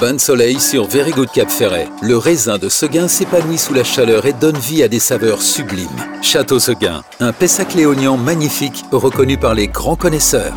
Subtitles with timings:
[0.00, 1.88] Bain de soleil sur Very Good Cap Ferret.
[2.02, 5.88] Le raisin de Seguin s'épanouit sous la chaleur et donne vie à des saveurs sublimes.
[6.22, 10.54] Château Seguin, un Pessac léonien magnifique reconnu par les grands connaisseurs.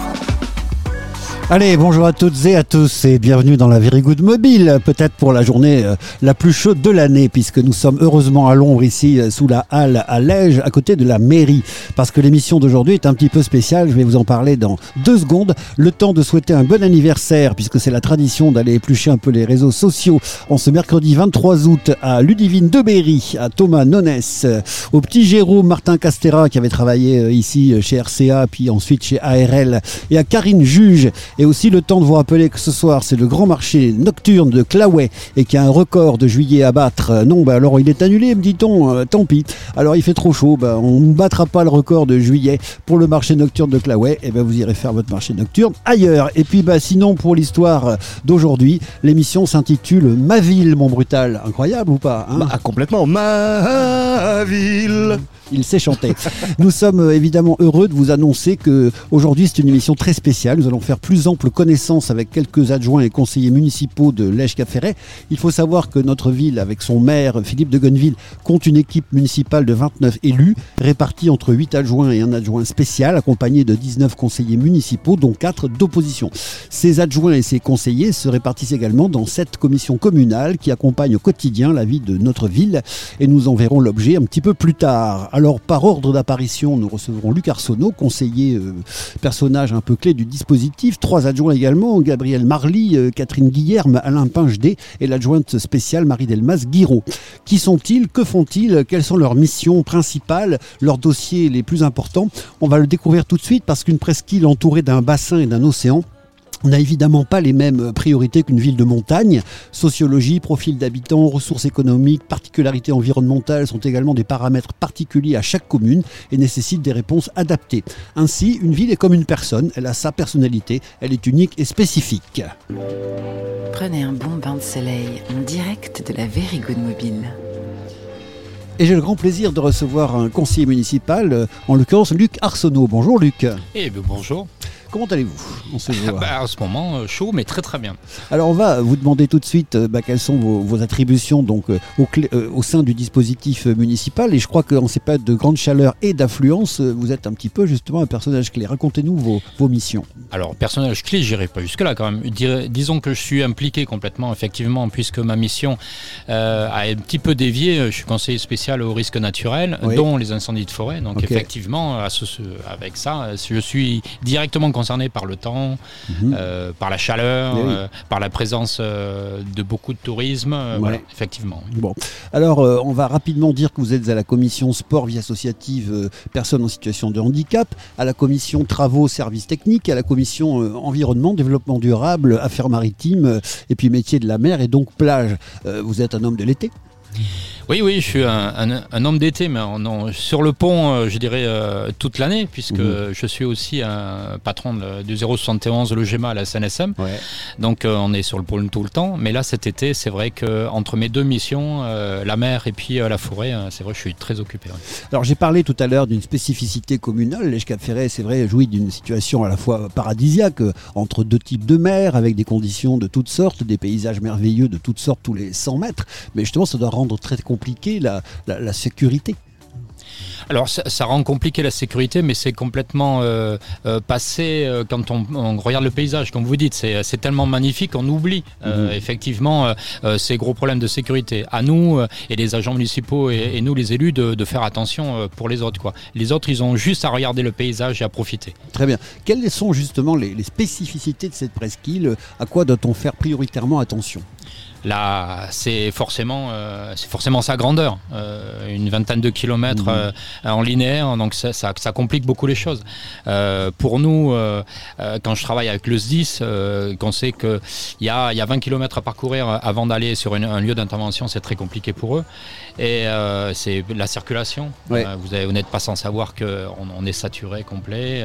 [1.54, 5.12] Allez, bonjour à toutes et à tous et bienvenue dans la Very Good Mobile, peut-être
[5.16, 8.84] pour la journée euh, la plus chaude de l'année puisque nous sommes heureusement à l'ombre
[8.84, 11.62] ici euh, sous la halle à Lège à côté de la mairie
[11.98, 14.78] parce que l'émission d'aujourd'hui est un petit peu spéciale, je vais vous en parler dans
[15.04, 15.54] deux secondes.
[15.76, 19.30] Le temps de souhaiter un bon anniversaire puisque c'est la tradition d'aller éplucher un peu
[19.30, 24.44] les réseaux sociaux en ce mercredi 23 août à Ludivine de Berry, à Thomas Nonès,
[24.46, 24.62] euh,
[24.94, 29.82] au petit Jérôme Martin Castera qui avait travaillé ici chez RCA puis ensuite chez ARL
[30.10, 33.16] et à Karine Juge et aussi le temps de vous rappeler que ce soir, c'est
[33.16, 36.72] le grand marché nocturne de Claouet et qu'il y a un record de juillet à
[36.72, 37.10] battre.
[37.10, 38.94] Euh, non, bah alors il est annulé, me dit-on.
[38.94, 39.44] Euh, tant pis.
[39.76, 40.56] Alors il fait trop chaud.
[40.56, 44.20] Bah, on ne battra pas le record de juillet pour le marché nocturne de Claouet.
[44.22, 46.30] Et ben vous irez faire votre marché nocturne ailleurs.
[46.36, 51.42] Et puis bah, sinon, pour l'histoire d'aujourd'hui, l'émission s'intitule Ma ville, mon brutal.
[51.44, 53.08] Incroyable ou pas hein bah, Complètement.
[53.08, 55.18] Ma ville
[55.52, 56.14] il sait chanter.
[56.60, 60.60] Nous sommes euh, évidemment heureux de vous annoncer que aujourd'hui c'est une émission très spéciale.
[60.60, 64.68] Nous allons faire plus connaissance avec quelques adjoints et conseillers municipaux de cap
[65.30, 69.06] Il faut savoir que notre ville, avec son maire Philippe de Gonneville, compte une équipe
[69.12, 74.16] municipale de 29 élus, répartis entre 8 adjoints et un adjoint spécial, accompagné de 19
[74.16, 76.30] conseillers municipaux, dont 4 d'opposition.
[76.70, 81.20] Ces adjoints et ces conseillers se répartissent également dans 7 commissions communales qui accompagnent au
[81.20, 82.82] quotidien la vie de notre ville
[83.20, 85.30] et nous en verrons l'objet un petit peu plus tard.
[85.32, 88.74] Alors, par ordre d'apparition, nous recevrons Luc Arsenault, conseiller, euh,
[89.22, 91.00] personnage un peu clé du dispositif.
[91.28, 97.04] Adjoints également, Gabriel Marly, euh, Catherine Guillerme, Alain Pingedet et l'adjointe spéciale Marie Delmas Guiraud.
[97.46, 98.08] Qui sont-ils?
[98.08, 98.86] Que font-ils?
[98.88, 100.60] Quelles sont leurs missions principales?
[100.80, 102.30] Leurs dossiers les plus importants?
[102.62, 105.64] On va le découvrir tout de suite parce qu'une presqu'île entourée d'un bassin et d'un
[105.64, 106.04] océan,
[106.64, 109.42] on n'a évidemment pas les mêmes priorités qu'une ville de montagne.
[109.72, 116.04] Sociologie, profil d'habitants, ressources économiques, particularités environnementales sont également des paramètres particuliers à chaque commune
[116.32, 117.84] et nécessitent des réponses adaptées.
[118.16, 121.66] Ainsi, une ville est comme une personne, elle a sa personnalité, elle est unique et
[121.66, 122.44] spécifique.
[123.74, 127.30] Prenez un bon bain de soleil en direct de la Very Good Mobile.
[128.80, 132.88] Et j'ai le grand plaisir de recevoir un conseiller municipal, en l'occurrence Luc Arsenault.
[132.88, 133.46] Bonjour Luc.
[133.76, 134.48] Eh bien bonjour.
[134.92, 137.96] Comment allez-vous en ce bah, En ce moment, euh, chaud, mais très très bien.
[138.30, 141.66] Alors on va vous demander tout de suite euh, bah, quelles sont vos, attributions donc,
[141.70, 144.34] euh, au, sein du dispositif municipal.
[144.34, 147.48] Et je crois qu'en ces périodes de grande chaleur et d'affluence, vous êtes un petit
[147.48, 148.66] peu justement un personnage clé.
[148.66, 150.04] Racontez-nous vos, missions.
[150.32, 152.22] Alors personnage clé, j'irai pas jusque-là quand même.
[152.70, 155.78] disons que je suis impliqué complètement, effectivement, puisque ma mission
[156.28, 157.86] a un petit peu dévié.
[157.86, 161.00] Je suis conseiller spécial au risque naturel, dont les incendies de forêt.
[161.00, 162.00] Donc effectivement,
[162.68, 165.78] avec ça, je suis directement concernés par le temps,
[166.10, 166.36] mhm.
[166.36, 170.58] euh, par la chaleur, euh, par la présence euh, de beaucoup de tourisme.
[170.80, 171.62] Voilà, effectivement.
[171.76, 171.94] Bon,
[172.34, 176.64] alors on va rapidement dire que vous êtes à la commission sport, vie associative, personnes
[176.64, 177.68] en situation de handicap,
[178.00, 180.48] à la commission travaux, services techniques, à la commission
[180.84, 185.38] environnement, développement durable, affaires maritimes, et puis métier de la mer et donc plage.
[185.66, 186.72] vous êtes un homme de l'été
[187.70, 189.60] oui, oui, je suis un, homme d'été, mais
[190.12, 193.14] sur le pont, euh, je dirais euh, toute l'année, puisque mhm.
[193.14, 196.94] je suis aussi un patron du 071 le GEMA à la SNSM.
[197.60, 199.16] Donc euh, on est sur le pôle tout le temps.
[199.18, 202.96] Mais là, cet été, c'est vrai que entre mes deux missions, la mer et puis
[202.96, 204.70] la forêt, c'est vrai, je suis très occupé.
[205.12, 207.50] Alors j'ai parlé tout à l'heure d'une spécificité communale.
[207.50, 210.62] Les Cap Ferret, c'est vrai, jouit d'une situation à la fois paradisiaque
[210.96, 214.78] entre deux types de mer, avec des conditions de toutes sortes, des paysages merveilleux de
[214.78, 216.06] toutes sortes tous les 100 mètres.
[216.36, 217.61] Mais justement, ça doit rendre très compliqué
[218.00, 219.36] la, la, sécurité.
[220.50, 225.58] Alors ça, rend compliqué la sécurité, mais c'est complètement euh, euh, passé euh, quand on,
[225.58, 226.74] regarde le paysage, comme vous dites.
[226.74, 228.90] C'est tellement magnifique, on oublie mhm.
[228.92, 229.74] effectivement
[230.18, 231.46] ces gros problèmes de sécurité.
[231.52, 235.62] À nous et les agents municipaux et, nous les élus de, faire attention pour les
[235.62, 235.80] autres.
[235.80, 235.94] Quoi.
[236.16, 238.54] Les autres, ils ont juste à regarder le paysage et à profiter.
[238.74, 238.98] Très bien.
[239.24, 242.16] Quelles sont justement les, les spécificités de cette presqu'île?
[242.40, 244.22] À quoi doit-on faire prioritairement attention?
[244.84, 249.90] Là, c'est forcément, euh, c'est forcément sa grandeur, euh, une vingtaine de kilomètres mhm.
[249.90, 250.12] euh,
[250.44, 252.82] en linéaire, donc ça, ça, ça, complique beaucoup les choses.
[253.78, 254.34] pour nous,
[255.24, 256.40] quand je travaille avec le SDIS,
[257.00, 257.60] qu'on sait qu'il
[258.02, 261.42] y a, y a 20 kilomètres à parcourir avant d'aller sur un lieu d'intervention, c'est
[261.42, 262.26] très compliqué pour eux.
[262.80, 263.06] Et
[263.54, 264.72] c'est la circulation.
[264.90, 268.24] vous n'êtes pas sans savoir qu'on on est saturé complet.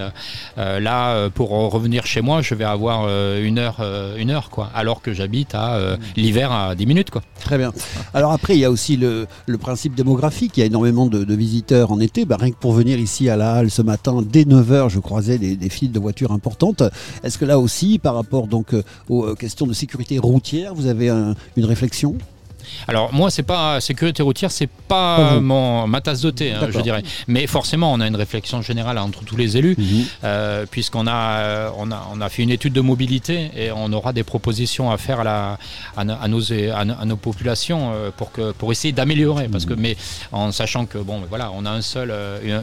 [0.57, 3.09] là, pour revenir chez moi, je vais avoir
[3.39, 3.81] une heure,
[4.17, 7.11] une heure quoi, alors que j'habite à l'hiver à 10 minutes.
[7.11, 7.23] Quoi.
[7.41, 7.73] Très bien.
[8.15, 9.27] Alors après, il y a aussi le,
[9.59, 10.57] principe démographique.
[10.57, 12.25] Il y a énormément de, visiteurs en été.
[12.25, 15.39] Bah, rien que pour venir ici à la Halle ce matin, dès 9h, je croisais
[15.39, 16.83] des, files de voitures importantes.
[17.23, 21.09] Est-ce que là aussi, par rapport donc euh, aux questions de sécurité routière, vous avez
[21.09, 22.17] un- une réflexion?
[22.89, 26.79] Alors moi, c'est pas sécurité routière, c'est Pas mon, ma tasse de thé, hein, je
[26.81, 27.03] dirais.
[27.27, 30.05] Mais forcément, on a une réflexion générale entre tous les élus, Mhm.
[30.23, 33.93] euh, puisqu'on a, euh, on a, on a fait une étude de mobilité et on
[33.93, 35.59] aura des propositions à faire à, la,
[35.97, 39.49] à, no- à nos, à, no- à nos populations euh, pour, que, pour essayer d'améliorer.
[39.49, 39.97] Parce que, mais
[40.31, 42.13] en sachant que bon, voilà, on a un seul,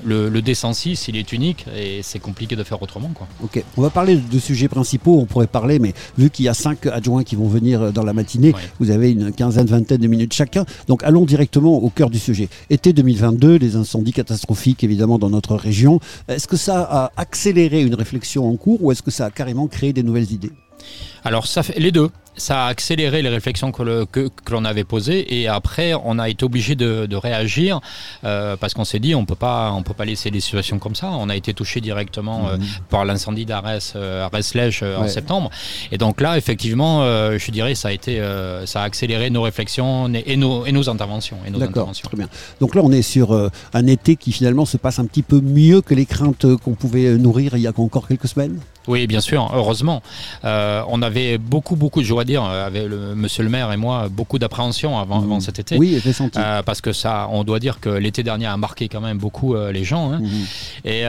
[0.06, 3.12] le, le D106, il est unique et c'est compliqué de faire autrement.
[3.14, 3.28] Quoi.
[3.44, 6.54] Ok, on va parler de sujets principaux, on pourrait parler, mais vu qu'il y a
[6.54, 8.62] cinq adjoints qui vont venir dans la matinée, Ouais.
[8.80, 10.66] vous avez une quinzaine, vingtaine de minutes chacun.
[10.88, 12.50] Donc allons directement au cœur du sujet.
[12.70, 16.00] Été 2022, les incendies catastrophiques évidemment dans notre région.
[16.28, 19.68] Est-ce que ça a accéléré une réflexion en cours ou est-ce que ça a carrément
[19.68, 20.52] créé des nouvelles idées?
[21.24, 22.10] Alors ça fait les deux.
[22.36, 26.18] Ça a accéléré les réflexions que, le- que, que l'on avait posées et après on
[26.18, 27.80] a été obligé de, de réagir
[28.24, 30.96] euh, parce qu'on s'est dit on peut pas on peut pas laisser les situations comme
[30.96, 31.10] ça.
[31.12, 32.58] On a été touché directement euh,
[32.90, 35.10] par l'incendie d'Arès Arès-Lège euh, en Ouais.
[35.10, 35.52] septembre
[35.92, 38.20] et donc là effectivement euh, je dirais ça a été
[38.66, 42.08] ça a accéléré nos réflexions et nos, et nos interventions et nos D'accord, interventions.
[42.08, 42.30] très bien.
[42.60, 43.32] Donc là on est sur
[43.74, 47.18] un été qui finalement se passe un petit peu mieux que les craintes qu'on pouvait
[47.18, 48.60] nourrir il y a encore quelques semaines?
[48.88, 50.02] Oui, bien sûr, heureusement.
[50.44, 53.78] Euh, on avait beaucoup, beaucoup, je dois dire, euh, avec le, monsieur le maire et
[53.78, 55.78] moi, beaucoup d'appréhension avant, avant cet été.
[55.78, 56.38] Oui, j'ai senti.
[56.40, 59.56] Euh, parce que ça, on doit dire que l'été dernier a marqué quand même beaucoup
[59.56, 60.12] euh, les gens.
[60.12, 60.20] hein.
[60.20, 60.30] Mhm.
[60.86, 61.04] Et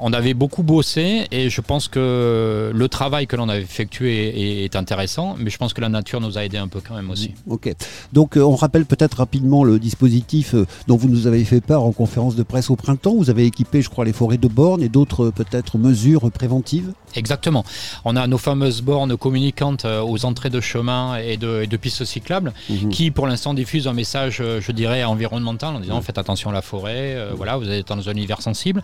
[0.00, 4.64] on avait beaucoup bossé et je pense que le travail que l'on a effectué est,
[4.64, 7.10] est intéressant, mais je pense que la nature nous a aidé un peu quand même
[7.10, 7.32] aussi.
[7.48, 7.72] Ok.
[8.12, 10.54] Donc on rappelle peut-être rapidement le dispositif
[10.86, 13.14] dont vous nous avez fait part en conférence de presse au printemps.
[13.16, 16.92] Vous avez équipé, je crois, les forêts de bornes et d'autres peut-être mesures préventives.
[17.14, 17.64] Exactement.
[18.04, 21.76] On a nos fameuses bornes communicantes euh, aux entrées de chemin et de, et de
[21.76, 22.90] pistes cyclables Mhm.
[22.90, 26.52] qui, pour l'instant, diffusent un message, euh, je dirais, environnemental en disant faites attention à
[26.52, 28.82] la forêt, euh, voilà, vous êtes dans un univers sensible.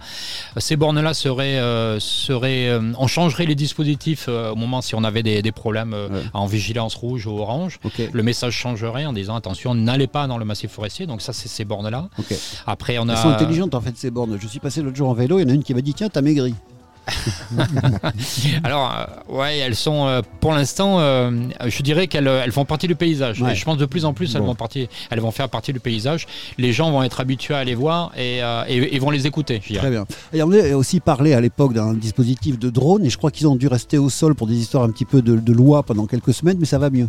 [0.57, 5.23] Ces bornes-là seraient, euh, seraient euh, on changerait les dispositifs au moment si on avait
[5.23, 5.95] des, des problèmes
[6.33, 7.79] en vigilance rouge ou orange.
[8.13, 11.07] Le message changerait en disant attention, n'allez pas dans le massif forestier.
[11.07, 12.09] Donc ça, c'est ces bornes-là.
[12.19, 12.35] Ok.
[12.67, 13.13] Après, on a.
[13.13, 14.39] Elles sont intelligentes en fait ces bornes.
[14.41, 15.95] Je suis passé l'autre jour en vélo, il y en a une qui m'a dit
[15.95, 16.55] tiens t'as maigri.
[18.65, 18.95] Alors,
[19.29, 21.31] euh, ouais, elles sont euh, pour l'instant, euh,
[21.67, 23.41] je dirais qu'elles elles font partie du paysage.
[23.43, 23.53] Ouais.
[23.53, 24.49] Et je pense de plus en plus, elles, Bon.
[24.49, 26.27] vont partie, elles vont faire partie du paysage.
[26.59, 29.61] Les gens vont être habitués à les voir et, et- et vont les écouter.
[29.61, 30.05] Très bien.
[30.33, 33.49] Et on a aussi parlé à l'époque d'un dispositif de drone et je crois qu'ils
[33.49, 36.07] ont dû rester au sol pour des histoires un petit peu de, de loi pendant
[36.07, 37.07] quelques semaines, mais ça va mieux.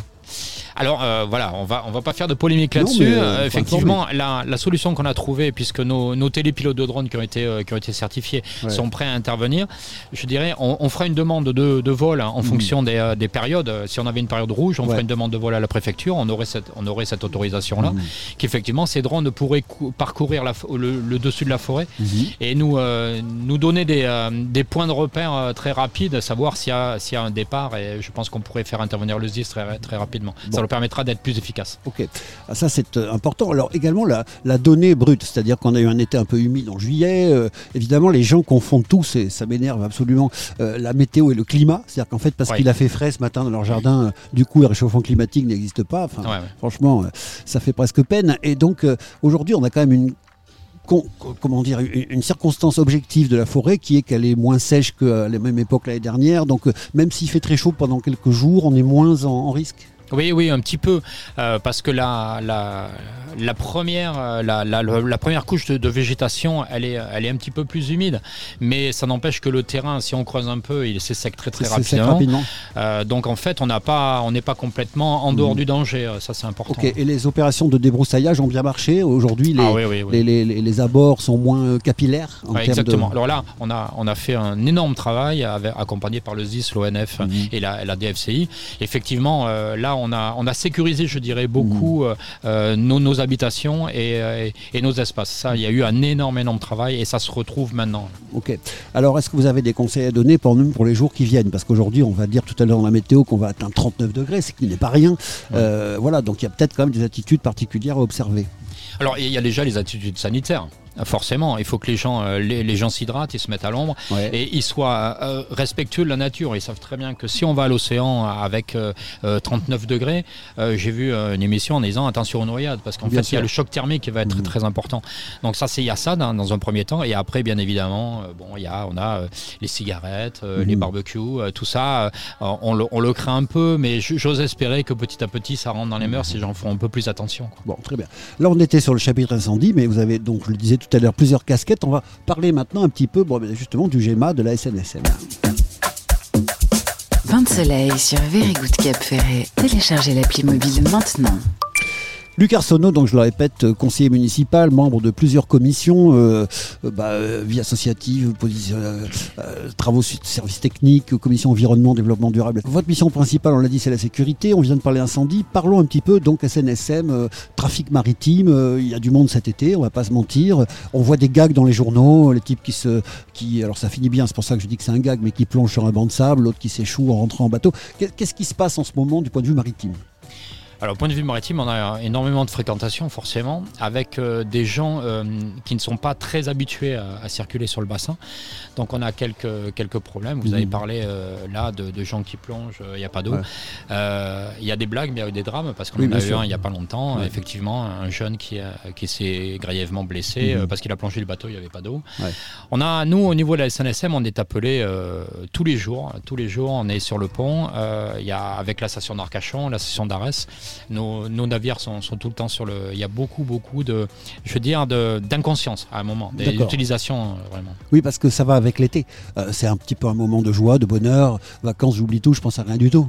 [0.76, 3.06] Alors euh, voilà, on va on va pas faire de polémique là-dessus.
[3.16, 7.16] euh, effectivement, la, la solution qu'on a trouvée, puisque nos, nos télépilotes de drones qui
[7.18, 8.70] ont été euh, qui ont été certifiés Ouais.
[8.70, 9.68] sont prêts à intervenir,
[10.12, 13.28] je dirais, on, on fera une demande de, de vol hein, en fonction des, des
[13.28, 13.72] périodes.
[13.88, 14.84] Si on avait une période rouge, on.
[14.84, 14.90] Ouais.
[14.92, 16.16] ferait une demande de vol à la préfecture.
[16.18, 18.02] On aurait cette on aurait cette autorisation là, Mhm.
[18.38, 22.08] qu'effectivement ces drones pourraient cou- parcourir la le, le dessus de la forêt Mhm.
[22.42, 22.78] et nous,
[23.22, 27.18] nous donner des, des points de repère très rapides, savoir s'il y, a- s'il y
[27.18, 27.76] a un départ.
[27.78, 30.15] Et je pense qu'on pourrait faire intervenir le ZIS très, très rapidement.
[30.24, 30.34] Bon.
[30.52, 31.80] Ça nous permettra d'être plus efficace.
[31.86, 32.08] Ok,
[32.48, 33.52] Ah, ça c'est euh, important.
[33.52, 36.70] Alors également la, la donnée brute, c'est-à-dire qu'on a eu un été un peu humide
[36.70, 37.30] en juillet.
[37.32, 40.30] euh, évidemment, les gens confondent tous, et ça m'énerve absolument,
[40.60, 41.82] euh, la météo et le climat.
[41.88, 42.58] C'est-à-dire qu'en fait, parce Ouais.
[42.58, 45.46] qu'il a fait frais ce matin dans leur jardin, euh, du coup, le réchauffement climatique
[45.46, 46.06] n'existe pas.
[46.06, 46.50] Enfin, Ouais, ouais.
[46.58, 47.04] Franchement,
[47.46, 48.38] ça fait presque peine.
[48.44, 48.86] Et donc
[49.22, 50.14] aujourd'hui, on a quand même une
[51.42, 55.28] comment dire, une, circonstance objective de la forêt qui est qu'elle est moins sèche qu'à
[55.28, 56.46] la même époque l'année dernière.
[56.46, 56.64] Donc,
[56.94, 59.88] même s'il fait très chaud pendant quelques jours, on est moins en, en risque.
[60.12, 61.02] Oui, oui, un petit peu,
[61.40, 62.90] euh, parce que la, la,
[63.40, 67.36] la, première, euh, la, la, première couche de, de végétation, elle est, elle est un
[67.36, 68.22] petit peu plus humide,
[68.60, 71.68] mais ça n'empêche que le terrain, si on creuse un peu, il s'essèque très très
[71.68, 72.06] rapidement.
[72.14, 72.44] rapidement.
[72.78, 75.58] Euh, donc en fait, on n'a pas, on n'est pas complètement en dehors Mhm.
[75.58, 76.06] du danger.
[76.06, 76.82] euh, Ça, c'est important.
[76.82, 79.04] Et les opérations de débroussaillage ont bien marché.
[79.04, 80.12] Aujourd'hui, les, Ah oui, oui, oui.
[80.12, 82.42] les, les- les- les abords sont moins euh, capillaires.
[82.48, 83.10] En Ouais, termes de- exactement.
[83.12, 86.72] Alors là, on a, on a fait un énorme travail avec- accompagné par le ZIS,
[86.76, 87.32] l'ONF Mhm.
[87.52, 88.48] et, la, la DFCI.
[88.82, 92.10] Effectivement, euh, là, on a, on a sécurisé, je dirais, beaucoup Mhm.
[92.10, 95.30] euh, euh, nos, nos habitations et, euh, et, et nos espaces.
[95.30, 98.10] Ça, il y a eu un énorme, énorme travail et ça se retrouve maintenant.
[98.34, 98.58] Ok.
[98.94, 101.26] Alors, est-ce que vous avez des conseils à donner pour nous pour les jours qui
[101.26, 101.50] viennent?
[101.52, 104.14] Parce qu'aujourd'hui, on va dire tout à l'heure dans la météo qu'on va atteindre 39
[104.14, 105.16] degrés, ce qui n'est pas rien.
[105.54, 108.46] Euh, voilà, donc il y a peut-être quand même des attitudes particulières à observer.
[109.00, 110.68] Alors, il y a déjà les attitudes sanitaires.
[111.04, 111.58] Forcément.
[111.58, 113.96] Il faut que les gens, euh, les, les gens s'hydratent, ils se mettent à l'ombre
[114.12, 114.30] Ouais.
[114.34, 116.56] et ils soient euh, respectueux de la nature.
[116.56, 120.26] Ils savent très bien que si on va à l'océan avec euh, euh, 39 degrés,
[120.60, 123.36] euh, j'ai vu euh, une émission en disant attention aux noyades parce qu'en fait il
[123.36, 124.44] y a le choc thermique qui va être Mhm.
[124.44, 125.02] très important.
[125.44, 127.58] Donc ça c'est il y a ça dans, dans un premier temps et après bien
[127.58, 129.28] évidemment euh, bon il y a on a euh,
[129.62, 130.80] les cigarettes, euh, les Mhm.
[130.80, 132.10] barbecues, euh, tout ça euh,
[132.40, 135.72] on, le, on le craint un peu mais j'ose espérer que petit à petit ça
[135.72, 137.46] rentre dans les mœurs et les gens font un peu plus attention.
[137.48, 137.62] quoi.
[137.66, 138.06] Bon, très bien.
[138.40, 140.85] Là, on était sur le chapitre incendie, mais vous avez donc, je le disais tout
[140.94, 141.84] à l'heure, plusieurs casquettes.
[141.84, 145.04] On va parler maintenant un petit peu, justement, du GEMA, de la SNSM.
[147.26, 149.48] Bain de soleil sur Very Good Cap Ferret.
[149.56, 151.38] Téléchargez l'appli mobile maintenant.
[152.38, 156.46] Luc Arsenault, donc je le répète, euh, conseiller municipal, membre de plusieurs commissions, euh,
[156.84, 158.34] euh, bah, euh, vie associative,
[158.74, 159.08] euh,
[159.78, 162.62] travaux services techniques, commission environnement, développement durable.
[162.66, 164.54] Votre mission principale, on l'a dit, c'est la sécurité.
[164.54, 165.46] On vient de parler incendie.
[165.54, 168.54] Parlons un petit peu donc SNSM, trafic maritime.
[168.80, 170.66] Il y a du monde cet été, on va pas se mentir.
[170.92, 173.02] On voit des gags dans les journaux, les types qui se,
[173.34, 175.20] qui, alors ça finit bien, c'est pour ça que je dis que c'est un gag,
[175.24, 177.72] mais qui plonge sur un banc de sable, l'autre qui s'échoue en rentrant en bateau.
[177.98, 179.94] Qu'est- Qu'est-ce qui se passe en ce moment du point de vue maritime?
[180.82, 184.66] Alors, au point de vue maritime, on a énormément de fréquentation, forcément, avec euh, des
[184.66, 185.24] gens euh,
[185.64, 188.18] qui ne sont pas très habitués à, à circuler sur le bassin.
[188.76, 190.42] Donc, on a quelques, quelques problèmes.
[190.42, 193.34] Vous avez parlé euh, là de, de gens qui plongent, il n'y a pas d'eau.
[193.36, 193.42] Ouais.
[194.60, 196.08] Il y a des blagues, mais il y a eu des drames, parce qu'on Oui,
[196.08, 196.40] en a eu sûr.
[196.40, 197.18] un il n'y a pas longtemps.
[197.20, 197.26] Ouais.
[197.26, 201.26] Effectivement, un jeune qui, a- qui s'est grièvement blessé euh, parce qu'il a plongé le
[201.26, 202.02] bateau, il n'y avait pas d'eau.
[202.20, 202.32] Ouais.
[202.72, 204.86] On a, nous, au niveau de la SNSM, on est appelé
[205.54, 206.14] tous les jours.
[206.26, 207.70] Tous les jours, on est sur le pont.
[208.20, 210.48] Il y a, avec la station d'Arcachon, la station d'Arès,
[210.90, 212.90] nos, nos navires sont, sont tout le temps sur le.
[212.94, 214.08] Il y a beaucoup, beaucoup de,
[214.44, 216.32] je veux dire, de- d'inconscience à un moment,
[216.66, 217.72] utilisations euh, vraiment.
[217.92, 219.06] Oui, parce que ça va avec l'été.
[219.38, 221.40] Euh, c'est un petit peu un moment de joie, de bonheur.
[221.64, 223.08] Vacances, j'oublie tout, je pense à rien du tout.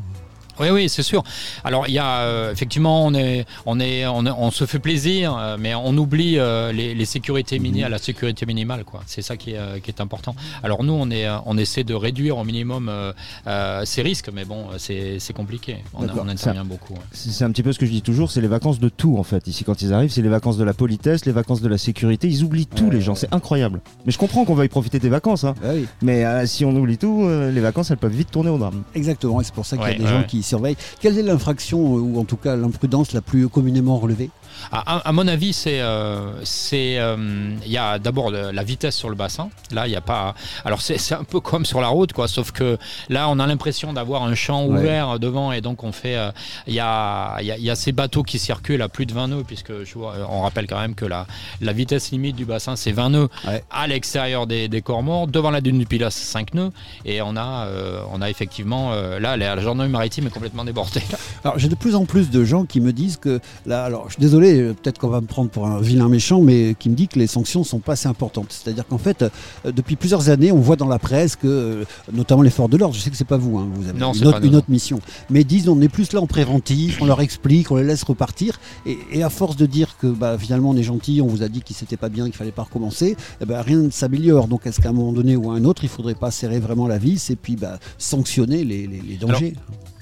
[0.61, 1.23] Oui, oui, c'est sûr.
[1.65, 4.79] Alors, il y a euh, effectivement, on est, on est, on, est- on se fait
[4.79, 9.03] plaisir, euh, mais on oublie euh, les, les sécurités minimales, la sécurité minimale, quoi.
[9.07, 10.35] C'est ça qui est, qui est important.
[10.63, 13.13] Alors nous, on est, on essaie de réduire au minimum euh,
[13.47, 15.79] euh, ces risques, mais bon, c'est c'est compliqué.
[15.95, 16.95] On, on intervient beaucoup.
[16.95, 17.01] ouais.
[17.13, 19.17] C'est c'est un petit peu ce que je dis toujours, c'est les vacances de tout
[19.19, 19.47] en fait.
[19.47, 22.29] Ici quand ils arrivent, c'est les vacances de la politesse, les vacances de la sécurité.
[22.29, 22.93] Ils oublient tout Ouais.
[22.95, 23.81] les gens, c'est incroyable.
[24.07, 25.55] Mais je comprends qu'on veuille profiter des vacances, hein.
[25.65, 28.51] Ah oui, mais euh, si on oublie tout, euh, les vacances elles peuvent vite tourner
[28.51, 28.83] au drame.
[28.95, 29.41] exactement.
[29.41, 30.77] Et c'est pour ça qu'il y a des ouais, gens qui surveillent.
[31.01, 34.31] Quelle est l'infraction, ou en tout cas l'imprudence la plus communément relevée?
[34.73, 37.17] À, mon avis, c'est, euh, c'est, euh,
[37.65, 39.49] il y a d'abord la vitesse sur le bassin.
[39.73, 40.35] Là, il y a pas.
[40.65, 42.29] Alors c'est, un peu comme sur la route, quoi.
[42.29, 42.77] Sauf que
[43.09, 44.79] là, on a l'impression d'avoir un champ Ouais.
[44.81, 46.17] ouvert devant, et donc on fait.
[46.17, 46.31] euh,
[46.67, 49.29] Il y a, y a- y a ces bateaux qui circulent à plus de 20
[49.29, 51.27] nœuds, puisque je vois, on rappelle quand même que la,
[51.61, 53.63] la vitesse limite du bassin c'est 20 nœuds Ouais.
[53.71, 55.27] à l'extérieur des, des corps morts.
[55.29, 56.71] Devant la dune du Pilat, c'est 5 nœuds,
[57.05, 57.69] et on a,
[58.13, 61.03] on a effectivement là la, la gendarmerie maritime est complètement débordée.
[61.45, 64.15] Alors j'ai de plus en plus de gens qui me disent que là, alors je
[64.15, 66.95] suis désolé, euh, peut-être qu'on va me prendre pour un vilain méchant, mais qui me
[66.95, 68.49] dit que les sanctions sont pas assez importantes.
[68.51, 69.29] C'est-à-dire qu'en fait, euh,
[69.73, 72.95] depuis plusieurs années, on voit dans la presse que, euh, notamment les forces de l'ordre,
[72.95, 75.45] je sais que c'est pas vous, hein, vous avez Non, une, autre, une mission, mais
[75.45, 78.99] disent on est plus là en préventif, on leur explique, on les laisse repartir, et,
[79.13, 81.63] et à force de dire que bah, finalement on est gentil, on vous a dit
[81.63, 84.49] qu'il s'était pas bien, qu'il fallait pas recommencer, eh ben, rien ne s'améliore.
[84.49, 86.87] Donc est-ce qu'à un moment donné ou à un autre, il faudrait pas serrer vraiment
[86.89, 89.55] la vis et puis bah, sanctionner les, les- les dangers?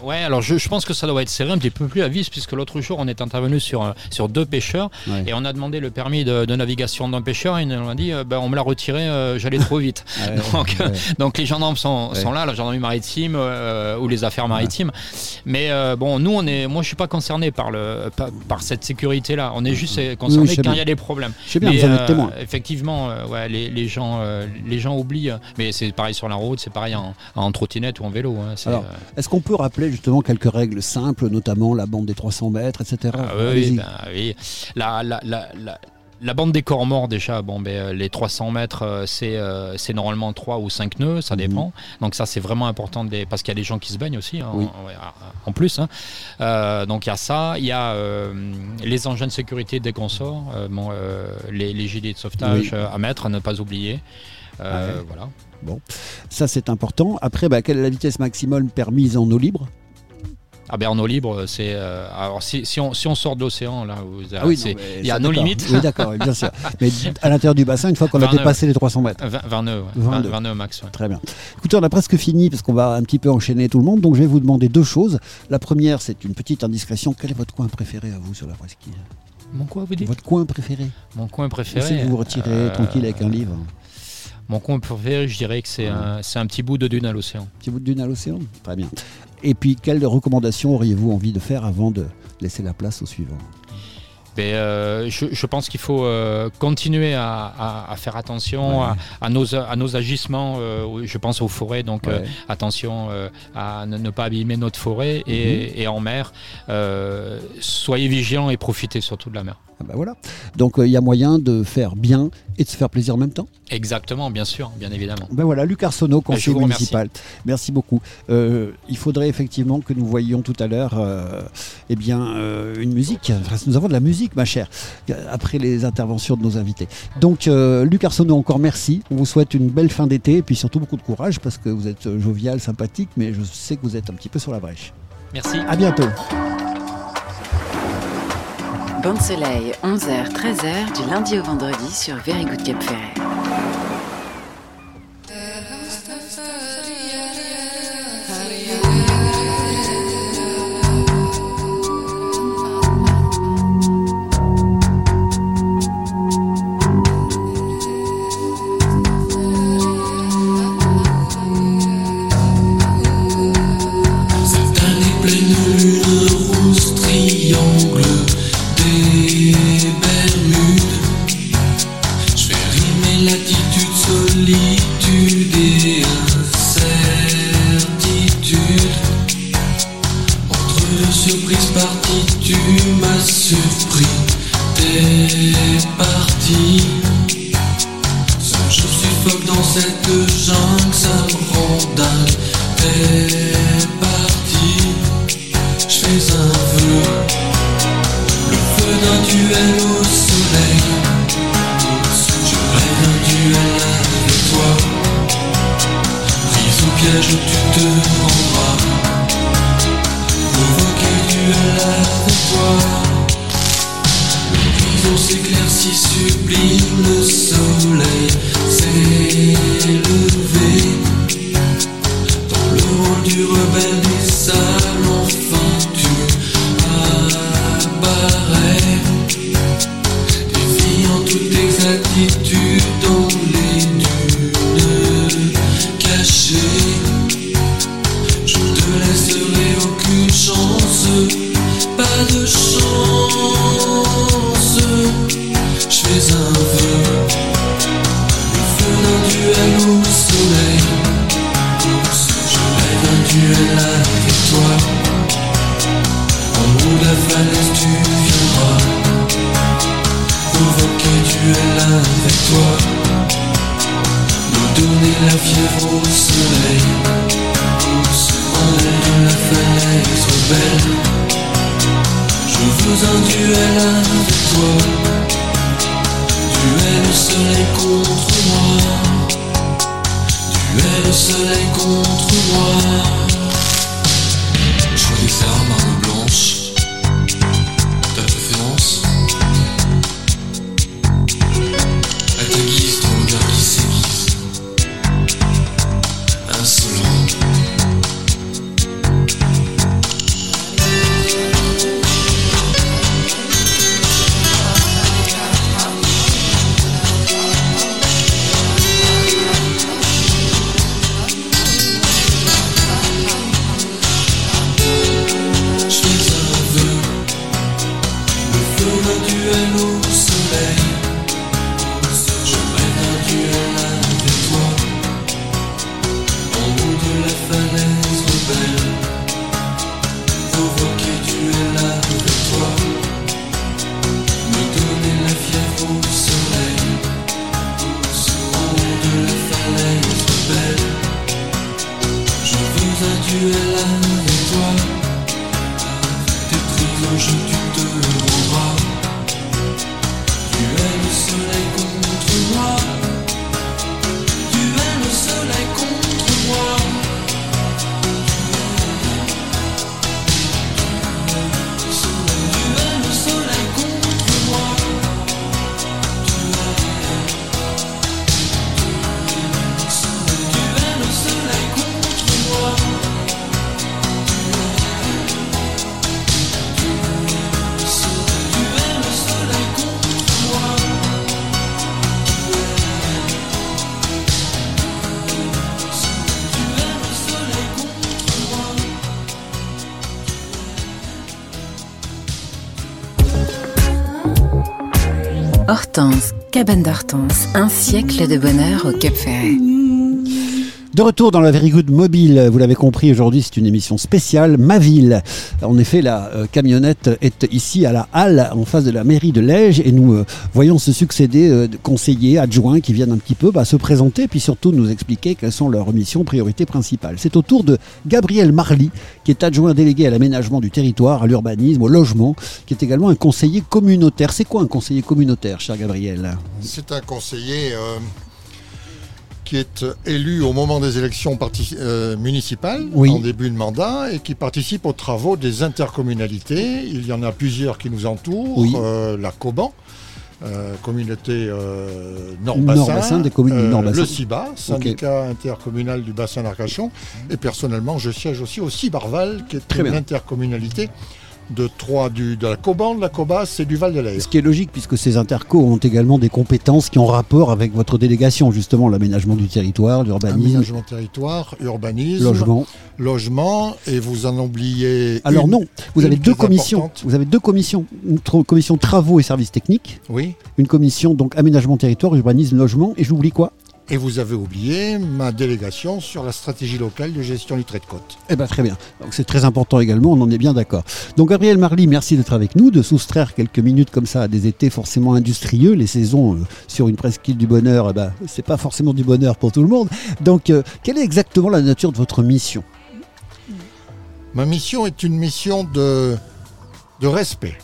[0.04, 2.08] Ouais, alors je, je pense que ça doit être serré un petit peu plus à
[2.08, 5.24] vis, puisque l'autre jour on est intervenu sur, euh, sur deux pêcheurs Ouais.
[5.26, 7.94] et on a demandé le permis de, de navigation d'un pêcheur et ils nous ont
[7.94, 10.04] dit euh, ben, on me l'a retiré, euh, j'allais trop vite.
[10.24, 10.92] Ouais, donc, euh, ouais.
[11.18, 14.90] donc les gendarmes sont, sont là, la gendarmerie maritime euh, ou les affaires maritimes.
[15.44, 18.84] Mais bon, nous, on est, moi je suis pas concerné par, le, par, par cette
[18.84, 19.52] sécurité-là.
[19.54, 21.32] On est juste concerné Oui, quand il y a des problèmes.
[21.46, 22.30] Je sais bien, Mais, vous.
[22.40, 24.20] Effectivement, ouais, les, les gens,
[24.66, 25.32] les gens oublient.
[25.58, 28.36] Mais c'est pareil sur la route, c'est pareil en, en trottinette ou en vélo.
[28.40, 28.54] hein,
[29.16, 33.14] Est-ce qu'on peut rappeler justement quelques règles simples, notamment la bande des 300 mètres, etc.
[33.18, 33.70] Ah oui, Allez-y.
[33.70, 34.36] oui, ben oui.
[34.76, 35.48] La, la, la,
[36.20, 40.32] la, bande des corps morts, déjà, bon, ben, les 300 mètres, euh, c'est euh, normalement
[40.32, 41.38] 3 ou 5 nœuds, ça Mhm.
[41.46, 41.72] dépend.
[42.00, 44.18] Donc ça, c'est vraiment important, de parce qu'il y a des gens qui se baignent
[44.18, 44.64] aussi, hein, Oui.
[44.64, 44.94] en, ouais,
[45.46, 45.78] en plus.
[45.78, 45.88] hein.
[46.40, 48.32] Euh, donc il y a ça, il y a euh,
[48.82, 50.90] les engins de sécurité dès qu'on sort, euh, bon,
[51.50, 52.78] les, les gilets de sauvetage Oui.
[52.92, 54.00] à mettre, à ne pas oublier.
[54.60, 54.92] Ah ouais.
[55.08, 55.28] Voilà.
[56.28, 57.18] Ça, c'est important.
[57.22, 59.66] Après, bah, quelle est la vitesse maximum permise en eau libre?
[60.68, 61.72] Ah ben en eau libre, c'est...
[61.74, 64.58] euh, alors si, si, on, si on sort de l'océan, là, vous, Ah oui,
[65.00, 65.66] il y a nos limites.
[65.70, 66.50] Oui, d'accord, bien sûr.
[66.80, 66.88] Mais
[67.20, 68.40] à l'intérieur du bassin, une fois qu'on a 29.
[68.40, 69.26] dépassé les 300 mètres.
[69.26, 69.88] 20, 20 nœuds, ouais.
[69.96, 70.28] 22.
[70.30, 70.82] 20 nœuds max.
[70.82, 70.90] ouais.
[70.90, 71.20] Très bien.
[71.58, 74.00] Écoutez, on a presque fini parce qu'on va un petit peu enchaîner tout le monde.
[74.00, 75.18] Donc, je vais vous demander deux choses.
[75.50, 77.12] La première, c'est une petite indiscrétion.
[77.18, 78.94] Quel est votre coin préféré à vous sur la presqu'île?
[79.52, 80.08] Mon coin, vous dites?
[80.08, 81.98] Votre coin préféré Mon coin préféré.
[81.98, 83.54] que vous vous retirez euh, tranquille avec un livre.
[84.48, 87.12] Mon coin préféré, je dirais que c'est un, c'est un petit bout de dune à
[87.12, 87.46] l'océan.
[87.60, 88.38] Petit bout de dune à l'océan?
[88.62, 88.88] Très bien.
[89.44, 92.06] Et puis, quelles recommandations auriez-vous envie de faire avant de
[92.40, 93.36] laisser la place au suivant
[94.36, 98.86] Mais euh, je, je pense qu'il faut euh, continuer à, à- à faire attention Ouais.
[99.20, 100.56] à, à nos, à nos agissements.
[100.58, 102.24] euh, je pense aux forêts, donc Ouais.
[102.48, 103.08] attention
[103.54, 105.32] à ne, ne pas abîmer notre forêt Mhm.
[105.32, 106.32] et, et en mer.
[107.60, 109.56] soyez vigilants et profitez surtout de la mer.
[109.84, 110.14] Ah bah voilà.
[110.56, 113.18] Donc euh, il y a moyen de faire bien et de se faire plaisir en
[113.18, 113.48] même temps.
[113.70, 115.28] Exactement, bien sûr, bien évidemment.
[115.32, 117.08] Ben voilà, Luc Arsenault, Ben, conseiller municipal.
[117.46, 118.00] Merci beaucoup.
[118.30, 121.42] Euh, il faudrait effectivement que nous voyions tout à l'heure euh,
[121.88, 123.32] eh bien, euh, une musique.
[123.34, 124.68] Enfin, nous avons de la musique, ma chère,
[125.30, 126.88] après les interventions de nos invités.
[127.20, 129.02] Donc, Luc Arsenault, encore merci.
[129.10, 131.68] On vous souhaite une belle fin d'été et puis surtout beaucoup de courage parce que
[131.68, 134.60] vous êtes jovial, sympathique, mais je sais que vous êtes un petit peu sur la
[134.60, 134.92] brèche.
[135.32, 135.58] Merci.
[135.68, 136.04] À bientôt.
[139.04, 143.43] Bande Soleil, 11h, 13h, du lundi au vendredi sur Very Good Cap Ferret.
[396.50, 399.83] Cabane d'Hortense, un siècle de bonheur au Cap Ferret.
[400.94, 404.58] De retour dans la Very Good Mobile, vous l'avez compris, aujourd'hui c'est une émission spéciale,
[404.58, 405.24] Ma Ville.
[405.60, 409.32] En effet, la euh, camionnette est ici à la halle, en face de la mairie
[409.32, 413.34] de Lège, et nous euh, voyons se succéder euh, conseillers, adjoints qui viennent un petit
[413.34, 417.16] peu bah, se présenter, puis surtout nous expliquer quelles sont leurs missions, priorités principales.
[417.18, 417.76] C'est au tour de
[418.06, 418.92] Gabriel Marly,
[419.24, 423.08] qui est adjoint délégué à l'aménagement du territoire, à l'urbanisme, au logement, qui est également
[423.08, 424.32] un conseiller communautaire.
[424.32, 426.36] C'est quoi un conseiller communautaire, cher Gabriel?
[426.60, 427.72] C'est un conseiller
[429.44, 431.38] qui est élu au moment des élections
[431.78, 433.10] euh, municipales, Oui.
[433.10, 436.82] en début de mandat, et qui participe aux travaux des intercommunalités.
[436.86, 438.58] Il y en a plusieurs qui nous entourent.
[438.58, 438.72] Oui.
[438.76, 439.72] Euh, la Coban,
[440.44, 442.74] euh, communauté euh, Nord-Bassin.
[442.86, 444.00] Nord-Bassin, des communes du Nord-Bassin.
[444.00, 446.90] Le CIBA, syndicat intercommunal du bassin d'Arcachon.
[447.30, 449.94] Et personnellement, je siège aussi au Cibarval, qui est Très une bien.
[449.98, 450.88] intercommunalité
[451.50, 454.20] de trois du, de la Coban, de la Cobas et du Val de l'Air.
[454.20, 457.74] Ce qui est logique puisque ces intercos ont également des compétences qui ont rapport avec
[457.74, 462.66] votre délégation, justement l'aménagement du territoire, l'urbanisme, Aménagement territoire, urbanisme, logement.
[462.98, 465.20] logement, et vous en oubliez.
[465.24, 466.78] Alors une- non, vous avez deux commissions.
[466.84, 467.02] importante.
[467.04, 470.34] Vous avez deux commissions, une commission travaux et services techniques, Oui.
[470.58, 473.52] une commission donc aménagement territoire, urbanisme, logement, et j'oublie quoi?
[473.90, 477.84] Et vous avez oublié ma délégation sur la stratégie locale de gestion du trait de
[477.84, 478.16] côte.
[478.30, 478.78] Eh bien très bien.
[479.02, 480.84] Donc c'est très important également, on en est bien d'accord.
[481.18, 484.46] Donc Gabriel Marly, merci d'être avec nous, de soustraire quelques minutes comme ça à des
[484.46, 485.74] étés forcément industrieux.
[485.74, 489.36] Les saisons euh, sur une presqu'île du bonheur, eh ben, c'est pas forcément du bonheur
[489.36, 489.90] pour tout le monde.
[490.22, 492.64] Donc euh, quelle est exactement la nature de votre mission?
[494.32, 496.16] Ma mission est une mission de,
[497.00, 497.58] de respect.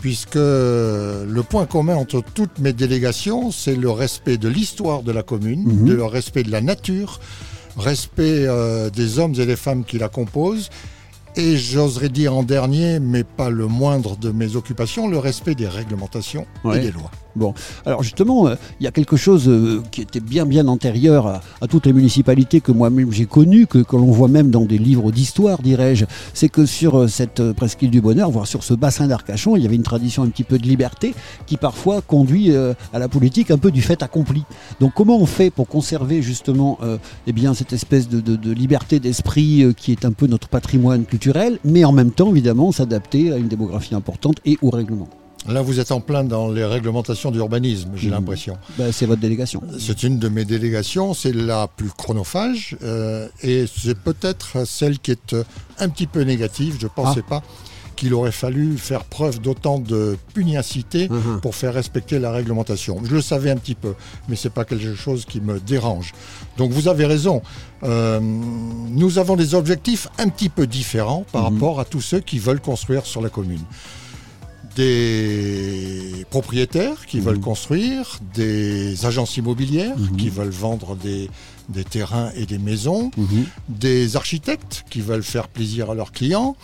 [0.00, 5.22] Puisque le point commun entre toutes mes délégations, c'est le respect de l'histoire de la
[5.22, 5.84] commune, Mhm.
[5.84, 7.20] de le respect de la nature,
[7.76, 10.70] respect euh, des hommes et des femmes qui la composent,
[11.36, 15.68] et j'oserais dire en dernier, mais pas le moindre de mes occupations, le respect des
[15.68, 16.78] réglementations Ouais.
[16.78, 17.10] et des lois.
[17.86, 21.66] Alors justement, euh, il y a quelque chose euh, qui était bien bien antérieur à,
[21.68, 25.62] toutes les municipalités que moi-même j'ai connues, que, l'on voit même dans des livres d'histoire,
[25.62, 26.04] dirais-je.
[26.34, 29.66] C'est que sur euh, cette presqu'île du bonheur, voire sur ce bassin d'Arcachon, il y
[29.66, 31.14] avait une tradition un petit peu de liberté
[31.46, 34.44] qui parfois conduit à la politique un peu du fait accompli.
[34.80, 36.78] Donc comment on fait pour conserver justement
[37.26, 41.58] eh bien, cette espèce de, de- liberté d'esprit qui est un peu notre patrimoine culturel,
[41.64, 45.08] mais en même temps évidemment s'adapter à une démographie importante et au règlement?
[45.48, 48.14] Là, vous êtes en plein dans les réglementations d'urbanisme, j'ai Mhm.
[48.14, 48.58] l'impression.
[48.78, 49.62] Ben, C'est votre délégation.
[49.78, 55.12] C'est une de mes délégations, c'est la plus chronophage euh, et c'est peut-être celle qui
[55.12, 55.42] est euh,
[55.78, 56.76] un petit peu négative.
[56.78, 57.42] Je ne pensais pas
[57.96, 61.40] qu'il aurait fallu faire preuve d'autant de pugnacité Mhm.
[61.40, 62.98] pour faire respecter la réglementation.
[63.04, 63.94] Je le savais un petit peu,
[64.28, 66.12] mais c'est pas quelque chose qui me dérange.
[66.58, 67.40] Donc vous avez raison.
[67.82, 72.38] Euh, nous avons des objectifs un petit peu différents par rapport à tous ceux qui
[72.38, 73.60] veulent construire sur la commune
[74.80, 77.24] des propriétaires qui Mhm.
[77.24, 80.16] veulent construire, des agences immobilières Mhm.
[80.16, 81.28] qui veulent vendre des,
[81.68, 83.44] des terrains et des maisons, Mhm.
[83.68, 86.56] des architectes qui veulent faire plaisir à leurs clients,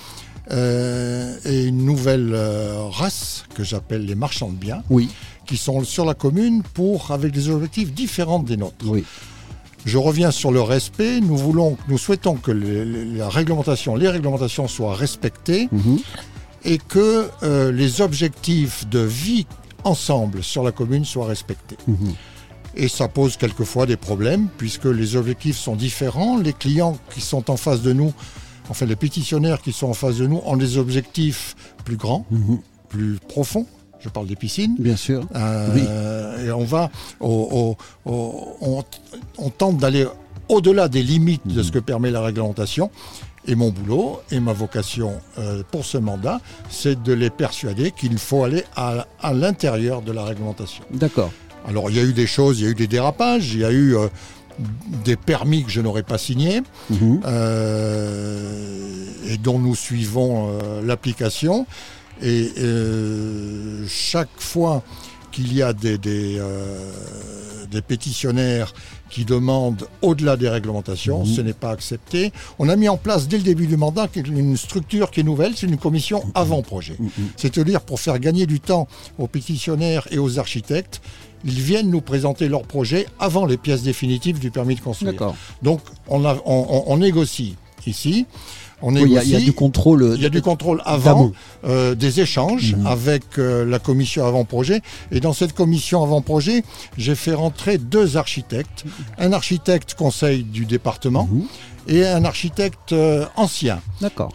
[0.51, 5.09] euh, et une nouvelle euh, race que j'appelle les marchands de biens, Oui,
[5.47, 8.87] qui sont sur la commune pour avec des objectifs différents des nôtres.
[8.87, 9.05] oui.
[9.95, 11.21] Je reviens sur le respect.
[11.21, 15.99] Nous voulons, nous souhaitons que les- la réglementation, les réglementations soient respectées Mhm.
[16.67, 19.47] Et que euh, les objectifs de vie
[19.85, 21.77] ensemble sur la commune soient respectés.
[21.87, 22.13] Mhm.
[22.75, 26.37] Et ça pose quelquefois des problèmes puisque les objectifs sont différents.
[26.39, 28.13] Les clients qui sont en face de nous,
[28.69, 32.59] enfin les pétitionnaires qui sont en face de nous, ont des objectifs plus grands, Mhm.
[32.91, 33.67] plus profonds.
[34.01, 34.77] Je parle des piscines.
[34.79, 35.27] Bien sûr.
[35.35, 38.85] Euh, Et on va, au- au- au- on,
[39.39, 40.07] on tente d'aller
[40.49, 42.91] au-delà des limites de ce que permet la réglementation.
[43.49, 48.19] Et mon boulot et ma vocation euh, pour ce mandat, c'est de les persuader qu'il
[48.19, 50.83] faut aller à, à l'intérieur de la réglementation.
[50.93, 51.31] D'accord.
[51.69, 53.65] Alors il y a eu des choses, il y a eu des dérapages, il y
[53.65, 54.09] a eu euh,
[55.05, 57.21] des permis que je n'aurais pas signés Mhm.
[57.27, 61.67] euh, et dont nous suivons l'application.
[62.23, 62.51] Et
[63.89, 64.83] chaque fois
[65.33, 66.41] qu'il y a des, des,
[67.71, 68.73] des pétitionnaires
[69.11, 71.27] qui demandent au-delà des réglementations, Mhm.
[71.27, 72.33] ce n'est pas accepté.
[72.59, 75.53] On a mis en place dès le début du mandat une structure qui est nouvelle,
[75.57, 76.97] c'est une commission avant-projet.
[76.99, 77.11] Mhm.
[77.37, 78.89] C'est-à-dire pour faire gagner du temps
[79.19, 81.01] aux pétitionnaires et aux architectes,
[81.45, 85.15] ils viennent nous présenter leur projet avant les pièces définitives du permis de construire.
[85.63, 88.27] Donc on, a- on- on- on négocie ici.
[88.83, 89.45] On Oui, Il y, a- il y a négocie.
[89.47, 90.03] du contrôle.
[90.03, 91.33] euh, Il y a du contrôle avant,
[91.65, 92.87] euh, des échanges Mhm.
[92.87, 94.83] avec euh, la commission avant-projet.
[95.11, 96.63] Et dans cette commission avant-projet,
[96.99, 98.85] j'ai fait rentrer deux architectes.
[99.19, 101.45] Un architecte conseil du département Mhm.
[101.89, 102.95] et un architecte
[103.37, 103.81] ancien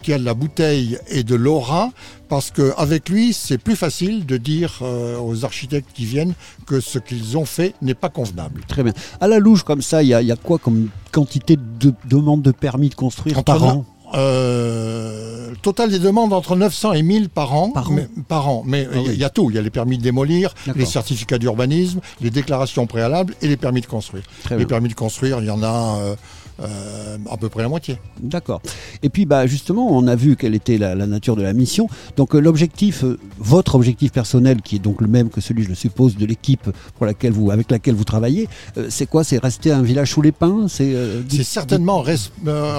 [0.02, 1.90] qui a de la bouteille et de l'aura,
[2.28, 6.34] parce qu'avec lui, c'est plus facile de dire euh, aux architectes qui viennent
[6.66, 8.62] que ce qu'ils ont fait n'est pas convenable.
[8.66, 8.92] Très bien.
[9.20, 11.94] À la louche, comme ça, il y, a- il y a quoi comme quantité de
[12.10, 17.02] demandes de permis de construire par an Euh, le total des demandes entre 900 et
[17.02, 17.70] 1000 par an.
[17.70, 18.62] Par an mais, par an.
[18.66, 19.14] Mais Ah il y a- oui.
[19.14, 19.50] il y a tout.
[19.50, 23.56] Il y a les permis de démolir, les certificats d'urbanisme, les déclarations préalables et les
[23.56, 24.24] permis de construire.
[24.44, 24.66] Très Les bien.
[24.66, 26.14] permis de construire, il y en a euh,
[26.60, 27.98] euh, à peu près la moitié.
[28.20, 28.60] D'accord.
[29.02, 31.88] Et puis, bah, justement, on a vu quelle était la, la nature de la mission.
[32.16, 35.68] Donc, euh, l'objectif, euh, votre objectif personnel, qui est donc le même que celui, je
[35.68, 38.48] le suppose, de l'équipe pour laquelle vous, avec laquelle vous travaillez,
[38.88, 39.24] c'est quoi?
[39.24, 40.66] C'est rester un village sous les pins?
[40.68, 40.94] C'est
[41.42, 42.30] certainement res-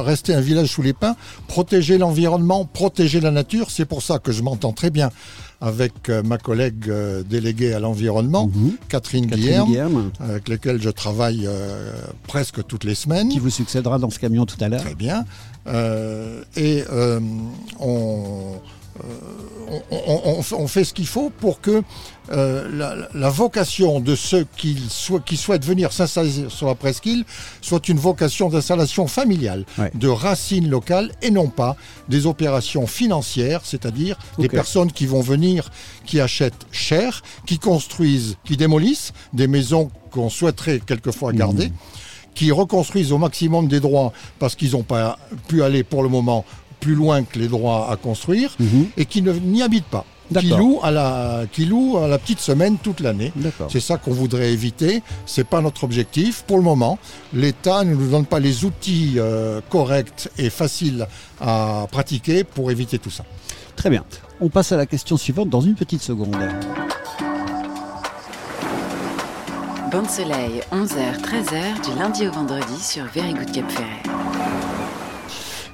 [0.04, 1.16] rester un village sous les pins,
[1.48, 3.72] protéger l'environnement, protéger la nature.
[3.72, 5.10] C'est pour ça que je m'entends très bien
[5.64, 8.74] avec euh, ma collègue euh, déléguée à l'environnement, Mhm.
[8.90, 11.94] Catherine, Catherine avec laquelle je travaille euh,
[12.28, 13.30] presque toutes les semaines.
[13.30, 14.82] qui vous succédera dans ce camion tout à l'heure.
[14.82, 15.24] Très bien.
[16.58, 16.84] Et
[17.80, 18.56] on,
[19.00, 21.82] euh, on, on- on fait- on fait ce qu'il faut pour que
[22.32, 27.26] euh, la, la vocation de ceux qui, souhaitent venir s'installer sur la presqu'île
[27.62, 29.92] soit une vocation d'installation familiale, Ouais.
[29.94, 31.76] de racines locales et non pas
[32.08, 35.70] des opérations financières, c'est-à-dire des personnes qui vont venir,
[36.06, 41.72] qui achètent cher, qui construisent, qui démolissent des maisons qu'on souhaiterait quelquefois garder
[42.36, 46.46] qui reconstruisent au maximum des droits parce qu'ils n'ont pas pu aller pour le moment
[46.80, 48.88] plus loin que les droits à construire Mhm.
[48.98, 50.04] et qui n'y habitent pas.
[50.40, 53.32] Qui louent, à la, qui louent à la petite semaine toute l'année.
[53.70, 55.02] C'est ça qu'on voudrait éviter.
[55.26, 56.98] C'est pas notre objectif pour le moment.
[57.34, 61.08] L'État ne nous donne pas les outils euh, corrects et faciles
[61.42, 63.24] à pratiquer pour éviter tout ça.
[63.76, 64.04] Très bien.
[64.42, 66.36] On passe à la question suivante dans une petite seconde.
[69.92, 74.73] Bande Soleil, 11h, 13h, du lundi au vendredi sur Very Good Cap Ferret.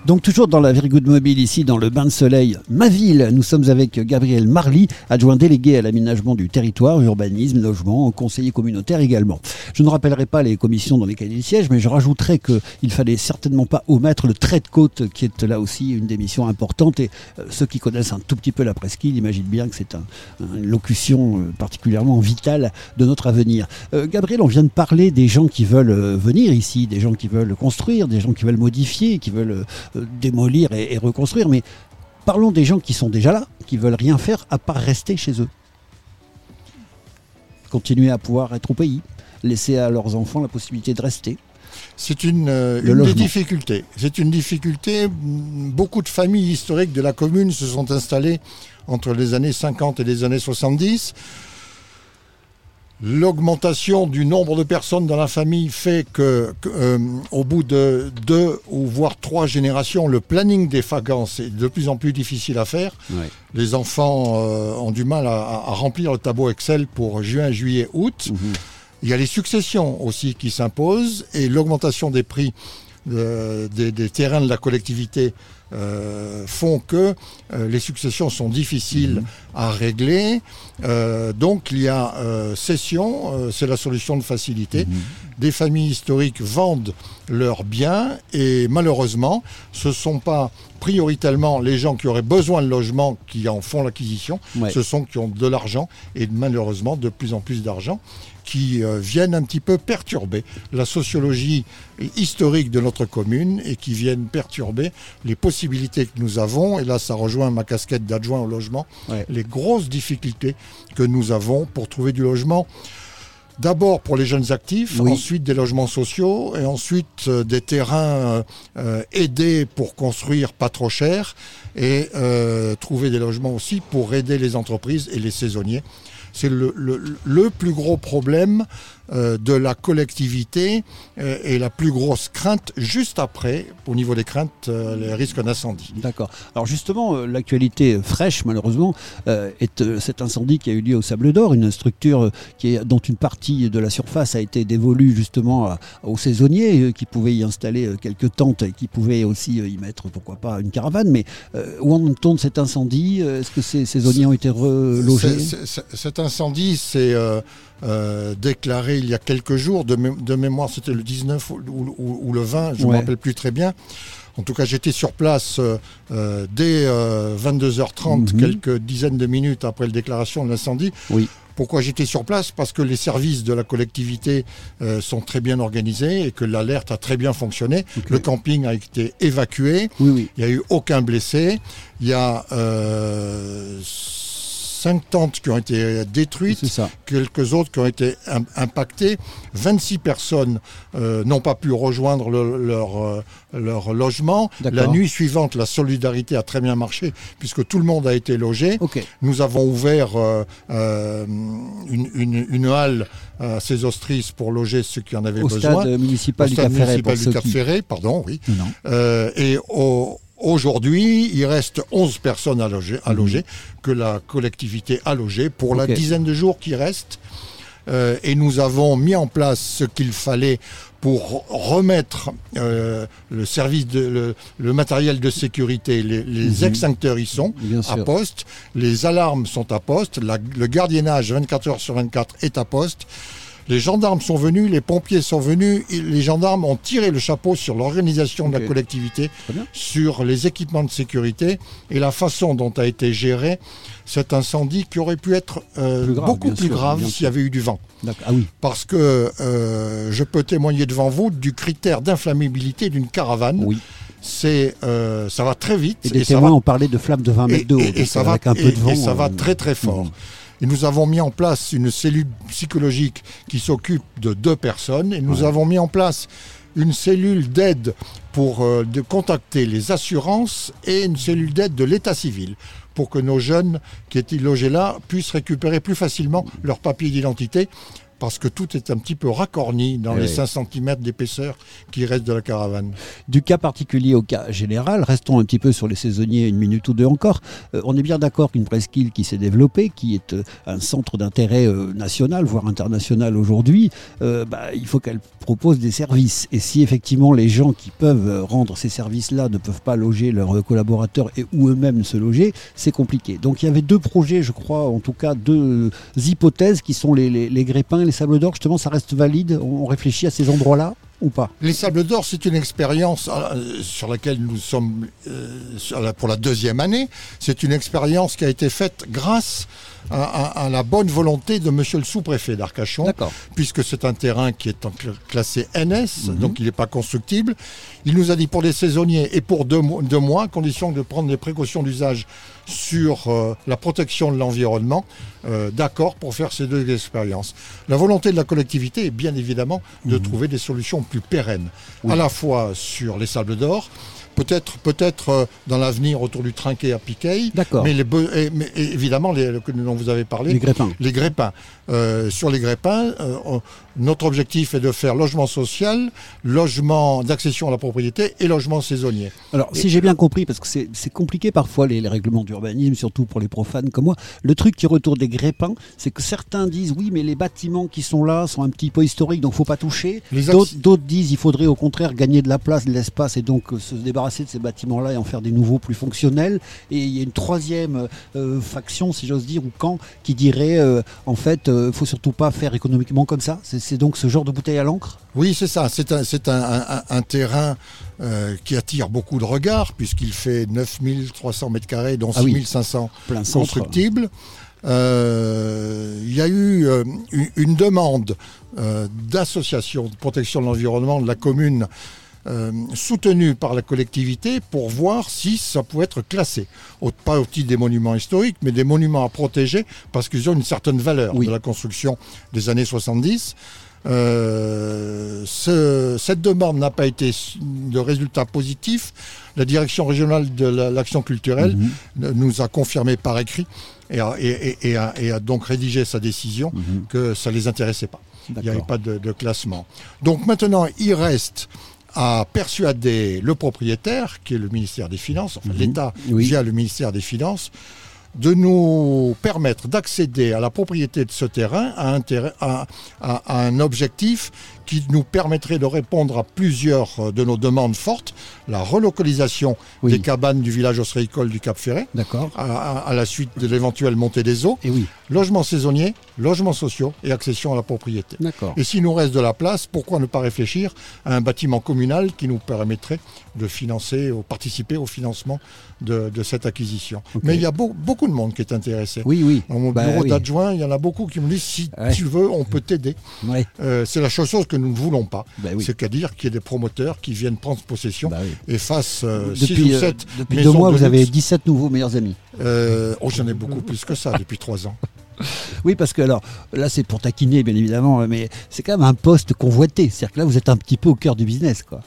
[0.08, 3.44] Donc toujours dans la Very Mobile ici dans le bain de soleil Ma Ville, nous
[3.44, 9.40] sommes avec Gabriel Marly, adjoint délégué à l'aménagement du territoire, urbanisme, logement, conseiller communautaire également.
[9.76, 13.18] Je ne rappellerai pas les commissions dans lesquelles il siège, mais je rajouterai qu'il fallait
[13.18, 17.00] certainement pas omettre le trait de côte qui est là aussi une des missions importantes
[17.02, 19.94] et euh, ceux qui connaissent un tout petit peu la presqu'île imaginent bien que c'est
[19.96, 20.04] un-
[20.56, 23.68] une locution euh, particulièrement vitale de notre avenir.
[23.94, 27.28] Euh, Gabriel, on vient de parler des gens qui veulent venir ici, des gens qui
[27.28, 31.62] veulent construire, des gens qui veulent modifier, qui veulent démolir et, et reconstruire, mais
[32.26, 35.42] parlons des gens qui sont déjà là, qui veulent rien faire à part rester chez
[35.42, 35.48] eux.
[37.70, 39.02] Continuer à pouvoir être au pays,
[39.44, 41.38] laisser à leurs enfants la possibilité de rester.
[41.96, 43.16] C'est une, euh, Le une des logement.
[43.16, 43.86] difficultés.
[43.96, 45.08] C'est une difficulté.
[45.08, 48.40] Beaucoup de familles historiques de la commune se sont installées
[48.88, 51.14] entre les années 50 et les années 70.
[53.02, 56.98] L'augmentation du nombre de personnes dans la famille fait que, que, euh,
[57.32, 61.88] au bout de deux ou voire trois générations, le planning des vacances est de plus
[61.88, 62.92] en plus difficile à faire.
[63.54, 68.32] Les enfants euh, ont du mal à, remplir le tableau Excel pour juin, juillet, août.
[69.02, 72.54] Il y a les successions aussi qui s'imposent et l'augmentation des prix
[73.10, 75.34] euh, des, des terrains de la collectivité
[75.72, 77.14] euh, font que
[77.54, 80.42] euh, les successions sont difficiles à régler.
[80.84, 82.14] Euh, donc il y a
[82.56, 84.88] cession, c'est la solution de facilité.
[85.38, 86.94] Des familles historiques vendent
[87.30, 92.68] leurs biens et malheureusement, ce ne sont pas prioritairement les gens qui auraient besoin de
[92.68, 94.72] logement qui en font l'acquisition, Ouais.
[94.72, 98.00] ce sont qui ont de l'argent et malheureusement de plus en plus d'argent
[98.50, 101.66] qui euh, viennent un petit peu perturber la sociologie
[102.18, 104.92] historique de notre commune et qui viennent perturber
[105.24, 106.80] les possibilités que nous avons.
[106.80, 109.26] Et là, ça rejoint ma casquette d'adjoint au logement, Ouais.
[109.30, 110.56] les grosses difficultés
[110.96, 112.66] que nous avons pour trouver du logement.
[113.60, 115.12] D'abord pour les jeunes actifs, Oui.
[115.12, 118.44] ensuite des logements sociaux et ensuite euh, des terrains euh,
[118.78, 121.36] euh, aidés pour construire pas trop cher
[121.76, 125.84] et euh, trouver des logements aussi pour aider les entreprises et les saisonniers.
[126.34, 128.66] C'est le, plus gros problème
[129.12, 130.84] de la collectivité
[131.18, 135.42] euh, et la plus grosse crainte juste après, au niveau des craintes, euh, les risques
[135.42, 135.94] d'incendie.
[135.98, 136.30] D'accord.
[136.54, 138.94] Alors justement, euh, l'actualité fraîche, malheureusement,
[139.28, 142.32] euh, est euh, cet incendie qui a eu lieu au Sable d'Or, une structure euh,
[142.58, 146.92] qui est, dont une partie de la surface a été dévolue justement aux saisonniers euh,
[146.92, 150.36] qui pouvaient y installer euh, quelques tentes et qui pouvaient aussi euh, y mettre, pourquoi
[150.36, 151.10] pas, une caravane.
[151.10, 153.22] Mais euh, où en tourne cet incendie?
[153.22, 155.38] Euh, Est-ce que ces saisonniers ont été relogés?
[155.94, 157.42] Cet incendie, c'est euh,
[157.84, 161.60] euh, déclaré il y a quelques jours, de, mé- de mémoire c'était le 19 ou,
[161.98, 162.94] ou- ou le 20, je ne Ouais.
[162.96, 163.74] me rappelle plus très bien.
[164.38, 165.78] En tout cas, j'étais sur place euh,
[166.12, 168.40] euh, dès euh, 22h30, Mhm.
[168.40, 170.92] quelques dizaines de minutes après la déclaration de l'incendie.
[171.10, 171.28] Oui.
[171.58, 172.52] Pourquoi j'étais sur place?
[172.52, 174.46] Parce que les services de la collectivité
[174.82, 177.86] euh, sont très bien organisés et que l'alerte a très bien fonctionné.
[178.08, 179.90] Le camping a été évacué.
[180.00, 180.30] Oui, oui.
[180.38, 181.60] Il n'y a eu aucun blessé.
[182.00, 182.46] Il y a
[184.80, 186.90] cinq tentes qui ont été détruites, ça.
[187.06, 189.18] quelques autres qui ont été im- impactées.
[189.54, 190.60] 26 personnes
[190.96, 194.50] euh, n'ont pas pu rejoindre le- leur, euh, leur logement.
[194.64, 198.38] La nuit suivante, la solidarité a très bien marché puisque tout le monde a été
[198.38, 198.80] logé.
[199.22, 203.08] Nous avons ouvert euh, une, une- une halle
[203.40, 205.82] à ces ostrices pour loger ceux qui en avaient Au besoin.
[205.82, 206.88] stade municipal Au du stade Cap Ferret.
[207.02, 208.40] municipal du Cap qui- Ferret, pardon, oui.
[208.50, 208.66] Non.
[209.36, 213.18] Et au- aujourd'hui, il reste 11 personnes à loger, à Mhm.
[213.18, 213.44] loger
[213.82, 217.20] que la collectivité a logé pour la dizaine de jours qui restent.
[217.88, 220.60] Euh, et nous avons mis en place ce qu'il fallait
[221.02, 226.04] pour remettre euh, le service de le, le matériel de sécurité.
[226.04, 226.64] Les, les Mhm.
[226.66, 228.04] extincteurs y sont Bien à sûr.
[228.04, 232.66] poste, les alarmes sont à poste, la- le gardiennage 24 heures sur 24 est à
[232.66, 233.08] poste.
[233.70, 237.56] Les gendarmes sont venus, les pompiers sont venus, et les gendarmes ont tiré le chapeau
[237.56, 239.30] sur l'organisation de la collectivité,
[239.74, 241.60] sur les équipements de sécurité
[241.92, 243.60] et la façon dont a été géré
[244.06, 247.28] cet incendie qui aurait pu être euh, Plus grave, beaucoup plus sûr, grave s'il y
[247.28, 247.80] avait eu du vent.
[248.08, 248.48] Ah oui.
[248.60, 253.62] Parce que euh, je peux témoigner devant vous du critère d'inflammabilité d'une caravane.
[253.64, 253.78] Oui.
[254.22, 256.00] C'est, euh, ça va très vite.
[256.06, 257.80] Et des témoins va ont parlé de flammes de 20 mètres de haut.
[257.80, 258.90] et, ça va, avec un peu de vent.
[258.90, 260.06] et ça va euh, très très fort.
[260.06, 260.12] mhm.
[260.62, 265.14] Et nous avons mis en place une cellule psychologique qui s'occupe de deux personnes.
[265.14, 265.48] Et nous Ouais.
[265.48, 266.28] avons mis en place
[266.76, 267.96] une cellule d'aide
[268.32, 272.56] pour euh, de contacter les assurances et une cellule d'aide de l'état civil
[272.94, 277.70] pour que nos jeunes qui étaient logés là puissent récupérer plus facilement leur papier d'identité
[278.20, 280.48] parce que tout est un petit peu racorni dans Eh les oui.
[280.48, 281.58] 5 cm d'épaisseur
[281.92, 282.92] qui restent de la caravane.
[283.28, 286.88] Du cas particulier au cas général, restons un petit peu sur les saisonniers une minute
[286.88, 287.42] ou deux encore.
[287.74, 291.18] Euh, on est bien d'accord qu'une presqu'île qui s'est développée, qui est euh, un centre
[291.18, 296.48] d'intérêt euh, national, voire international aujourd'hui, bah, il faut qu'elle propose des services.
[296.52, 300.64] Et si effectivement les gens qui peuvent rendre ces services-là ne peuvent pas loger leurs
[300.64, 303.40] collaborateurs et ou eux-mêmes se loger, c'est compliqué.
[303.42, 307.16] Donc il y avait deux projets, je crois, en tout cas deux hypothèses qui sont
[307.16, 308.54] les, les, les Grépins et les Sables d'Or.
[308.54, 310.94] Justement, ça reste valide on réfléchit à ces endroits-là?
[311.22, 316.28] Ou pas Les Sables d'Or, c'est une expérience euh, sur laquelle nous sommes euh, pour
[316.28, 317.10] la deuxième année.
[317.40, 319.68] C'est une expérience qui a été faite grâce
[320.12, 323.06] à, à- à la bonne volonté de Monsieur le sous-préfet d'Arcachon,
[323.56, 324.88] puisque c'est un terrain qui est
[325.28, 326.36] classé NS, Mhm.
[326.38, 327.54] donc il n'est pas constructible.
[328.06, 330.92] Il nous a dit pour les saisonniers et pour deux, mois- deux mois, à condition
[330.92, 332.28] de prendre des précautions d'usage
[332.70, 335.04] sur euh, la protection de l'environnement,
[335.46, 337.56] euh, d'accord pour faire ces deux expériences.
[337.88, 341.70] La volonté de la collectivité est bien évidemment de trouver des solutions plus pérennes,
[342.04, 342.14] Oui.
[342.14, 343.90] à la fois sur les sables d'or,
[344.36, 347.84] peut-être peut-être euh, dans l'avenir autour du trinquet à Piquet, D'accord.
[347.84, 348.06] mais, les
[348.76, 350.90] évidemment les, le- dont vous avez parlé, Les Grépins.
[351.00, 351.52] les grépins.
[351.90, 353.60] Euh, sur les grépins, euh,
[353.98, 356.12] notre objectif est de faire logement social,
[356.44, 359.32] logement d'accession à la propriété et logement saisonnier.
[359.54, 363.26] Alors, si j'ai bien compris, parce que c'est compliqué parfois les, les règlements d'urbanisme, surtout
[363.26, 366.94] pour les profanes comme moi, le truc qui retourne des grépins, c'est que certains disent
[366.96, 369.78] oui, mais les bâtiments qui sont là sont un petit peu historiques, donc faut pas
[369.78, 370.22] toucher.
[370.32, 373.80] D'autres disent il faudrait au contraire gagner de la place, de l'espace et donc euh,
[373.80, 376.60] se débarrasser de ces bâtiments-là et en faire des nouveaux plus fonctionnels.
[376.92, 380.80] Et il y a une troisième euh, faction, si j'ose dire, ou camp, qui dirait
[381.26, 383.60] en fait, euh, faut surtout pas faire économiquement comme ça.
[383.64, 385.20] C'est donc ce genre de bouteille à l'encre?
[385.36, 385.90] Oui, c'est ça.
[385.90, 387.78] C'est un, c'est un, un- un terrain
[388.22, 392.52] euh, qui attire beaucoup de regards, puisqu'il fait 9300 mètres carrés, dont Ah oui.
[392.54, 393.60] 6500 plein centre.
[393.66, 394.30] constructibles.
[394.86, 398.36] Euh, Il y a eu euh, une- une demande
[398.78, 401.88] euh, d'association de protection de l'environnement de la commune
[402.48, 406.68] euh, soutenue par la collectivité pour voir si ça pouvait être classé.
[407.02, 410.54] Au- pas au titre des monuments historiques, mais des monuments à protéger parce qu'ils ont
[410.54, 411.46] une certaine valeur Oui.
[411.48, 412.18] de la construction
[412.54, 413.56] des années 70.
[414.30, 419.14] Euh, ce- cette demande n'a pas été de résultat positif.
[419.58, 421.76] La direction régionale de la- l'action culturelle
[422.16, 422.32] Mhm.
[422.36, 423.68] nous a confirmé par écrit
[424.10, 424.48] et a, et-
[424.82, 427.06] et- et a- et a donc rédigé sa décision Mhm.
[427.10, 428.22] que ça ne les intéressait pas.
[428.56, 429.86] Il n'y avait pas de, de classement.
[430.24, 431.70] Donc maintenant, il reste
[432.16, 435.78] à persuader le propriétaire, qui est le ministère des Finances, enfin Mhm.
[435.80, 436.46] l'État Oui.
[436.46, 437.72] via le ministère des Finances,
[438.36, 442.86] de nous permettre d'accéder à la propriété de ce terrain à un, terrain- à-
[443.22, 444.52] à- à un objectif
[444.86, 448.36] qui nous permettrait de répondre à plusieurs euh, de nos demandes fortes.
[448.68, 450.12] La relocalisation Oui.
[450.12, 452.08] des cabanes du village ostréicole du Cap Ferret,
[452.56, 455.06] à, la suite de l'éventuelle montée des eaux, Et oui.
[455.30, 458.38] Logements saisonniers, logements sociaux et accession à la propriété.
[458.78, 460.94] Et s'il nous reste de la place, pourquoi ne pas réfléchir
[461.26, 463.20] à un bâtiment communal qui nous permettrait
[463.56, 465.60] de financer ou participer au financement
[466.02, 467.22] de, de cette acquisition?
[467.44, 469.22] Mais il y a beau- beaucoup de monde qui est intéressé.
[469.26, 469.62] Oui, oui.
[469.70, 470.30] Dans mon Bah bureau oui.
[470.30, 472.12] d'adjoint, il y en a beaucoup qui me disent si Ouais.
[472.14, 473.16] tu veux, on peut t'aider.
[473.46, 473.66] Ouais.
[473.82, 475.46] Euh, c'est la chose que nous ne voulons pas.
[475.60, 475.84] Bah oui.
[475.84, 478.54] C'est-à-dire qu'il y ait des promoteurs qui viennent prendre possession Bah oui.
[478.74, 481.32] et fassent euh, six Depuis, ou euh, sept depuis deux mois, de vous avez luxe.
[481.32, 482.36] 17 nouveaux meilleurs amis.
[482.62, 484.96] Euh, oh, j'en ai beaucoup plus que ça depuis trois ans.
[485.86, 486.42] Oui, parce que alors,
[486.74, 490.10] là, c'est pour taquiner, bien évidemment, mais c'est quand même un poste convoité.
[490.10, 492.02] C'est-à-dire que là, vous êtes un petit peu au cœur du business, quoi.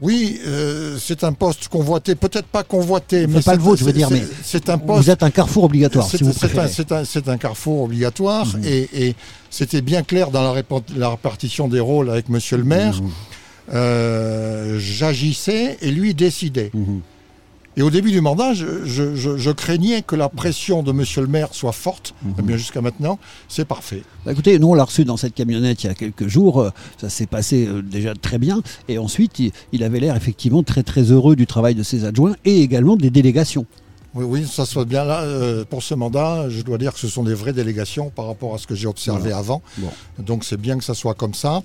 [0.00, 3.92] Oui, euh, c'est un poste convoité, peut-être pas convoité, mais pas le vôtre, je veux
[3.92, 6.48] dire, mais c'est un poste Vous êtes un carrefour obligatoire, C'est si vous c'est un,
[6.48, 6.68] préférez.
[6.72, 8.62] c'est un- c'est un carrefour obligatoire Mhm.
[8.64, 9.16] et, et
[9.50, 13.02] c'était bien clair dans la répartition des rôles avec Monsieur le maire.
[13.02, 13.10] Mhm.
[13.74, 16.70] Euh, J'agissais et lui décidait.
[16.74, 17.00] Mhm.
[17.78, 21.20] Et au début du mandat, je, je- je- je craignais que la pression de Monsieur
[21.22, 22.12] le maire soit forte.
[22.24, 22.34] Mhm.
[22.38, 24.02] Eh bien, jusqu'à maintenant, c'est parfait.
[24.26, 26.60] Bah, écoutez, nous, on l'a reçu dans cette camionnette il y a quelques jours.
[26.60, 26.70] euh,
[27.00, 28.62] Ça s'est passé euh, déjà très bien.
[28.88, 32.34] Et ensuite, il, il avait l'air effectivement très, très heureux du travail de ses adjoints
[32.44, 33.64] et également des délégations.
[34.14, 35.20] Oui, oui, ça soit bien là.
[35.22, 38.54] euh, pour ce mandat, je dois dire que ce sont des vraies délégations par rapport
[38.56, 39.62] à ce que j'ai observé avant.
[39.76, 39.90] Bon.
[40.18, 41.62] Donc c'est bien que ça soit comme ça.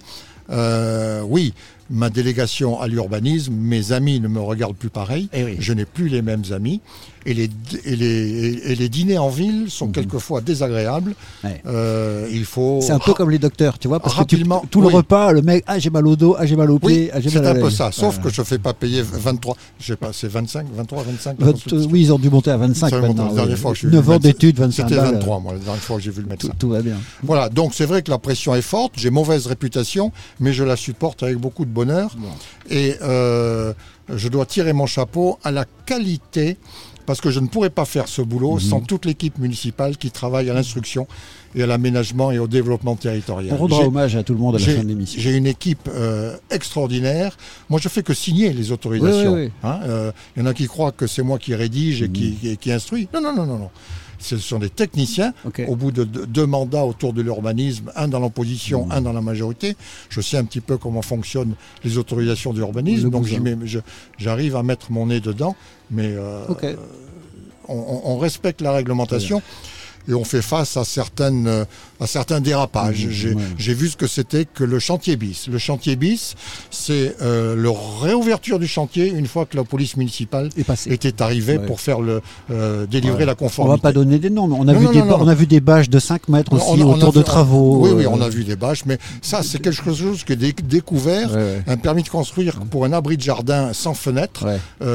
[0.51, 1.53] Euh, oui,
[1.89, 5.29] ma délégation à l'urbanisme, mes amis ne me regardent plus pareil.
[5.33, 5.55] Eh oui.
[5.59, 6.81] Je n'ai plus les mêmes amis.
[7.25, 7.49] Et les,
[7.85, 11.11] et les, et les dîners en ville sont quelquefois désagréables.
[11.43, 11.49] Mhm.
[11.49, 11.61] Ouais.
[11.67, 12.79] Euh, il faut.
[12.81, 14.93] C'est un peu comme les docteurs, tu vois, parce que tu- tout le oui.
[14.93, 17.21] repas, le mec, ah j'ai mal au dos, ah j'ai mal au Oui, pied, ah
[17.21, 17.93] j'ai c'est mal à un la peu ça.
[17.93, 18.23] Sauf Voilà.
[18.23, 19.55] que je ne fais pas payer 23.
[19.79, 21.39] Je sais pas, c'est 25, 23, 25.
[21.39, 23.27] Votre- oui, ils ont dû monter à 25 Ça remonte maintenant.
[23.29, 23.61] la dernière oui.
[23.61, 25.13] fois que j'ai vu 9 le ans d'études, 25 C'était balles.
[25.13, 26.49] 23, moi, la dernière fois que j'ai vu le médecin.
[26.49, 26.97] Tout, tout va bien.
[27.23, 30.11] Voilà, donc c'est vrai que la pression est forte, j'ai mauvaise réputation,
[30.41, 32.15] mais je la supporte avec beaucoup de bonheur.
[32.69, 33.73] Et euh,
[34.13, 36.57] je dois tirer mon chapeau à la qualité,
[37.05, 40.49] parce que je ne pourrais pas faire ce boulot sans toute l'équipe municipale qui travaille
[40.49, 41.05] à l'instruction
[41.55, 43.53] et à l'aménagement et au développement territorial.
[43.53, 45.21] On rendra J'ai- hommage à tout le monde à la fin de l'émission.
[45.21, 47.37] J'ai une équipe euh, extraordinaire.
[47.69, 49.33] Moi, je fais que signer les autorisations.
[49.33, 49.51] Oui, oui, oui.
[49.69, 52.33] Hein, euh, Il y en a qui croient que c'est moi qui rédige et qui,
[52.35, 53.07] qui, qui instruit.
[53.13, 53.69] Non, non, non, non, non.
[54.23, 55.33] Ce sont des techniciens.
[55.67, 59.75] Au bout de deux, mandats autour de l'urbanisme, un dans l'opposition, un dans la majorité,
[60.09, 63.09] je sais un petit peu comment fonctionnent les autorisations d'urbanisme.
[63.11, 63.25] Donc
[64.17, 65.55] j'arrive à mettre mon nez dedans.
[65.91, 66.45] Mais euh,
[67.67, 69.41] on, on- on respecte la réglementation.
[70.09, 71.65] Et on fait face à, certaines,
[71.99, 73.05] à certains dérapages.
[73.05, 73.41] Mmh, J'ai ouais.
[73.57, 75.47] j'ai vu ce que c'était que le chantier bis.
[75.47, 76.35] Le chantier bis,
[76.71, 80.49] c'est euh, le réouverture du chantier une fois que la police municipale
[80.87, 81.65] était arrivée Ouais.
[81.65, 83.25] pour faire le, euh, délivrer Ouais.
[83.25, 83.77] la On conformité.
[83.77, 85.23] va pas donner des noms, mais on a, Non, vu, non, des, non, ba- non.
[85.23, 87.79] on a vu des bâches de 5 mètres On- aussi on on autour de travaux.
[87.83, 90.35] Oui, oui, euh, on a vu des bâches, mais ça, c'est quelque chose qui est
[90.35, 91.29] dé- découvert.
[91.67, 94.45] Un permis de construire pour un abri de jardin sans fenêtre.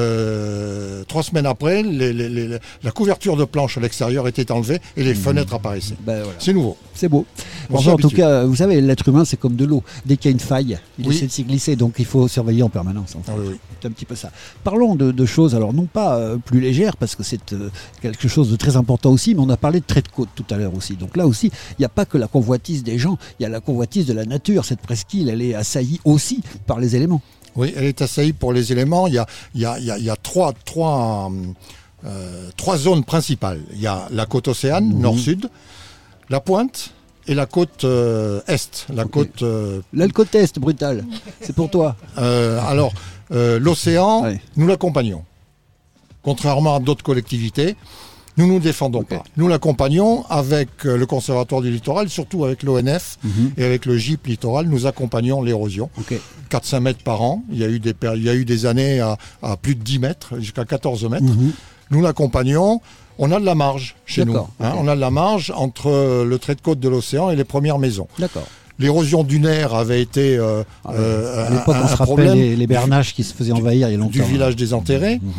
[0.09, 4.81] Euh, trois semaines après, les- les- les- la couverture de planche à l'extérieur était enlevée
[4.99, 5.97] et les fenêtres apparaissaient.
[6.05, 6.39] Ben, voilà.
[6.39, 6.77] C'est nouveau.
[6.95, 7.25] C'est beau.
[7.71, 9.83] On Enfin, en tout cas, vous savez, l'être humain, c'est comme de l'eau.
[10.05, 11.15] Dès qu'il y a une faille, il Oui.
[11.15, 13.15] essaie de s'y glisser, donc il faut surveiller en permanence.
[13.17, 13.31] en fait.
[13.33, 13.57] Ah oui, oui.
[13.81, 14.31] C'est un petit peu ça.
[14.65, 17.71] Parlons de, de choses, alors non pas euh, plus légères, parce que c'est euh,
[18.03, 20.45] quelque chose de très important aussi, mais on a parlé de trait de côte tout
[20.51, 20.95] à l'heure aussi.
[20.97, 23.49] Donc là aussi, il n'y a pas que la convoitise des gens, il y a
[23.49, 24.65] la convoitise de la nature.
[24.65, 27.23] Cette presqu'île, elle est assaillie aussi par les éléments.
[27.55, 29.07] Oui, elle est assaillie pour les éléments.
[29.07, 31.31] Il y a, il y a- il y a- il y a trois, trois,
[32.05, 33.61] euh, trois zones principales.
[33.73, 35.01] Il y a la côte océane, Mhm.
[35.01, 35.51] nord-sud,
[36.31, 36.91] la pointe
[37.27, 38.87] et la côte euh, est.
[38.95, 39.43] La côte.
[39.43, 41.05] euh, Là, le côte est, brutal.
[41.41, 41.97] C'est pour toi.
[42.19, 42.93] euh, alors,
[43.31, 44.41] l'océan, Ouais.
[44.57, 45.25] nous l'accompagnons.
[46.23, 47.77] Contrairement à d'autres collectivités,
[48.37, 49.25] nous ne nous défendons pas.
[49.37, 53.53] Nous l'accompagnons avec le Conservatoire du littoral, surtout avec l'ONF Mhm.
[53.57, 54.67] et avec le GIP littoral.
[54.69, 55.91] Nous accompagnons l'érosion.
[55.99, 56.15] Ok.
[56.49, 57.43] 4-5 mètres par an.
[57.51, 59.83] Il y a eu des, il y a eu des années à, à plus de
[59.83, 61.25] 10 mètres, jusqu'à 14 mètres.
[61.25, 61.53] Mhm.
[61.91, 62.81] Nous l'accompagnons.
[63.19, 64.37] On a de la marge chez nous.
[64.37, 64.75] Hein.
[64.77, 67.45] On a de la marge entre euh, le trait de côte de l'océan et les
[67.45, 68.07] premières maisons.
[68.19, 68.47] D'accord.
[68.79, 72.67] L'érosion dunaire avait été euh, Ah euh, à l'époque, un- on se rappelle les, les
[72.69, 74.11] bernaches qui se faisaient envahir il y a longtemps.
[74.13, 75.19] du village des enterrés.
[75.21, 75.33] Mhm.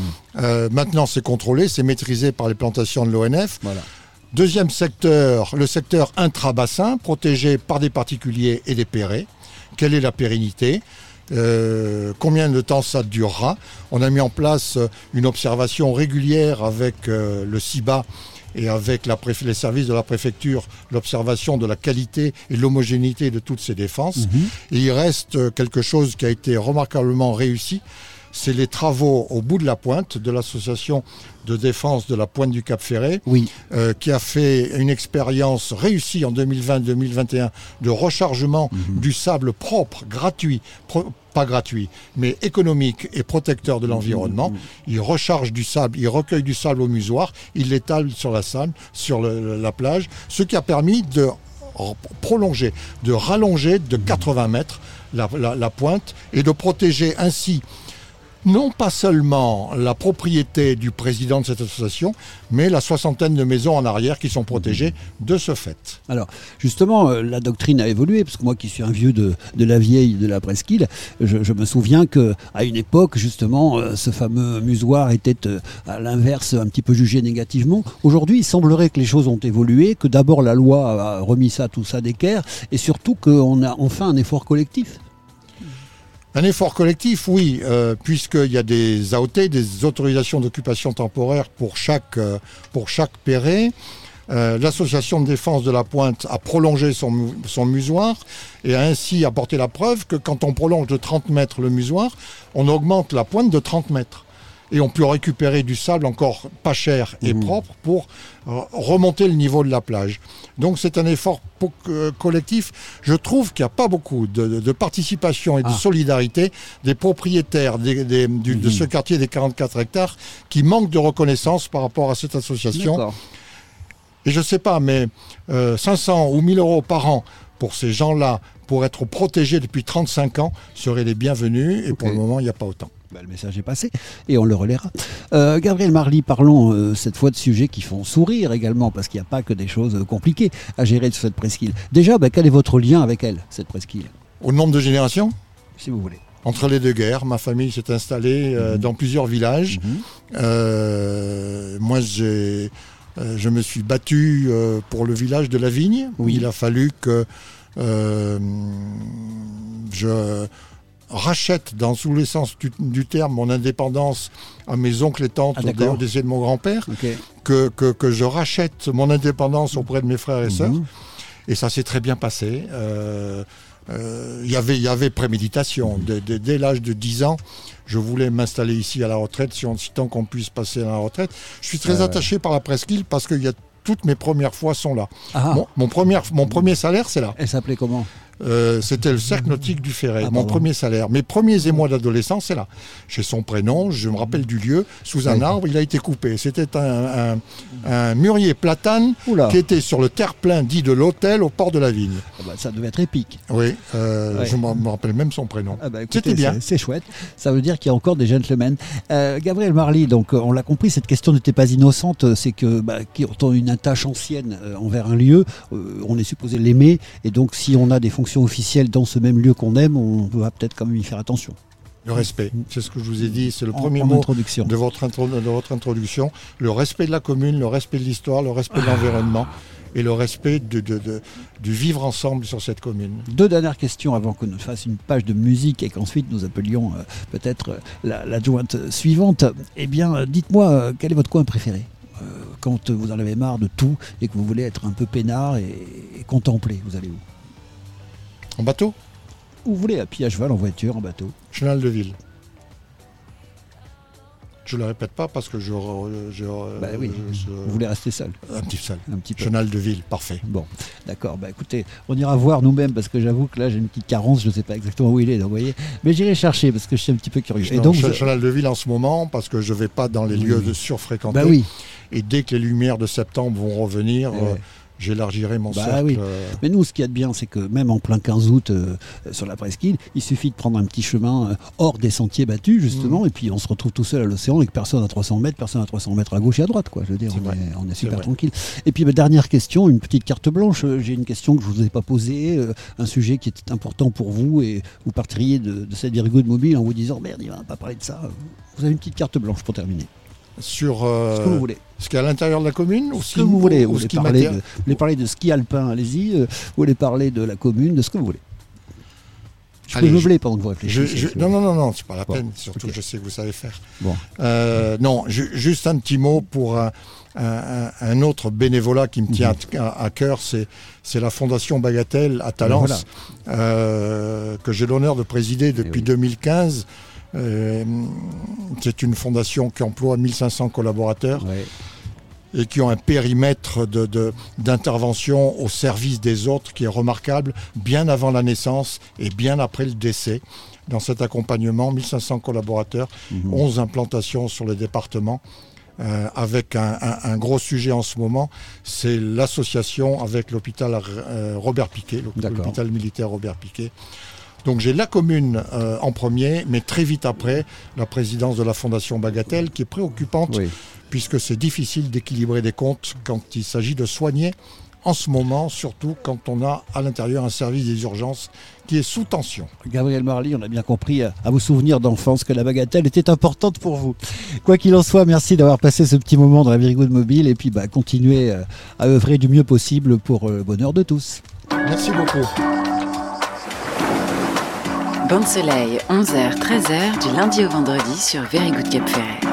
[0.43, 3.59] Euh, maintenant, c'est contrôlé, c'est maîtrisé par les plantations de l'ONF.
[3.63, 3.79] Voilà.
[4.33, 9.25] Deuxième secteur, le secteur intrabassin, protégé par des particuliers et des pérés.
[9.77, 10.81] Quelle est la pérennité?
[11.31, 13.57] Euh, Combien de temps ça durera
[13.91, 18.03] On a mis en place euh, une observation régulière avec euh, le CIBA
[18.55, 23.39] et avec la les services de la préfecture, l'observation de la qualité et l'homogénéité de
[23.39, 24.27] toutes ces défenses.
[24.31, 24.49] Mhm.
[24.71, 27.81] Et il reste quelque chose qui a été remarquablement réussi,
[28.31, 31.03] c'est les travaux au bout de la pointe de l'association
[31.45, 33.49] de défense de la pointe du Cap Ferré, Oui.
[33.73, 37.49] euh, qui a fait une expérience réussie en 2020-2021
[37.81, 44.51] de rechargement du sable propre, gratuit, pro- pas gratuit, mais économique et protecteur de l'environnement.
[44.87, 48.73] Il recharge du sable, il recueille du sable au musoir, il l'étale sur la sable,
[48.93, 51.27] sur le- la plage, ce qui a permis de
[52.21, 52.73] prolonger,
[53.03, 54.81] de rallonger de 80 mètres
[55.13, 57.61] la, la- la pointe et de protéger ainsi
[58.45, 62.13] non pas seulement la propriété du président de cette association,
[62.51, 66.01] mais la soixantaine de maisons en arrière qui sont protégées de ce fait.
[66.07, 66.27] Alors,
[66.57, 69.79] justement, euh, la doctrine a évolué, parce que moi qui suis un vieux de, la
[69.79, 70.87] vieille de la presqu'île,
[71.19, 75.99] je, me souviens que à une époque, justement, euh, ce fameux musoir était euh, à
[75.99, 77.83] l'inverse un petit peu jugé négativement.
[78.03, 81.67] Aujourd'hui, il semblerait que les choses ont évolué, que d'abord la loi a remis ça,
[81.67, 84.99] tout ça d'équerre, et surtout qu'on a enfin un effort collectif.
[86.35, 91.75] Un effort collectif, oui, euh, puisqu'il y a des AOT, des autorisations d'occupation temporaire pour
[91.75, 92.37] chaque, euh,
[92.71, 93.11] pour chaque.
[93.27, 98.15] Euh, L'association de défense de la pointe a prolongé son, son musoir
[98.63, 102.11] et a ainsi apporté la preuve que quand on prolonge de 30 mètres le musoir,
[102.53, 104.25] on augmente la pointe de 30 mètres.
[104.71, 108.07] Et on peut récupérer du sable encore pas cher et propre pour
[108.47, 110.19] euh, remonter le niveau de la plage.
[110.59, 111.41] Donc c'est un effort
[111.87, 112.71] euh, collectif.
[113.01, 115.73] Je trouve qu'il n'y a pas beaucoup de, de- de participation et de Ah.
[115.73, 116.51] solidarité
[116.83, 120.15] des propriétaires des- des- du- de ce quartier des 44 hectares
[120.49, 122.95] qui manquent de reconnaissance par rapport à cette association.
[124.25, 125.07] Et je ne sais pas, mais
[125.49, 127.23] euh, 500 ou 1000 euros par an
[127.57, 131.87] pour ces gens-là, pour être protégés depuis 35 ans, seraient les bienvenus.
[131.87, 132.89] Et pour le moment, il n'y a pas autant.
[133.11, 133.89] Bah, le message est passé
[134.27, 134.91] et on le relaiera.
[135.33, 139.19] Euh, Gabriel Marly, parlons euh, cette fois de sujets qui font sourire également, parce qu'il
[139.19, 141.71] n'y a pas que des choses euh, compliquées à gérer de cette presqu'île.
[141.91, 144.05] Déjà, bah, quel est votre lien avec elle, cette presqu'île,
[144.43, 145.31] Au nombre de générations?
[145.75, 149.79] Si vous voulez Entre les deux guerres, ma famille s'est installée euh, dans plusieurs villages.
[149.83, 151.79] Mhm.
[151.79, 152.69] Moi, j'ai,
[153.17, 154.51] je me suis battu
[154.91, 156.11] pour le village de la Vigne.
[156.19, 156.35] Oui.
[156.35, 157.25] Il a fallu que
[159.91, 160.45] je
[161.09, 164.31] rachète, dans tous les sens du, du terme, mon indépendance
[164.67, 166.85] à mes oncles et tantes Ah, au décès de mon grand-père,
[167.43, 170.69] que, que, que je rachète mon indépendance auprès de mes frères et sœurs.
[170.71, 170.85] Mhm.
[171.47, 172.65] Et ça s'est très bien passé.
[172.71, 173.43] Euh,
[173.89, 175.99] euh, il y avait- Il y avait préméditation.
[175.99, 177.37] Dès, l'âge de 10 ans,
[177.87, 180.85] je voulais m'installer ici à la retraite, si, on, si tant qu'on puisse passer à
[180.85, 181.31] la retraite.
[181.61, 183.53] Je suis très attaché par la presqu'île parce que y a,
[183.83, 185.07] toutes mes premières fois sont là.
[185.33, 187.33] Ah, Mon, mon premier, mon premier salaire, c'est là.
[187.37, 188.05] elle s'appelait comment?
[188.41, 191.09] Euh, C'était le cercle nautique du Ferret, Ah, mon premier salaire.
[191.09, 192.67] Mes premiers émois d'adolescence, c'est là.
[193.07, 194.85] J'ai son prénom, je me rappelle du lieu.
[195.03, 196.37] Sous un arbre, il a été coupé.
[196.37, 197.39] C'était un, un-
[197.85, 201.79] un mûrier platane Oula, qui était sur le terre-plein dit de l'hôtel au port de
[201.79, 202.15] la Vigne.
[202.39, 203.39] Ah bah, ça devait être épique.
[203.49, 204.45] Oui, euh, Ouais.
[204.45, 205.77] je me rappelle même son prénom.
[205.81, 206.55] Ah bah, C'était bien.
[206.61, 207.03] c'est- chouette.
[207.35, 208.77] Ça veut dire qu'il y a encore des gentlemen.
[209.11, 212.35] Euh, Gabriel Marly, donc on l'a compris, cette question n'était pas innocente.
[212.35, 216.57] C'est que bah, quand on a une attache ancienne envers un lieu, on est supposé
[216.57, 216.99] l'aimer.
[217.25, 220.23] Et donc, si on a des fonctions officielles dans ce même lieu qu'on aime, on
[220.33, 221.53] va peut-être quand même y faire attention.
[222.05, 224.15] Le respect, c'est ce que je vous ai dit, c'est le En- premier en mot
[224.15, 226.31] de votre, intro- de votre introduction.
[226.57, 229.45] Le respect de la commune, le respect de l'histoire, le respect de l'environnement
[229.95, 231.21] et le respect de, de- de-
[231.61, 233.11] du vivre ensemble sur cette commune.
[233.31, 236.93] Deux dernières questions avant qu'on ne fasse une page de musique et qu'ensuite nous appelions
[236.95, 239.43] euh, peut-être euh, la- l'adjointe suivante.
[239.77, 241.85] Eh bien, euh, dites-moi, euh, quel est votre coin préféré
[242.61, 245.57] Quand vous en avez marre de tout et que vous voulez être un peu peinard
[245.57, 245.63] et,
[246.19, 247.15] et contempler, vous allez où?
[248.59, 248.93] En bateau,
[249.65, 252.13] Où vous voulez, à pied, à cheval, en voiture, en bateau Chenal de Ville.
[254.65, 255.73] Je ne le répète pas parce que je.
[256.31, 256.45] je-
[256.79, 258.99] Bah oui, je- Vous voulez rester seul, un petit seul.
[259.11, 260.39] un petit peu Chenal de Ville, parfait.
[260.43, 260.65] Bon,
[261.07, 261.37] d'accord.
[261.39, 264.41] Bah écoutez, on ira voir nous-mêmes parce que j'avoue que là j'ai une petite carence,
[264.43, 265.73] je ne sais pas exactement où il est, donc, vous voyez.
[266.03, 267.65] Mais j'irai chercher parce que je suis un petit peu curieux.
[267.73, 269.87] Et Non, donc, je- Chenal de Ville en ce moment parce que je ne vais
[269.87, 270.43] pas dans les Oui.
[270.43, 271.39] lieux de surfréquentés.
[271.39, 271.63] bah oui.
[272.11, 274.55] Et dès que les lumières de septembre vont revenir, euh.
[274.99, 276.05] J'élargirai mon Bah cercle.
[276.05, 276.17] oui.
[276.19, 278.49] euh, Mais nous, ce qu'il y a de bien, c'est que même en plein 15
[278.51, 278.95] août euh,
[279.31, 282.77] sur la presqu'île, il suffit de prendre un petit chemin euh, hors des sentiers battus,
[282.77, 282.81] Mm.
[282.81, 285.57] justement, et puis on se retrouve tout seul à l'océan que personne à 300 mètres,
[285.57, 287.03] personne à 300 mètres à gauche et à droite, quoi.
[287.05, 287.55] Je veux dire, on est,
[287.87, 288.51] on est super tranquille.
[288.85, 290.83] Et puis, ma dernière question, une petite carte blanche.
[290.83, 293.71] Euh, J'ai une question que je vous ai pas posée, euh, un sujet qui était
[293.71, 297.41] important pour vous, et vous partiriez de, de cette virgule mobile en vous disant merde,
[297.41, 298.21] il va pas parler de ça.
[298.77, 300.05] Vous avez une petite carte blanche pour terminer.
[300.59, 301.77] Sur euh, Ce que vous voulez.
[301.99, 303.85] ce qu'il y a à l'intérieur de la commune ou Ce que vous voulez.
[303.85, 306.33] Vous voulez, ce qui parler de, vous voulez parler de ski alpin, allez-y.
[306.35, 308.39] euh, vous voulez parler de la commune, de ce que vous voulez.
[309.87, 311.17] Je peux Allez, meubler je- pendant que vous réfléchissez.
[311.17, 312.51] je- non, non, non, non, c'est pas la Bon, peine.
[312.53, 313.73] Surtout, je sais que vous savez faire.
[314.01, 314.15] Bon.
[314.39, 316.91] Euh, non, ju- juste un petit mot pour un,
[317.35, 320.67] un- un- un autre bénévolat qui me tient à, à cœur, c'est
[321.01, 323.03] c'est la Fondation Bagatelle à Talence,
[323.47, 323.59] voilà.
[323.59, 326.03] euh, que j'ai l'honneur de présider depuis oui.
[326.03, 326.85] 2015.
[327.35, 327.83] Euh,
[328.81, 331.65] c'est une fondation qui emploie 1500 collaborateurs Ouais.
[332.59, 337.53] et qui ont un périmètre de- de- d'intervention au service des autres qui est remarquable,
[337.75, 340.41] bien avant la naissance et bien après le décès.
[340.87, 343.07] Dans cet accompagnement, 1500 collaborateurs,
[343.51, 345.39] 11 implantations sur le département.
[346.01, 348.49] euh, avec un, un- un gros sujet en ce moment,
[348.85, 352.21] c'est l'association avec l'hôpital euh, Robert Piquet,
[352.55, 353.91] l'hôpital militaire Robert Piquet.
[354.65, 357.65] Donc j'ai la commune euh, en premier, mais très vite après,
[357.97, 360.69] la présidence de la Fondation Bagatelle, qui est préoccupante Oui.
[361.09, 364.53] puisque c'est difficile d'équilibrer des comptes quand il s'agit de soigner.
[365.05, 368.51] En ce moment, surtout quand on a à l'intérieur un service des urgences
[368.85, 369.65] qui est sous tension.
[369.87, 373.29] Gabriel Marly, on a bien compris à, à vos souvenirs d'enfance que la bagatelle était
[373.29, 374.13] importante pour vous.
[374.65, 377.47] Quoi qu'il en soit, merci d'avoir passé ce petit moment dans la Very Good Mobile
[377.47, 378.61] et puis bah, continuez euh,
[378.99, 381.43] à œuvrer du mieux possible pour euh, le bonheur de tous.
[381.71, 382.45] Merci beaucoup.
[385.29, 389.48] Bande Soleil, 11h, 13h, du lundi au vendredi sur Very Good Cap Ferret.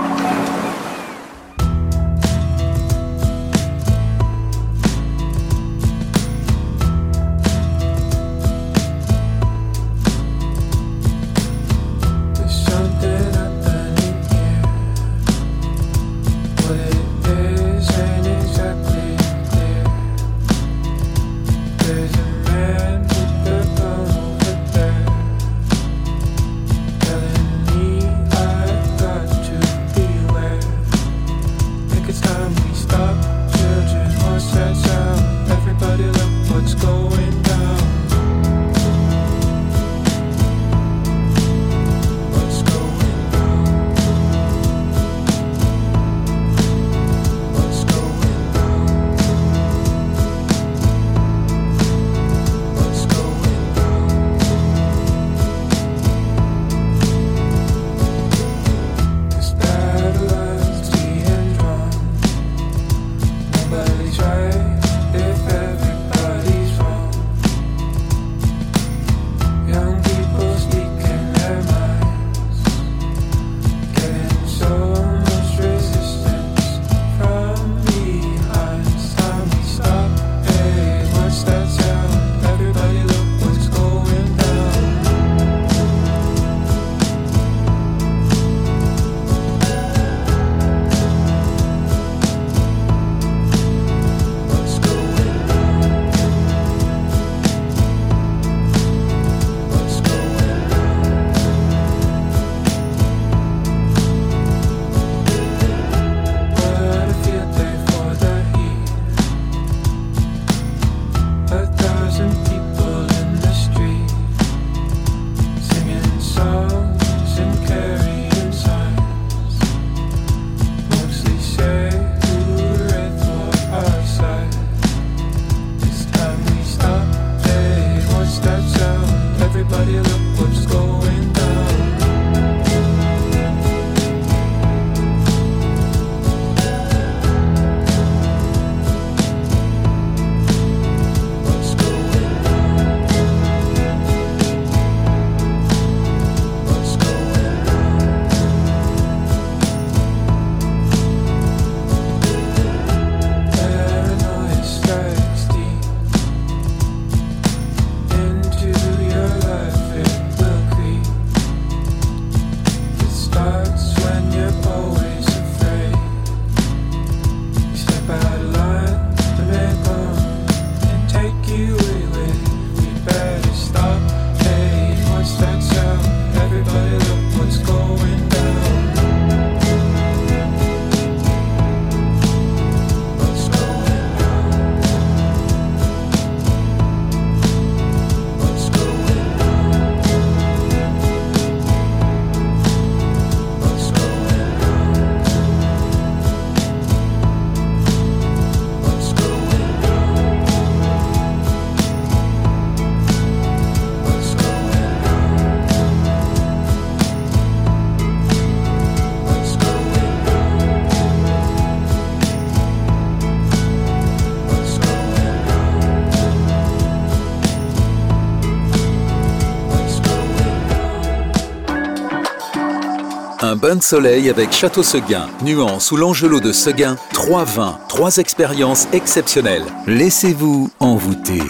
[223.66, 229.64] Bain soleil avec Château Seguin, Nuance ou l'Angelot de Seguin, trois vins, trois expériences exceptionnelles.
[229.88, 231.42] Laissez-vous envoûter.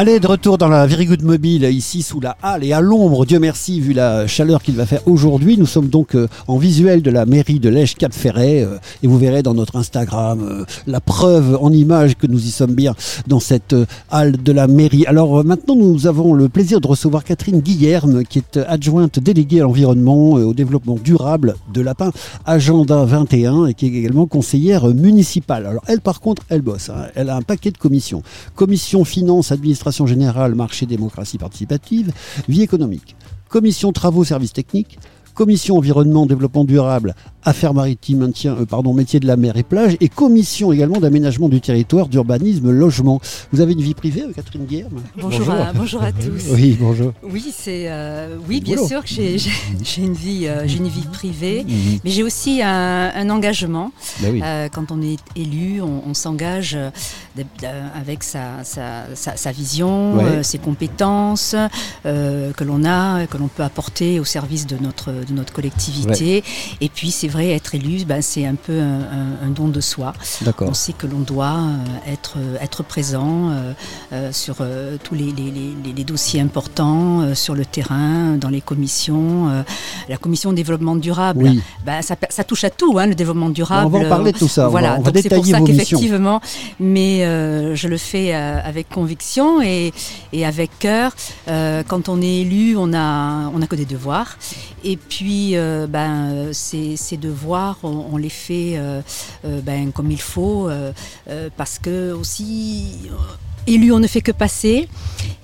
[0.00, 3.38] Allez, de retour dans la Very Mobile, ici sous la halle et à l'ombre, Dieu
[3.38, 5.58] merci, vu la chaleur qu'il va faire aujourd'hui.
[5.58, 9.06] Nous sommes donc euh, en visuel de la mairie de Lèche Cap Ferret euh, et
[9.06, 12.94] vous verrez dans notre Instagram euh, la preuve en image que nous y sommes bien
[13.26, 13.76] dans cette
[14.10, 15.04] halle de la mairie.
[15.04, 19.64] Alors maintenant, nous avons le plaisir de recevoir Catherine Guillerme, qui est adjointe déléguée à
[19.64, 22.10] l'environnement et au développement durable de Lapin
[22.46, 25.66] Agenda 21 et qui est également conseillère municipale.
[25.66, 26.88] Alors elle, par contre, elle bosse.
[26.88, 27.08] hein.
[27.14, 28.22] Elle a un paquet de commissions.
[28.54, 32.12] Commission finance, administration générale, marché, démocratie participative,
[32.48, 33.16] vie économique.
[33.48, 34.98] Commission travaux, services techniques.
[35.40, 37.14] Commission environnement, développement durable,
[37.44, 41.48] affaires maritimes, maintien, euh, pardon, métier de la mer et plage, et commission également d'aménagement
[41.48, 43.22] du territoire, d'urbanisme, logement.
[43.50, 46.44] Vous avez une vie privée, euh, Catherine Guillerme Bonjour, À, bonjour à tous.
[46.52, 47.14] Oui, bonjour.
[47.22, 51.64] Oui, c'est euh, oui, bien sûr que j'ai une vie, euh, j'ai une vie privée,
[51.66, 52.00] Mhm.
[52.04, 53.92] mais j'ai aussi un, un engagement.
[54.20, 54.42] Ben oui.
[54.44, 56.76] Euh, quand on est élu, on, on s'engage
[57.98, 60.24] avec sa, sa, sa- sa vision, Ouais.
[60.24, 61.54] euh, ses compétences
[62.04, 66.42] euh, que l'on a, que l'on peut apporter au service de notre, de notre collectivité.
[66.80, 69.80] Et puis, c'est vrai, être élu, ben, c'est un peu un, un- un don de
[69.80, 70.12] soi.
[70.60, 73.72] On sait que l'on doit euh, être, être présent euh,
[74.12, 78.36] euh, sur euh, tous les, les- les- les- les dossiers importants, euh, sur le terrain,
[78.36, 79.48] dans les commissions.
[79.48, 79.62] euh,
[80.08, 81.60] la commission développement durable, Oui.
[81.86, 83.86] ben, ça, ça touche à tout, hein, le développement durable.
[83.86, 84.66] on va en parler de tout ça.
[84.66, 86.40] On Voilà, va, on va donc c'est pour ça qu'effectivement,
[86.80, 89.92] mais euh, je le fais euh, avec conviction et,
[90.32, 91.12] et avec cœur.
[91.48, 94.36] Euh, quand on est élu, on a, on a que des devoirs.
[94.84, 99.02] Et puis, euh, ben, ces, ces devoirs, on, on les fait euh,
[99.44, 100.68] euh, ben, comme il faut,
[101.56, 103.10] parce que aussi.
[103.66, 104.88] Élu, on ne fait que passer,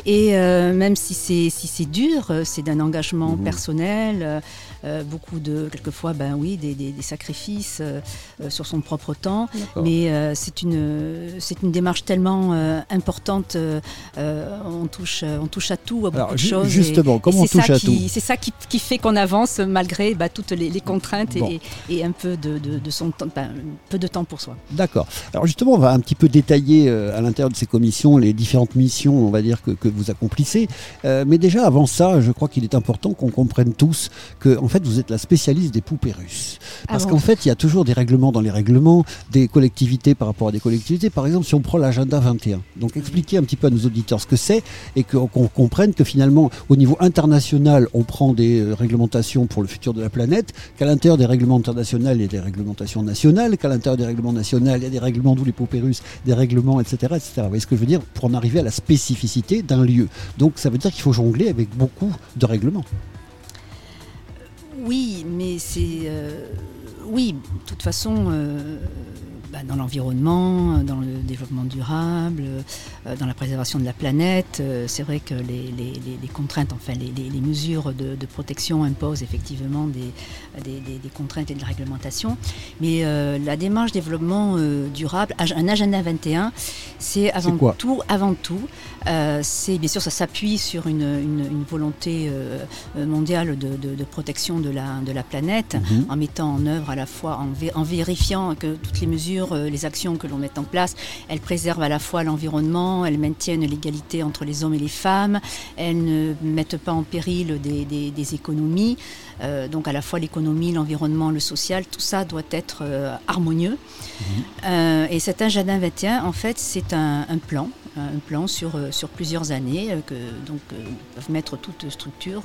[0.07, 3.45] et même si c'est si c'est dur, c'est d'un engagement Mhm.
[3.45, 4.43] personnel,
[4.85, 8.01] euh, beaucoup de quelquefois, ben oui, des, des- des sacrifices euh,
[8.43, 9.49] euh, sur son propre temps,
[9.83, 12.53] mais c'est une c'est une démarche tellement
[12.91, 13.57] importante.
[14.17, 16.69] on touche on touche à tout, à beaucoup Alors, de choses.
[16.69, 18.09] justement, et comment on touche à qui- tout?
[18.09, 21.51] C'est ça qui, qui fait qu'on avance malgré bah, toutes les, les contraintes Bon.
[21.51, 23.51] et, et un peu de, de- de son temps, ben,
[23.89, 24.57] peu de temps pour soi.
[24.71, 25.07] D'accord.
[25.33, 28.75] Alors justement, on va un petit peu détailler à l'intérieur de ces commissions les différentes
[28.75, 30.69] missions, on va dire, que, que vous accomplissez.
[31.05, 34.11] Mais déjà, avant ça, je crois qu'il est important qu'on comprenne tous
[34.41, 36.59] que, en fait, vous êtes la spécialiste des poupées russes.
[36.89, 40.17] Parce Avant qu'en fait, il y a toujours des règlements dans les règlements, des collectivités
[40.17, 41.09] par rapport à des collectivités.
[41.09, 44.21] Par exemple, si on prend l'agenda 21, donc expliquez un petit peu à nos auditeurs
[44.21, 44.65] ce que c'est
[44.97, 49.69] et qu'on comprenne que finalement, au niveau international, on prend des euh, réglementations pour le
[49.69, 53.57] futur de la planète, qu'à l'intérieur des règlements internationaux, il y a des réglementations nationales,
[53.59, 56.35] qu'à l'intérieur des règlements nationaux, il y a des règlements d'où les poupées russes, des
[56.35, 57.33] règlements, etc., etc.
[57.37, 58.01] Vous voyez ce que je veux dire?
[58.01, 60.09] Pour en arriver à la spécificité d'un lieu.
[60.39, 62.85] Donc ça veut dire qu'il faut jongler avec beaucoup de règlements.
[64.87, 66.03] Oui, mais c'est.
[66.05, 66.47] euh,
[67.07, 68.79] oui, de toute façon, euh,
[69.53, 72.43] bah, dans l'environnement, dans le développement durable,
[73.07, 76.73] euh, dans la préservation de la planète, c'est vrai que les, les- les- les contraintes,
[76.73, 77.11] enfin les,
[77.41, 80.11] mesures de, de protection imposent effectivement des,
[80.65, 82.37] des- des- des contraintes et de la réglementation.
[82.81, 83.03] Mais
[83.39, 84.57] la démarche développement
[84.95, 86.53] durable, un agenda 21,
[86.99, 88.61] c'est avant tout, avant tout,
[89.09, 92.59] euh, c'est bien sûr ça s'appuie sur une, une- une volonté euh,
[92.97, 96.07] euh, mondiale de, de- de protection de la, de la planète, Mhm.
[96.09, 99.55] en mettant en œuvre à la fois, en, vé- en vérifiant que toutes les mesures,
[99.55, 100.95] les actions que l'on met en place,
[101.29, 105.41] elles préservent à la fois l'environnement, elles maintiennent l'égalité entre les hommes et les femmes,
[105.77, 108.97] elles ne mettent pas en péril des, des- des économies.
[109.43, 113.77] Euh, donc à la fois l'économie, l'environnement, le social, tout ça doit être euh, harmonieux.
[114.65, 118.91] Euh, et cet agenda 21, en fait, c'est un, un plan, un plan sur, euh,
[118.91, 120.15] sur plusieurs années euh, que
[120.47, 120.77] donc euh,
[121.15, 122.43] peuvent mettre toute structure.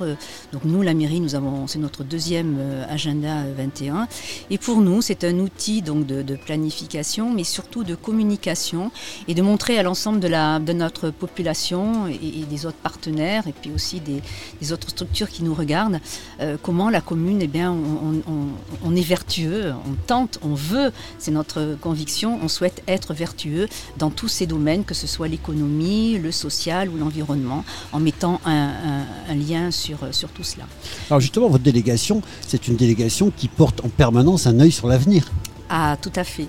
[0.52, 4.08] Donc nous, la mairie, nous avons, c'est notre deuxième agenda 21.
[4.50, 8.90] Et pour nous, c'est un outil donc de, planification, mais surtout de communication
[9.28, 13.52] et de montrer à l'ensemble de, la, de notre population et, des autres partenaires et
[13.52, 16.00] puis aussi des, autres structures qui nous regardent
[16.62, 18.22] comment la commune, eh bien, on,
[18.84, 24.10] on- est vertueux, on tente, on veut, c'est notre conviction, on souhaite être vertueux dans
[24.10, 29.06] tous ces domaines, que ce soit l'économie, le social ou l'environnement, en mettant un, un-
[29.30, 30.64] un lien sur, sur tout cela.
[31.10, 35.24] Alors justement, votre délégation, c'est une délégation qui porte en permanence un œil sur l'avenir.
[35.68, 36.46] Ah, tout à fait.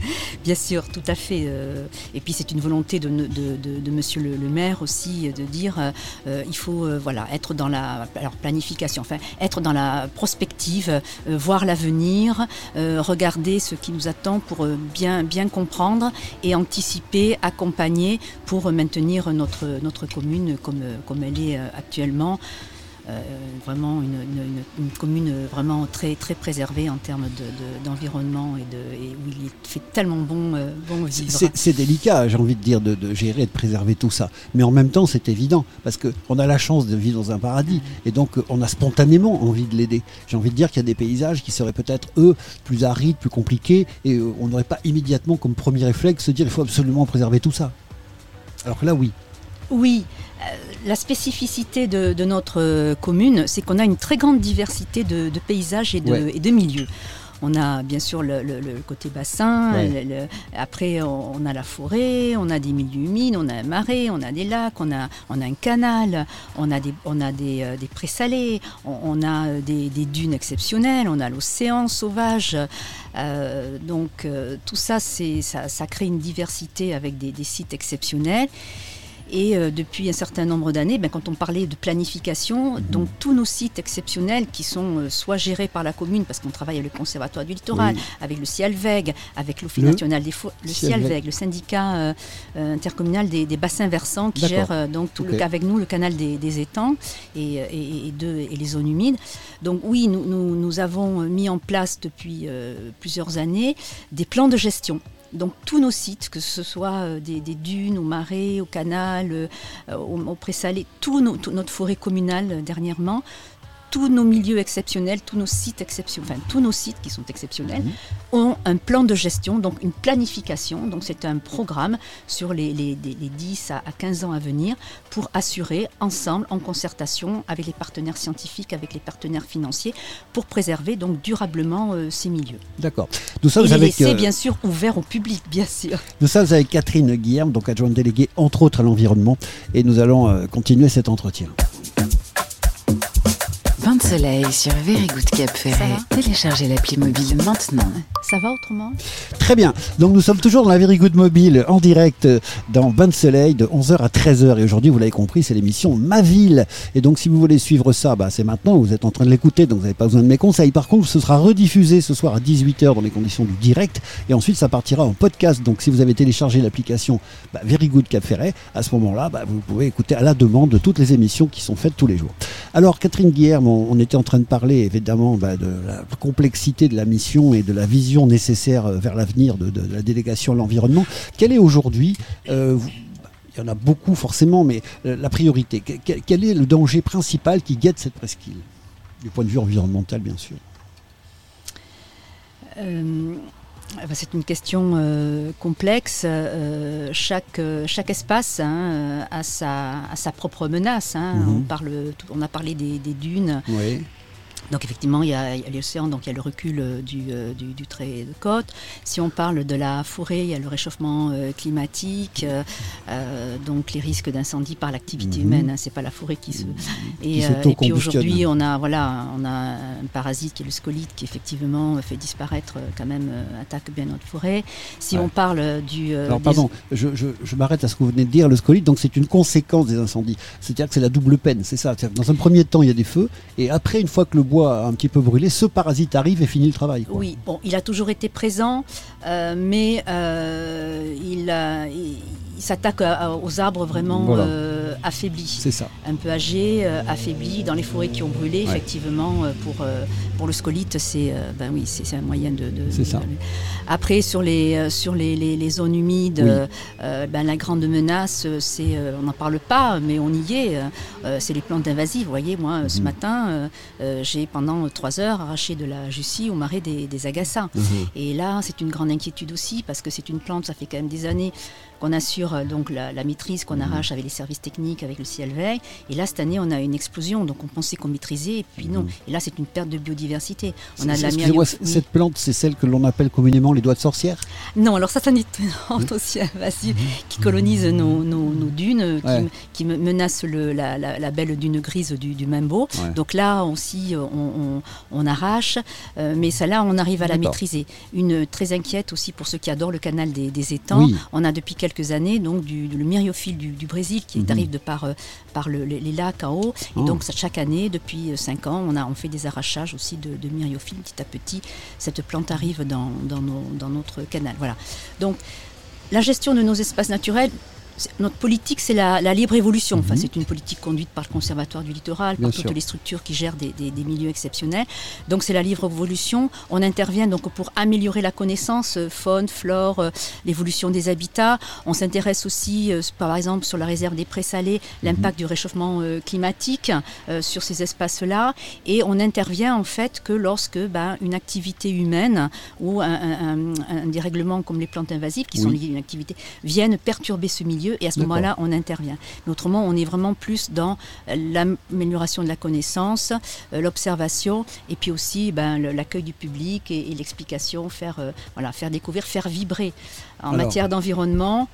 [0.44, 1.44] Bien sûr, tout à fait.
[1.46, 5.76] euh, Et puis c'est une volonté de, de, Monsieur le, maire aussi euh, de dire
[5.78, 5.90] euh,
[6.26, 8.06] euh, il faut voilà être dans la
[8.40, 12.46] planification, enfin être dans la prospective, voir l'avenir,
[12.76, 19.66] regarder ce qui nous attend pour bien bien comprendre et anticiper, accompagner pour maintenir notre
[19.82, 22.38] notre commune comme comme elle est actuellement.
[23.10, 23.20] Euh,
[23.66, 24.42] vraiment une, une-
[24.78, 29.08] une- une commune vraiment très, très préservée en termes de- de- d'environnement et, de, et
[29.10, 31.38] où il fait tellement bon, euh, bon C'est- vivre.
[31.38, 34.30] C'est c'est délicat, j'ai envie de dire, de, de gérer et de préserver tout ça.
[34.54, 37.38] Mais en même temps, c'est évident, parce qu'on a la chance de vivre dans un
[37.38, 40.02] paradis, et donc on a spontanément envie de l'aider.
[40.26, 43.16] J'ai envie de dire qu'il y a des paysages qui seraient peut-être, eux, plus arides,
[43.16, 46.62] plus compliqués, et euh, on n'aurait pas immédiatement comme premier réflexe se dire il faut
[46.62, 47.72] absolument préserver tout ça.
[48.64, 49.10] Alors que là, oui.
[49.70, 50.04] Oui,
[50.40, 50.44] euh,
[50.86, 55.28] la spécificité de, de notre euh, commune, c'est qu'on a une très grande diversité de,
[55.28, 56.32] de paysages et de, Ouais.
[56.34, 56.86] et de milieux.
[57.42, 59.88] On a bien sûr le, le- le côté bassin, Ouais.
[60.04, 63.62] le- le- après on, a la forêt, on a des milieux humides, on a un
[63.62, 66.26] marais, on a des lacs, on a, on a un canal,
[66.58, 70.34] on a des, on a des, euh, des présalés, on, on a des, des dunes
[70.34, 72.58] exceptionnelles, on a l'océan sauvage.
[73.16, 77.72] Euh, donc euh, tout ça, c'est, ça, ça crée une diversité avec des, des sites
[77.72, 78.48] exceptionnels.
[79.32, 82.80] Et euh, depuis un certain nombre d'années, ben, quand on parlait de planification, Mhm.
[82.90, 86.50] donc tous nos sites exceptionnels qui sont euh, soit gérés par la commune, parce qu'on
[86.50, 88.00] travaille avec le Conservatoire du littoral, Oui.
[88.20, 90.32] avec le CIALVEG, avec l'Office national des
[90.64, 91.24] le CIALVEG.
[91.24, 95.32] Le syndicat euh, intercommunal des, des bassins versants qui gère donc tout Ok.
[95.32, 96.96] le, avec nous le canal des, des étangs
[97.36, 99.16] et, et- et de- et les zones humides.
[99.62, 102.46] Donc oui, nous, nous- nous avons mis en place depuis
[103.00, 103.76] plusieurs années
[104.12, 105.00] des plans de gestion.
[105.32, 109.46] Donc tous nos sites, que ce soit euh, des, dunes, au marais, au canal, euh,
[109.88, 113.22] au, au présalé, tout notre forêt communale euh, dernièrement,
[113.90, 117.82] tous nos milieux exceptionnels, tous nos sites exceptionnels, enfin tous nos sites qui sont exceptionnels,
[118.32, 120.86] ont un plan de gestion, donc une planification.
[120.86, 124.38] Donc c'est un programme sur les, les- les- les 10 à, à 15 ans à
[124.38, 124.76] venir
[125.10, 129.94] pour assurer ensemble, en concertation avec les partenaires scientifiques, avec les partenaires financiers,
[130.32, 132.58] pour préserver donc durablement euh, ces milieux.
[132.78, 133.08] D'accord.
[133.42, 133.98] Nous Et sommes les avec.
[133.98, 135.98] laisser euh, bien sûr ouverts au public, bien sûr.
[136.20, 139.36] Nous sommes avec Catherine Guillerme, donc adjointe déléguée entre autres à l'environnement,
[139.74, 141.48] et nous allons euh, continuer cet entretien.
[144.10, 145.96] Soleil sur Very Good Cap Ferret.
[146.08, 147.92] Téléchargez l'appli mobile maintenant.
[148.28, 148.92] Ça va autrement?
[149.38, 149.72] Très bien.
[150.00, 152.40] Donc nous sommes toujours dans la Very Good Mobile en direct euh,
[152.72, 154.58] dans Bain de Soleil de 11h à 13h.
[154.58, 156.66] Et aujourd'hui, vous l'avez compris, c'est l'émission Ma Ville.
[156.96, 158.78] Et donc si vous voulez suivre ça, bah, c'est maintenant.
[158.78, 160.72] Vous êtes en train de l'écouter, donc vous n'avez pas besoin de mes conseils.
[160.72, 164.02] Par contre, ce sera rediffusé ce soir à 18h dans les conditions du direct.
[164.28, 165.62] Et ensuite, ça partira en podcast.
[165.62, 167.20] Donc si vous avez téléchargé l'application
[167.54, 170.70] bah, Very Good Cap Ferret, à ce moment-là, bah, vous pouvez écouter à la demande
[170.70, 172.30] de toutes les émissions qui sont faites tous les jours.
[172.74, 176.88] Alors Catherine Guillerme, on, on était en train de parler évidemment bah, de la complexité
[176.88, 180.56] de la mission et de la vision nécessaire euh, vers l'avenir de, la délégation à
[180.56, 181.04] l'environnement.
[181.36, 182.16] Quelle est aujourd'hui,
[182.48, 182.78] euh,
[183.54, 186.66] il y en a beaucoup forcément, mais euh, la priorité, que- que- quel est le
[186.66, 188.60] danger principal qui guette cette presqu'île?
[189.22, 190.56] Du point de vue environnemental, bien sûr.
[194.12, 196.22] C'est une question euh, complexe.
[196.24, 201.16] Euh, chaque, euh, chaque espace hein, a, sa, a sa propre menace.
[201.16, 201.34] hein.
[201.34, 201.56] Mhm.
[201.56, 201.90] on, parle,
[202.30, 203.62] on a parlé des, des dunes.
[203.68, 204.04] Oui.
[204.70, 207.22] Donc effectivement, il y a, a l'océan, donc il y a le recul euh, du,
[207.30, 208.66] euh, du, du trait de côte.
[209.04, 212.46] Si on parle de la forêt, il y a le réchauffement euh, climatique,
[213.08, 215.44] euh, donc les risques d'incendie par l'activité Mhm.
[215.44, 215.70] humaine.
[215.70, 216.62] Hein, c'est pas la forêt qui se
[217.22, 220.70] Qui et, et puis aujourd'hui, on a voilà, on a un parasite qui est le
[220.72, 224.64] scolite qui effectivement fait disparaître quand même attaque bien notre forêt.
[224.98, 225.24] Si Ouais.
[225.24, 228.24] on parle du Alors des- pardon, je, je- je m'arrête à ce que vous venez
[228.24, 230.36] de dire, le scolite, donc c'est une conséquence des incendies.
[230.60, 231.94] C'est-à-dire que c'est la double peine, c'est ça.
[232.14, 234.42] Dans un premier temps, il y a des feux, et après, une fois que le
[234.42, 237.06] bois un petit peu brûlé, ce parasite arrive et finit le travail.
[237.10, 238.84] Oui, bon, il a toujours été présent,
[239.26, 241.52] euh, mais euh, il,
[241.94, 242.16] il,
[242.60, 243.00] il s'attaque
[243.42, 244.42] aux arbres vraiment Voilà.
[244.44, 245.56] euh, affaiblis.
[245.60, 245.88] C'est ça.
[246.06, 248.64] un peu âgés, euh, affaiblis, dans les forêts qui ont brûlé, Ouais.
[248.64, 249.76] effectivement, euh, pour,
[250.36, 252.64] pour le scolite, c'est ben oui, c'est c'est un moyen de.
[252.68, 253.18] de- C'est ça.
[253.18, 253.24] de-
[253.88, 256.68] Après, sur les, sur les, les- les zones humides, Oui.
[257.02, 260.78] euh, ben, la grande menace, c'est, on n'en parle pas, mais on y est,
[261.38, 262.24] c'est les plantes invasives.
[262.24, 263.04] Vous voyez, moi, ce Mhm.
[263.04, 263.70] matin,
[264.22, 267.68] j'ai pendant trois heures arraché de la jussie au marais des, des agassas.
[267.74, 267.82] Mhm.
[268.16, 270.98] Et là, c'est une grande inquiétude aussi parce que c'est une plante, ça fait quand
[270.98, 271.52] même des années
[272.00, 275.80] qu'on assure donc la, la maîtrise, qu'on arrache avec les services techniques, avec le CLV.
[276.10, 277.44] Et là, cette année, on a une explosion.
[277.44, 279.06] Donc, on pensait qu'on maîtrisait, et puis non.
[279.28, 280.74] Et là, c'est une perte de biodiversité.
[281.00, 281.30] On a de la
[281.86, 284.36] cette plante, c'est celle que l'on appelle communément les doigts de sorcière
[284.76, 285.42] Non, alors ça, c'est une
[285.86, 286.96] plante aussi invasive
[287.28, 289.20] qui colonise nos, nos- nos dunes,
[289.72, 292.46] qui, menace le- la, la- la belle dune grise du, du.
[292.50, 293.10] Ouais.
[293.14, 294.22] Donc là aussi, on,
[294.78, 294.82] on-
[295.12, 295.78] on arrache,
[296.18, 297.86] euh, mais celle-là, on arrive à la maîtriser.
[298.12, 301.04] Une très inquiète aussi pour ceux qui adorent le canal des, des étangs.
[301.04, 301.14] Oui.
[301.32, 304.46] On a depuis quelques années donc du, le myriophylle du, du Brésil qui Mhm.
[304.50, 305.12] arrive de par, euh,
[305.52, 306.74] par le- les, les lacs en haut.
[306.80, 307.02] Et Oh.
[307.04, 310.36] donc ça, chaque année, depuis 5 ans, on, a, on fait des arrachages aussi de,
[310.36, 310.98] de myriophylle.
[310.98, 311.62] Petit à petit,
[311.98, 314.54] cette plante arrive dans, dans, nos- dans notre canal.
[314.58, 314.76] Voilà.
[315.20, 315.36] Donc
[316.12, 317.50] la gestion de nos espaces naturels,
[318.18, 319.98] notre politique, c'est la, la libre évolution.
[319.98, 320.20] Enfin, Mhm.
[320.20, 322.64] c'est une politique conduite par le Conservatoire du littoral, Bien par sûr.
[322.64, 324.86] toutes les structures qui gèrent des, des- des milieux exceptionnels.
[325.28, 326.50] Donc, c'est la libre évolution.
[326.70, 330.10] On intervient donc pour améliorer la connaissance, euh, faune, flore, euh,
[330.44, 331.58] l'évolution des habitats.
[331.86, 336.00] On s'intéresse aussi, euh, par exemple, sur la réserve des prés salés, l'impact du réchauffement
[336.24, 336.92] climatique
[337.40, 338.54] sur ces espaces-là.
[338.86, 343.74] Et on intervient en fait que lorsque ben, une activité humaine ou un, un- un-
[344.02, 346.34] un dérèglement comme les plantes invasives, qui sont liées à une activité,
[346.64, 347.89] viennent perturber ce milieu.
[348.00, 349.16] Et à ce moment-là, on intervient.
[349.46, 353.32] Mais autrement, on est vraiment plus dans euh, l'amélioration de la connaissance,
[353.72, 358.72] euh, l'observation, et puis aussi ben, l'accueil du public et, et l'explication, faire, euh, voilà,
[358.72, 359.92] faire découvrir, faire vibrer.
[360.42, 360.64] En Alors.
[360.66, 361.68] matière d'environnement,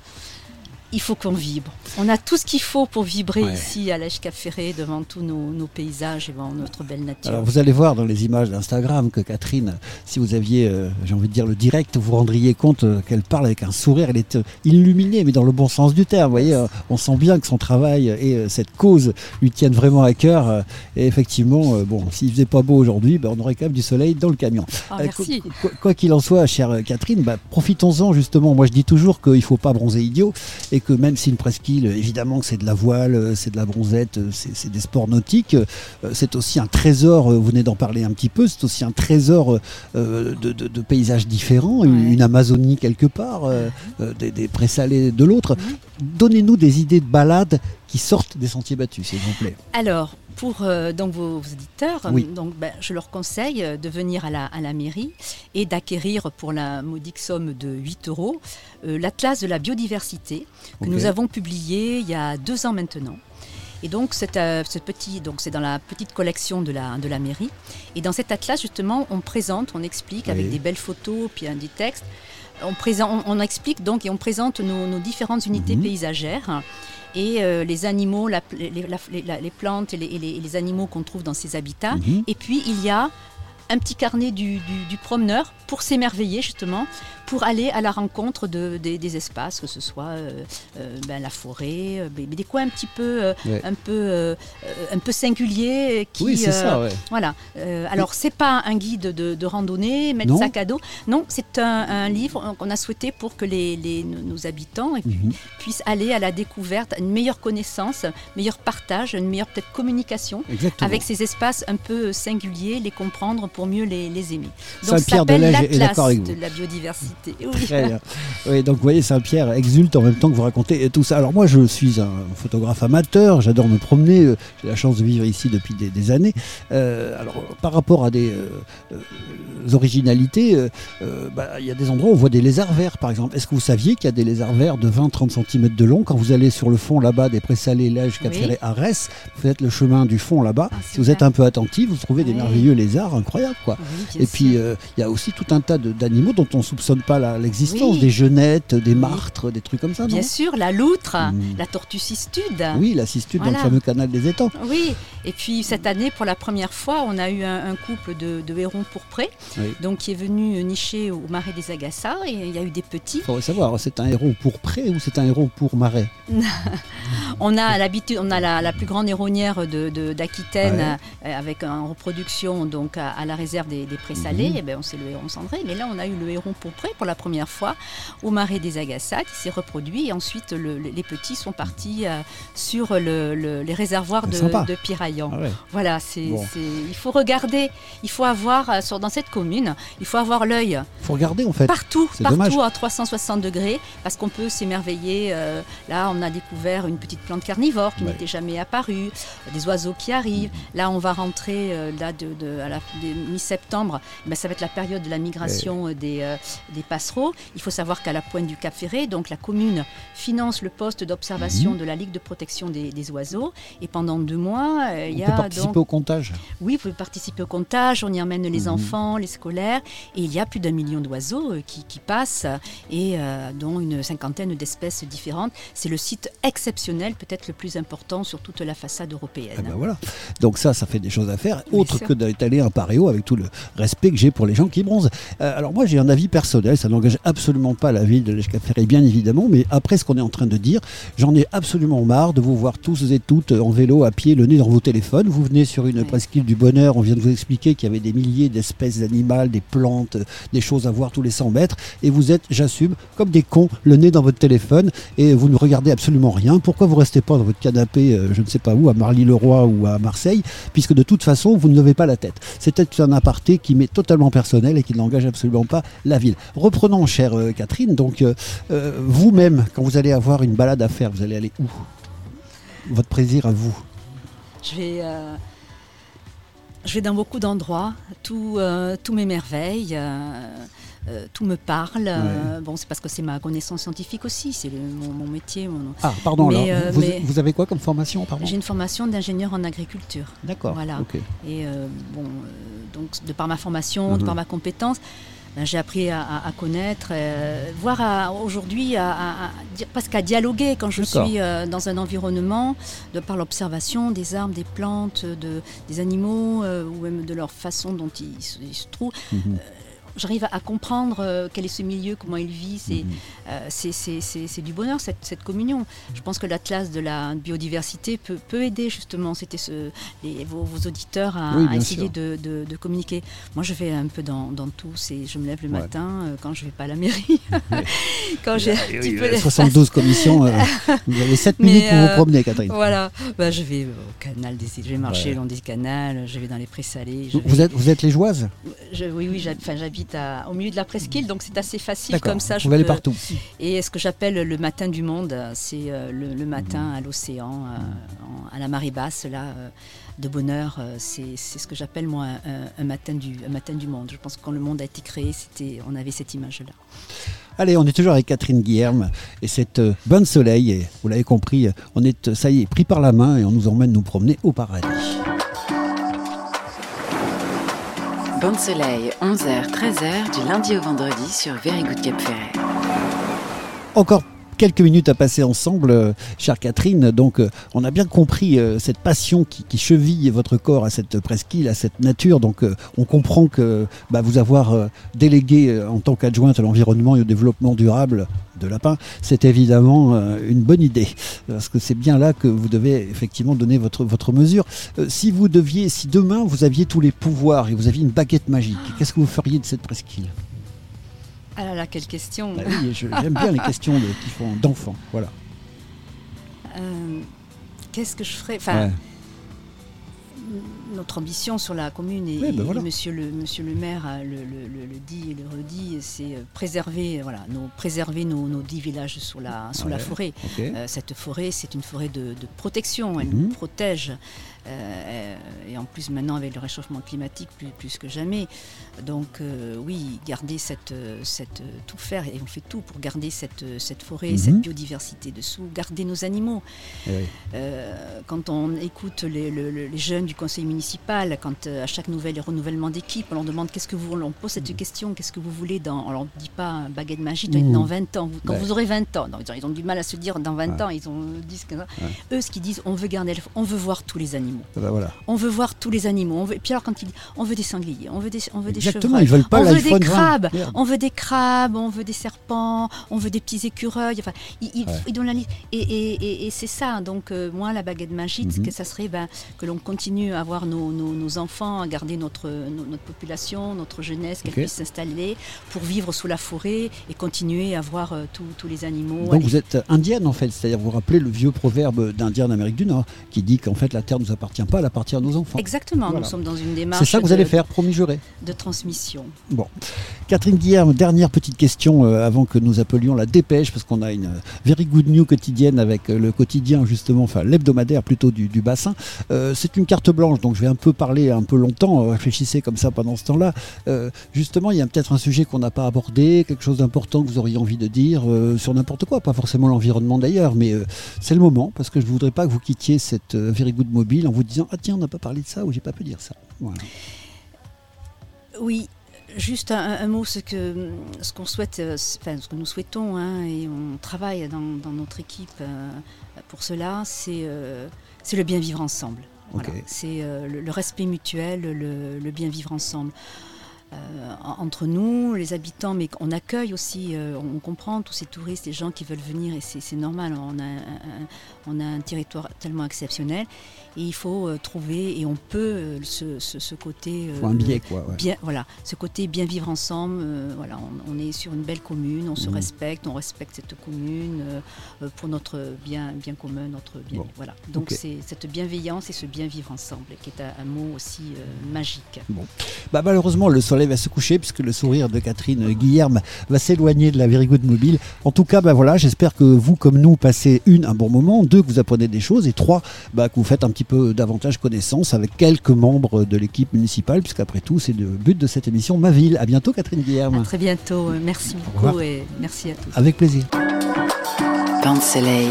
[0.93, 1.71] il faut qu'on vibre.
[1.97, 3.53] On a tout ce qu'il faut pour vibrer Ouais.
[3.53, 7.31] ici à l'Èche Cap Ferré devant tous nos, nos paysages et devant notre belle nature.
[7.31, 9.75] Alors vous allez voir dans les images d'Instagram que Catherine,
[10.05, 13.01] si vous aviez, euh, j'ai envie de dire le direct, vous vous rendriez compte euh,
[13.07, 16.05] qu'elle parle avec un sourire, elle est euh, illuminée, mais dans le bon sens du
[16.05, 16.25] terme.
[16.27, 20.13] Vous voyez, on sent bien que son travail et cette cause lui tiennent vraiment à
[20.13, 20.63] cœur.
[20.95, 24.15] et effectivement, bon, s'il faisait pas beau aujourd'hui, ben, on aurait quand même du soleil
[24.15, 24.65] dans le camion.
[24.89, 25.43] Ah, merci.
[25.81, 28.53] quoi- qu'il en soit, chère Catherine, bah, profitons-en justement.
[28.55, 30.33] Moi, je dis toujours qu'il ne faut pas bronzer idiot
[30.71, 33.65] et que même si une presqu'île, évidemment, que c'est de la voile, c'est de la
[33.65, 35.65] bronzette, c'est des sports nautiques, euh,
[36.13, 37.31] c'est aussi un trésor.
[37.31, 38.47] euh, Vous venez d'en parler un petit peu.
[38.47, 39.59] C'est aussi un trésor
[39.95, 42.13] euh, de, de- de paysages différents, une- Ouais.
[42.13, 43.43] une Amazonie quelque part,
[44.19, 45.55] des, des présalés de l'autre.
[46.19, 49.55] Donnez-nous des idées de balades qui sortent des sentiers battus, s'il vous plaît.
[49.73, 52.23] Alors, pour euh, donc vos, auditeurs, Oui.
[52.25, 55.13] donc, ben, je leur conseille de venir à la, à la mairie
[55.53, 58.39] et d'acquérir pour la modique somme de 8 euros
[58.85, 60.45] euh, l'Atlas de la biodiversité
[60.81, 63.17] que nous avons publié il y a deux ans maintenant.
[63.83, 67.07] Et donc, c'est euh, ce petit, donc c'est dans la petite collection de la, de
[67.07, 67.49] la mairie.
[67.95, 71.55] Et dans cet atlas, justement, on présente, on explique avec des belles photos, puis un
[71.55, 72.03] des textes.
[72.63, 75.83] On, présente, on, on explique donc et on présente nos, nos différentes unités Mhm.
[75.83, 76.63] paysagères
[77.17, 80.35] et euh, les animaux, la- les, la- les- la- les plantes et les, et les-
[80.37, 81.95] et les animaux qu'on trouve dans ces habitats.
[81.95, 82.23] Mhm.
[82.27, 83.09] Et puis, il y a
[83.69, 86.87] un petit carnet du, du- du promeneur pour s'émerveiller justement,
[87.25, 90.43] pour aller à la rencontre de, des, des espaces, que ce soit euh,
[90.79, 93.61] euh, ben, la forêt, euh, mais mais des coins un petit peu, euh, Ouais.
[93.65, 94.35] un peu,
[94.93, 96.07] un peu singuliers.
[96.13, 96.89] Qui, Oui, c'est ça, ouais.
[97.09, 97.35] Voilà.
[97.91, 100.37] Alors, c'est pas un guide de, de randonnée, mettre Non.
[100.39, 100.79] sac à dos.
[101.07, 105.01] Non, c'est un, un livre qu'on a souhaité pour que les, les- nos habitants et
[105.01, 105.33] puis, Mhm.
[105.59, 108.05] puissent aller à la découverte, une meilleure connaissance,
[108.37, 110.87] meilleur partage, une meilleure peut-être communication Exactement.
[110.87, 114.43] avec ces espaces un peu singuliers, les comprendre pour mieux les, les aimer.
[114.45, 114.51] Donc,
[114.83, 116.35] ça Saint-Pierre de s'appelle l'Atlas d'accord avec vous.
[116.35, 117.33] de la biodiversité.
[117.41, 117.65] Oui.
[117.65, 117.99] Très bien.
[118.47, 121.17] Oui, donc vous voyez, Saint-Pierre exulte en même temps que vous racontez tout ça.
[121.17, 125.03] Alors moi, je suis un photographe amateur, j'adore me promener, euh, j'ai la chance de
[125.03, 126.33] vivre ici depuis des, des années.
[126.71, 128.99] Euh, alors, par rapport à des euh,
[129.73, 130.55] originalités,
[131.01, 133.35] euh, bah, il y a des endroits où on voit des lézards verts, par exemple.
[133.35, 136.03] Est-ce que vous saviez qu'il y a des lézards verts de 20-30 cm de long?
[136.03, 138.55] Quand vous allez sur le fond là-bas des Pressalés, Lège, Cap Oui.
[138.61, 140.69] Arès, vous faites le chemin du fond là-bas.
[140.71, 143.77] Ah, si vous êtes un peu attentif, vous trouvez des merveilleux lézards incroyables, quoi.
[143.79, 146.57] Oui, bien Et puis, euh, il y a aussi tout un tas d'animaux dont on
[146.57, 147.99] ne soupçonne pas l'existence, Oui.
[147.99, 151.57] des genettes, des martres, des trucs comme ça, non Bien sûr, la loutre, Mm.
[151.57, 152.63] la tortue cistude.
[152.79, 153.59] Oui, la cistude dans Voilà.
[153.59, 154.51] le fameux canal des étangs.
[154.65, 154.95] Oui,
[155.25, 158.41] et puis cette année, pour la première fois, on a eu un, un couple de,
[158.45, 159.29] de hérons pourprés,
[159.81, 162.81] donc qui est venu nicher au marais des Agassas, et il y a eu des
[162.81, 163.19] petits.
[163.19, 166.07] Il faudrait savoir, c'est un héros pour près ou c'est un héros pour marais
[167.39, 171.87] On a l'habitude, on a la, la plus grande de- de- d'Aquitaine euh, avec en
[171.87, 174.49] reproduction donc à, à la réserve des, des Présalés.
[174.49, 174.57] Mhm.
[174.57, 176.89] Et ben, on sait le héron cendré, mais là on a eu le héron pourpré
[176.97, 177.75] pour la première fois
[178.23, 182.21] au marais des Agassas qui s'est reproduit et ensuite le- les petits sont partis euh,
[182.55, 185.29] sur le- le- les réservoirs de, de Piraillan.
[185.33, 185.51] Ah ouais.
[185.71, 186.43] Voilà, c'est, Bon.
[186.51, 187.69] c'est- il faut regarder,
[188.03, 191.53] il faut avoir euh, sur, dans cette commune, il faut avoir l'œil faut regarder en
[191.53, 191.67] fait.
[191.67, 192.57] partout, c'est partout dommage.
[192.67, 195.29] à 360 degrés, parce qu'on peut s'émerveiller.
[195.33, 198.11] euh, là, on a découvert une petite plante carnivore qui Ouais.
[198.11, 199.11] n'était jamais apparue,
[199.53, 200.49] des oiseaux qui arrivent.
[200.73, 203.99] Là, on va rentrer euh, là de, de- à la de mi-septembre.
[204.25, 206.35] Ben, ça va être la période de la migration euh, des, euh,
[206.73, 207.33] des passereaux.
[207.55, 211.03] Il faut savoir qu'à la pointe du Cap Ferré, donc la commune finance le poste
[211.03, 211.77] d'observation Mhm.
[211.77, 213.53] de la Ligue de protection des, des oiseaux.
[213.81, 216.33] Et pendant deux mois, euh, il On y a participer donc au comptage.
[216.61, 218.67] oui, vous pouvez participer au comptage, on y emmène les Mhm.
[218.73, 219.81] enfants, les scolaires,
[220.15, 222.45] et il y a plus d'un million d'oiseaux euh, qui, qui passent,
[222.91, 225.51] et euh, dont une cinquantaine d'espèces différentes.
[225.73, 229.55] C'est le site exceptionnel, peut-être le plus important sur toute la façade européenne.
[229.59, 229.97] Eh ben voilà.
[230.41, 232.07] Donc ça, ça fait des choses à faire, autre sûr.
[232.07, 233.45] que d'étaler un paréo avec avec tout le
[233.75, 235.09] respect que j'ai pour les gens qui bronzent.
[235.41, 238.85] Euh, alors moi j'ai un avis personnel, ça n'engage absolument pas la ville de l'Escaféré,
[238.85, 240.79] bien évidemment, mais après ce qu'on est en train de dire,
[241.17, 244.45] j'en ai absolument marre de vous voir tous et toutes en vélo, à pied, le
[244.45, 245.27] nez dans vos téléphones.
[245.27, 247.99] Vous venez sur une presqu'île du bonheur, on vient de vous expliquer qu'il y avait
[247.99, 250.17] des milliers d'espèces d'animaux, des plantes,
[250.53, 253.69] des choses à voir tous les 100 mètres, et vous êtes, j'assume, comme des cons,
[253.83, 256.59] le nez dans votre téléphone, et vous ne regardez absolument rien.
[256.59, 259.65] Pourquoi vous restez pas dans votre canapé, euh, je ne sais pas où, à Marly-le-Roi
[259.65, 260.41] ou à Marseille,
[260.73, 262.35] puisque de toute façon, vous ne levez pas la tête.
[262.59, 266.35] C'était un aparté qui m'est totalement personnel et qui n'engage absolument pas la ville.
[266.55, 268.33] Reprenons, chère euh, Catherine, donc euh,
[268.71, 271.65] euh, vous-même, quand vous allez avoir une balade à faire, vous allez aller où?
[272.89, 273.77] Votre plaisir à vous.
[274.63, 275.01] Je vais,
[276.87, 277.93] je dans beaucoup d'endroits,
[278.23, 279.99] tout, euh, tout m'émerveille,
[281.07, 282.07] euh, tout me parle.
[282.07, 285.67] euh, bon, c'est parce que c'est ma connaissance scientifique aussi, c'est mon, mon métier.
[285.67, 288.61] mon- Ah, pardon, Mais, alors, euh, vous, mais- vous avez quoi comme formation, J'ai une
[288.61, 290.25] formation d'ingénieur en agriculture.
[290.43, 290.99] D'accord, Voilà.
[291.47, 291.65] Et
[292.13, 292.23] bon,
[292.93, 294.25] donc de par ma formation, de Mhm.
[294.25, 294.97] par ma compétence,
[295.55, 299.51] ben, j'ai appris à, à- à connaître, euh, voire aujourd'hui à, à-
[299.91, 302.75] presque dialoguer quand je suis euh, dans un environnement,
[303.15, 307.49] de par l'observation des arbres, des plantes, de, des animaux, euh, ou même de leur
[307.49, 309.11] façon dont ils, se- ils se trouvent.
[309.31, 309.57] Mhm.
[310.17, 312.79] J'arrive à, comprendre euh, quel est ce milieu, comment il vit.
[312.79, 313.03] C'est
[313.69, 315.85] c'est du bonheur, cette, cette communion.
[316.13, 319.89] Je pense que l'Atlas de la biodiversité peut, peut aider justement c'était ce,
[320.23, 323.21] les- vos, vos auditeurs à, Oui, essayer de, de- de communiquer.
[323.55, 324.89] Moi, je vais un peu dans, dans tout.
[324.97, 325.79] Je me lève le Ouais.
[325.79, 327.39] matin euh, quand je vais pas à la mairie.
[328.45, 329.41] quand j'ai peu d'espace.
[329.41, 330.51] 72 commissions, euh,
[331.07, 332.71] vous avez 7 Mais, minutes pour euh, vous promener, Catherine.
[332.71, 333.89] Voilà, bah, je vais au
[334.19, 335.35] canal des îles, je vais marcher Ouais.
[335.35, 337.29] le long des canals, je vais dans les prés salés.
[337.33, 338.49] Vous, vais- êtes, vous êtes les joises
[338.93, 339.59] je- oui, oui, j'hab-
[340.15, 342.57] à- au milieu de la presqu'île, donc c'est assez facile comme ça.
[342.57, 343.15] je pouvez aller peux- partout.
[343.59, 347.65] Et ce que j'appelle le matin du monde, c'est euh, le, le matin à l'océan,
[347.65, 349.69] euh, à la marée basse, là, euh,
[350.19, 350.79] de bonheur.
[350.97, 354.09] C'est ce que j'appelle moi un, un matin du, un matin du monde.
[354.11, 355.31] Je pense que quand le monde a été créé,
[355.87, 356.71] on avait cette image-là.
[357.59, 359.09] Allez, on est toujours avec Catherine Guilherme
[359.41, 360.71] et cette bain de soleil.
[360.71, 363.51] Et vous l'avez compris, on est, ça y est, pris par la main et on
[363.51, 364.87] nous emmène nous promener au paradis.
[368.41, 372.51] Banc de soleil, 11h, 13h, du lundi au vendredi sur Very Good Cap Ferret.
[373.95, 374.21] Encore
[374.57, 377.11] quelques minutes à passer ensemble, euh, chère Catherine.
[377.11, 381.19] Donc, euh, on a bien compris euh, cette passion qui, cheville votre corps à cette
[381.19, 382.39] presqu'île, à cette nature.
[382.39, 382.65] Donc,
[382.97, 387.75] on comprend que bah, vous avoir délégué en tant qu'adjointe à l'environnement et au développement
[387.75, 388.27] durable
[388.59, 391.07] de Lapin, c'est évidemment une bonne idée.
[391.47, 394.65] Parce que c'est bien là que vous devez effectivement donner votre, votre mesure.
[395.07, 398.49] Si vous deviez, si demain vous aviez tous les pouvoirs et vous aviez une baguette
[398.49, 400.27] magique, qu'est-ce que vous feriez de cette presqu'île?
[401.57, 404.95] Ah là là, quelle question Bah oui, J'aime bien les questions de- qui font d'enfants.
[405.11, 405.29] Voilà.
[406.77, 407.19] Euh,
[407.91, 408.57] Qu'est-ce que je ferais?
[408.57, 408.91] Enfin, Ouais.
[410.95, 414.35] Notre ambition sur la commune, et, Ouais, ben et monsieur, le, monsieur le maire le,
[414.45, 418.61] le- le- le dit et le redit, c'est euh, préserver, voilà, nos, préserver nos, nos
[418.61, 420.31] dix villages sous la, sous la forêt.
[420.59, 423.41] Euh, cette forêt, c'est une forêt de, de protection, elle Mhm.
[423.41, 424.13] nous protège.
[424.67, 425.35] Euh,
[425.69, 428.47] et en plus, maintenant, avec le réchauffement climatique, plus, plus que jamais.
[429.05, 433.29] Donc, euh, oui, garder cette, euh, cette, tout faire, et on fait tout pour garder
[433.29, 434.37] cette, cette forêt, Mhm.
[434.37, 436.61] cette biodiversité dessous, garder nos animaux.
[437.07, 437.25] Eh oui.
[438.27, 442.39] Quand on écoute les, le- le- les jeunes du conseil municipal, quand à chaque nouvel
[442.41, 445.51] renouvellement d'équipe, on leur demande qu'est-ce que vous on pose cette question, qu'est-ce que vous
[445.51, 447.71] voulez dans, on leur dit pas baguette magique, Mhm.
[447.71, 448.59] dans 20 ans, quand Ouais.
[448.59, 450.53] vous aurez 20 ans, non, ils, ont, ils ont du mal à se dire dans
[450.55, 451.85] 20 ans, ils ont 10, 15 ans.
[452.31, 454.56] Eux, ce qu'ils disent, on veut garder, on veut voir tous les animaux.
[454.75, 455.11] Bah voilà.
[455.27, 456.35] On veut voir tous les animaux.
[456.39, 456.55] On veut...
[456.55, 458.71] Et puis alors quand ils disent, on veut des sangliers, on veut des, on veut
[458.71, 459.99] des Exactement, chevreuils, ils veulent pas on veut des 20.
[459.99, 464.17] crabes, on veut des crabes, on veut des serpents, on veut des petits écureuils.
[464.19, 464.31] Enfin,
[464.61, 464.93] ils, ils- Ouais.
[465.07, 465.49] ils donnent la liste.
[465.71, 467.01] Et, et- et- et c'est ça.
[467.01, 468.65] Donc euh, moi, la baguette magique, Mhm.
[468.65, 469.27] que ça serait ben,
[469.57, 473.73] que l'on continue à avoir nos, nos- nos enfants, à garder notre, no- notre population,
[473.75, 475.35] notre jeunesse, qu'elle puisse s'installer
[475.71, 479.27] pour vivre sous la forêt et continuer à voir euh, tous- les animaux.
[479.31, 482.75] Donc vous êtes indienne en fait, c'est-à-dire vous vous rappelez le vieux proverbe d'Indien d'Amérique
[482.75, 485.35] du Nord qui dit qu'en fait la terre nous appartient pas, elle appartient à nos
[485.37, 485.59] enfants.
[485.59, 486.07] Exactement.
[486.07, 486.19] Voilà.
[486.21, 487.03] Nous sommes dans une démarche.
[487.05, 488.19] C'est ça que vous de- allez faire, promis juré.
[488.45, 489.25] de transmission.
[489.51, 489.65] Bon.
[490.27, 494.11] Catherine Guillerme, dernière petite question euh, avant que nous appelions la dépêche, parce qu'on a
[494.11, 494.29] une
[494.65, 498.93] very good news quotidienne avec euh, le quotidien, justement, enfin l'hebdomadaire plutôt du, du bassin.
[499.31, 502.61] Euh, c'est une carte blanche, donc je vais un peu parler un peu longtemps, réfléchissez
[502.61, 503.53] comme ça pendant ce temps-là.
[503.87, 507.23] Euh, justement, il y a peut-être un sujet qu'on n'a pas abordé, quelque chose d'important
[507.23, 510.73] que vous auriez envie de dire euh, sur n'importe quoi, pas forcément l'environnement d'ailleurs, mais
[511.21, 513.91] c'est le moment, parce que je ne voudrais pas que vous quittiez cette very good
[513.91, 515.91] mobile en vous disant Ah tiens, on n'a pas parlé de ça ou j'ai pas
[515.93, 516.35] pu dire ça.
[516.59, 516.81] Voilà.
[518.59, 518.89] Oui,
[519.35, 520.89] juste un, un mot, ce que
[521.21, 524.91] ce qu'on souhaite, euh, enfin ce que nous souhaitons, hein, et on travaille dans, dans
[524.91, 525.89] notre équipe euh,
[526.47, 527.87] pour cela, c'est euh,
[528.23, 529.21] c'est le bien vivre ensemble.
[529.85, 533.11] C'est euh, le, le respect mutuel, le, le bien vivre ensemble.
[534.43, 537.15] En- entre nous, les habitants, mais on accueille aussi,
[537.55, 540.63] on comprend tous ces touristes, les gens qui veulent venir, et c'est normal, on a,
[540.63, 541.27] un-
[541.67, 543.45] on a un territoire tellement exceptionnel,
[543.97, 547.29] et il faut euh, trouver, et on peut, euh, ce, ce- ce côté...
[547.29, 548.05] euh, Faut un biais, quoi.
[548.07, 548.15] ouais.
[548.15, 550.23] Bien, voilà, ce côté bien vivre ensemble,
[550.55, 550.77] voilà,
[551.07, 552.55] on, on est sur une belle commune, on se Mhm.
[552.55, 554.43] respecte, on respecte cette commune
[555.15, 557.27] pour notre bien, bien commun, notre bien, Bon.
[557.35, 557.55] voilà.
[557.73, 561.23] Donc c'est cette bienveillance et ce bien vivre ensemble qui est un, un mot aussi
[561.73, 562.21] magique.
[562.93, 567.11] Bah, malheureusement, le soleil va se coucher puisque le sourire de Catherine Guillerme va s'éloigner
[567.11, 567.97] de la Very Good Mobile.
[568.23, 571.43] En tout cas, bah, voilà, j'espère que vous, comme nous, passez une, un bon moment,
[571.43, 572.81] deux, que vous apprenez des choses, et trois,
[573.13, 577.21] bah, que vous faites un petit peu davantage connaissance avec quelques membres de l'équipe municipale,
[577.21, 579.37] puisqu'après tout, c'est le but de cette émission Ma Ville.
[579.39, 580.43] À bientôt, Catherine À Guillerme.
[580.43, 582.89] très bientôt, euh, merci beaucoup et merci à tous.
[582.95, 583.43] Avec plaisir.
[584.83, 585.49] Pain de soleil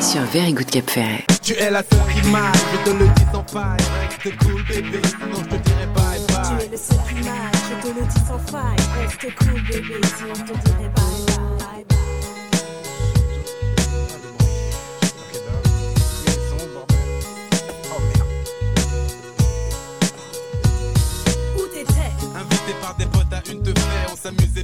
[0.00, 1.24] sur Very Good Cap Ferret.
[1.42, 2.52] Tu es la seule qui m'aille,
[2.84, 3.78] je te le dis sans faille.
[4.24, 6.66] Reste cool bébé, sinon je te dirai bye Tu bye.
[6.66, 8.76] es le seul qui m'aille, je te le dis sans faille.
[9.00, 11.53] Reste cool bébé, sinon je te dirai bye, bye.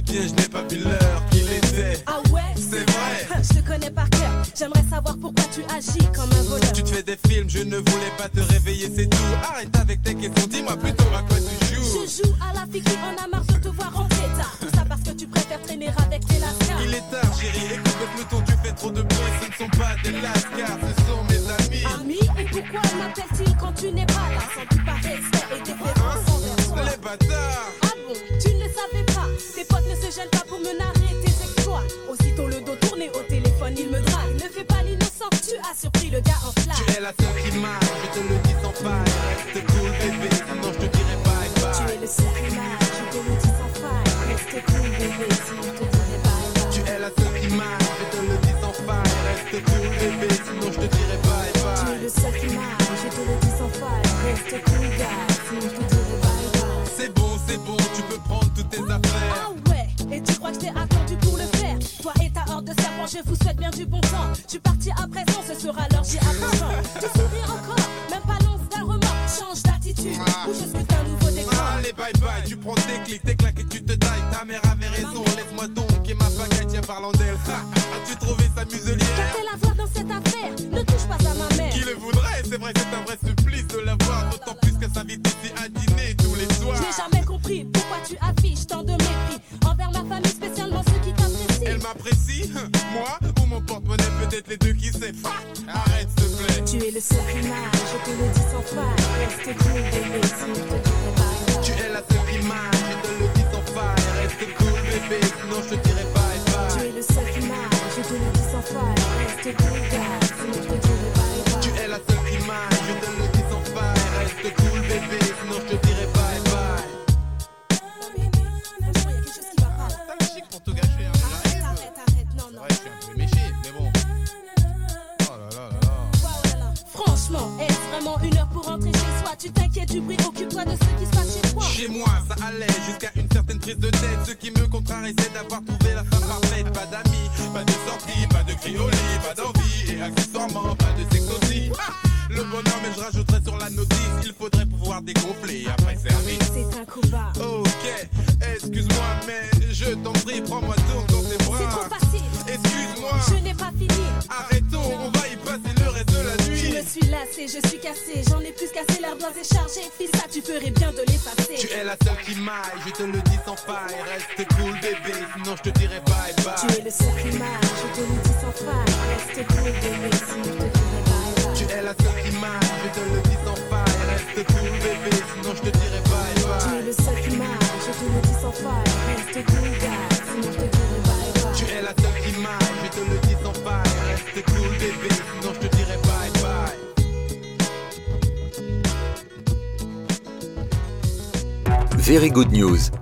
[0.01, 2.03] Bien, je n'ai pas vu l'heure qu'il était.
[2.05, 2.41] Ah ouais?
[2.55, 3.41] C'est vrai.
[3.43, 4.31] Je te connais par cœur.
[4.57, 6.71] J'aimerais savoir pourquoi tu agis comme un voleur.
[6.73, 9.17] Tu te fais des films, je ne voulais pas te réveiller, c'est tout.
[9.51, 12.05] Arrête avec tes questions, dis-moi plutôt à quoi tu joues.
[12.05, 14.55] Je joue à la fille qui en a marre de te voir rentrer tard.
[14.59, 16.81] Tout ça parce que tu préfères traîner avec tes lascars.
[16.83, 19.77] Il est tard, chérie, écoute le peloton, tu fais trop de bruit, ce ne sont
[19.77, 21.83] pas des lascars, ce sont mes amis.
[21.99, 24.41] Ami, et pourquoi m'appelle-t-il quand tu n'es pas là?
[72.13, 74.21] Bye bye, tu prends tes clics, tes claques et tu te tailles.
[74.31, 77.35] Ta mère avait raison, laisse-moi donc et ma pagaille, tiens, parlant d'elle.
[77.35, 81.55] As-tu trouvé sa muselière Qu'a-t-elle à voir dans cette affaire Ne touche pas à ma
[81.55, 81.73] mère.
[81.73, 82.43] Qui le voudrait?
[82.49, 84.29] C'est vrai, c'est un vrai supplice de la voir.
[84.31, 86.75] D'autant plus qu'elle s'invite ici à dîner tous les soirs.
[86.77, 90.99] Je n'ai jamais compris pourquoi tu affiches tant de mépris envers ma famille, spécialement ceux
[91.09, 91.65] qui t'apprécient.
[91.65, 92.51] Elle m'apprécie,
[92.93, 95.13] moi ou mon porte-monnaie, peut-être les deux qui sait.
[95.67, 96.63] Arrête, s'il te plaît.
[96.65, 99.01] Tu es le seul m'aille, je te le dis sans faille.
[99.19, 100.20] Reste cool,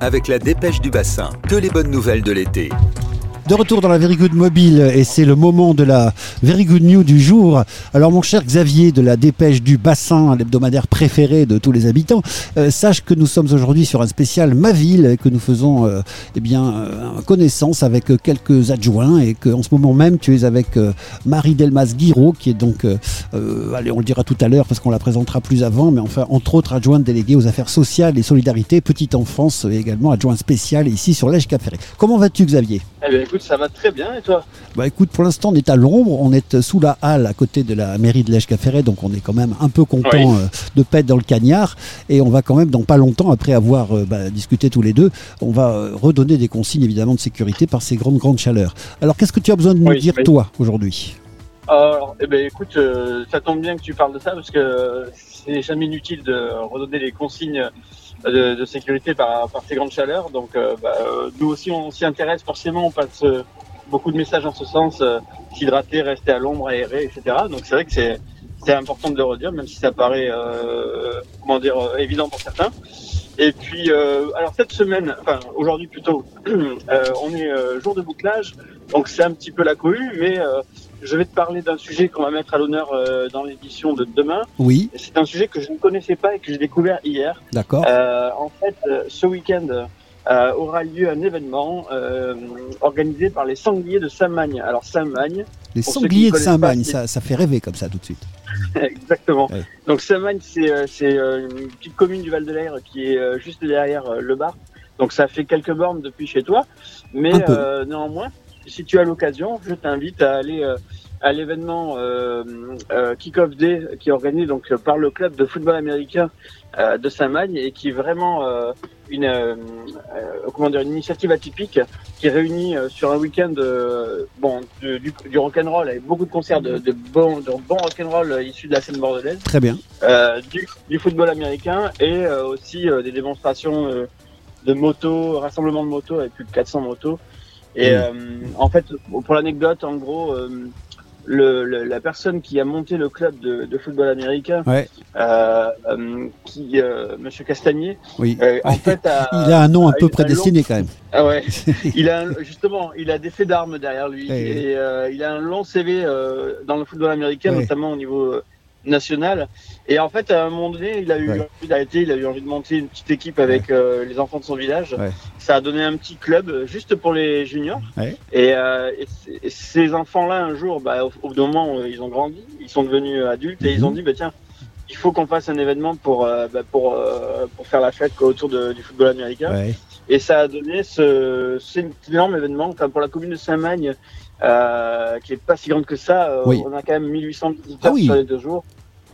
[0.10, 1.30] avec la dépêche du bassin.
[1.48, 2.69] Que les bonnes nouvelles de l'été.
[3.50, 6.14] De retour dans la Very Good Mobile et c'est le moment de la
[6.44, 7.64] Very Good News du jour.
[7.96, 12.22] Alors mon cher Xavier de la dépêche du bassin, l'hebdomadaire préféré de tous les habitants,
[12.58, 15.88] euh, sache que nous sommes aujourd'hui sur un spécial Ma Ville et que nous faisons
[15.88, 16.02] euh,
[16.36, 20.78] eh bien euh, connaissance avec quelques adjoints et qu'en ce moment même tu es avec
[21.26, 22.86] Marie Delmas Guiraud qui est donc,
[23.34, 26.28] allez on le dira tout à l'heure parce qu'on la présentera plus avant, mais enfin
[26.30, 30.88] entre autres adjointe déléguée aux affaires sociales et solidarité, petite enfance et également adjoint spécial
[30.88, 31.64] ici sur l'Èche Cap.
[31.98, 32.82] Comment vas-tu Xavier?
[33.12, 34.44] Eh ça va très bien, et toi
[34.76, 37.64] bah écoute, pour l'instant, on est à l'ombre, on est sous la halle à côté
[37.64, 40.26] de la mairie de l'Èche-Caféret, donc on est quand même un peu content Oui.
[40.26, 41.76] euh, de pète dans le cagnard.
[42.07, 44.94] Et on va quand même, dans pas longtemps, après avoir euh, bah, discuté tous les
[44.94, 45.11] deux,
[45.41, 48.74] on va euh, redonner des consignes évidemment de sécurité par ces grandes, grandes chaleurs.
[49.02, 50.24] Alors qu'est-ce que tu as besoin de nous Oui, dire, oui.
[50.24, 51.16] toi, aujourd'hui?
[51.68, 55.06] Alors, eh ben, écoute, euh, ça tombe bien que tu parles de ça, parce que
[55.16, 57.70] c'est jamais inutile de redonner les consignes
[58.24, 60.30] de, de sécurité par, par ces grandes chaleurs.
[60.30, 63.44] Donc, euh, bah, euh, nous aussi, on s'y intéresse forcément, on passe euh,
[63.88, 65.20] beaucoup de messages en ce sens, euh,
[65.56, 67.38] s'hydrater, rester à l'ombre, aérer, etc.
[67.50, 68.20] Donc, c'est vrai que c'est
[68.66, 72.41] c'est important de le redire, même si ça paraît, euh, comment dire, euh, évident pour
[72.41, 72.72] certains.
[73.38, 78.02] Et puis, euh, alors cette semaine, enfin aujourd'hui plutôt, euh, on est euh, jour de
[78.02, 78.56] bouclage,
[78.91, 80.62] donc c'est un petit peu la cohue, mais euh,
[81.02, 84.06] je vais te parler d'un sujet qu'on va mettre à l'honneur euh, dans l'édition de
[84.06, 84.42] demain.
[84.58, 87.42] Oui, C'est un sujet que je ne connaissais pas et que j'ai découvert hier.
[87.54, 87.86] d'accord.
[87.88, 89.68] Euh, en fait, euh, ce week-end
[90.30, 92.36] euh, aura lieu un événement euh,
[92.82, 94.62] organisé par les sangliers de Saint-Magne.
[94.62, 95.46] Alors Saint-Magne,
[95.76, 98.24] Les sangliers de c'est- ça, ça fait rêver comme ça tout de suite.
[98.76, 99.50] Exactement.
[99.52, 99.64] Ouais.
[99.88, 104.56] Donc Saint-Magne, c'est c'est, une petite commune du Val-de-L'Air qui est juste derrière le bar.
[105.00, 106.66] Donc ça fait quelques bornes depuis chez toi.
[107.14, 108.28] Mais euh, néanmoins,
[108.68, 110.76] si tu as l'occasion, je t'invite à aller euh,
[111.22, 112.44] à l'événement euh,
[112.91, 116.30] euh, Kick-Off Day qui est organisé donc euh, par le club de football américain
[116.77, 118.72] euh, de Saint-Magne et qui est vraiment euh,
[119.10, 119.27] une
[120.53, 121.80] comment dire une initiative atypique
[122.19, 124.99] qui réunit euh, sur un week-end euh, bon du,
[125.30, 128.81] du rock'n'roll avec beaucoup de concerts de, de bon de bon rock'n'roll issus de la
[128.81, 129.77] scène bordelaise Très bien.
[130.03, 134.06] euh, du, du football américain et euh, aussi euh, des démonstrations euh,
[134.65, 137.18] de motos, rassemblement de motos avec plus de 400 motos.
[137.76, 137.94] Et Mm.
[137.96, 138.12] euh,
[138.58, 138.86] en fait,
[139.26, 140.70] pour l'anecdote, en gros, euh,
[141.26, 144.90] le, le- la personne qui a monté le club de, de football américain, Ouais.
[145.16, 148.38] euh, euh, qui, euh, Monsieur Castagnier, Oui.
[148.41, 150.88] euh, en fait, a, Il a un nom un peu prédestiné quand même.
[151.12, 151.44] ah ouais.
[151.96, 154.41] il a un- justement, il a des faits d'armes derrière lui Ouais.
[154.41, 158.41] et euh, il a un long CV euh, dans le football américain, notamment au niveau
[158.90, 159.48] euh, national.
[159.88, 161.40] Et en fait, à un moment donné, il a eu Ouais.
[161.60, 164.40] envie d'arrêter, il a eu envie de monter une petite équipe avec euh, les enfants
[164.40, 164.94] de son village.
[164.94, 165.11] Ouais.
[165.38, 167.82] Ça a donné un petit club euh, juste pour les juniors.
[168.32, 168.91] Et, euh,
[169.41, 172.84] et ces enfants-là, un jour, bah, au, bout d'un moment, ils ont grandi, ils sont
[172.84, 173.86] devenus adultes et ils Mhm.
[173.88, 174.34] ont dit, bah, tiens,
[174.90, 176.98] il faut qu'on fasse un événement pour, euh, bah, pour,
[177.56, 179.52] pour faire la fête quoi, autour de- du football américain.
[180.11, 182.70] Et ça a donné ce, cet énorme événement.
[182.70, 183.94] Enfin, pour la commune de Saint-Magne,
[184.41, 186.64] euh, qui est pas si grande que ça, euh, Oui.
[186.66, 188.06] on a quand même 1800 visiteurs Ah oui.
[188.06, 188.64] sur les deux jours.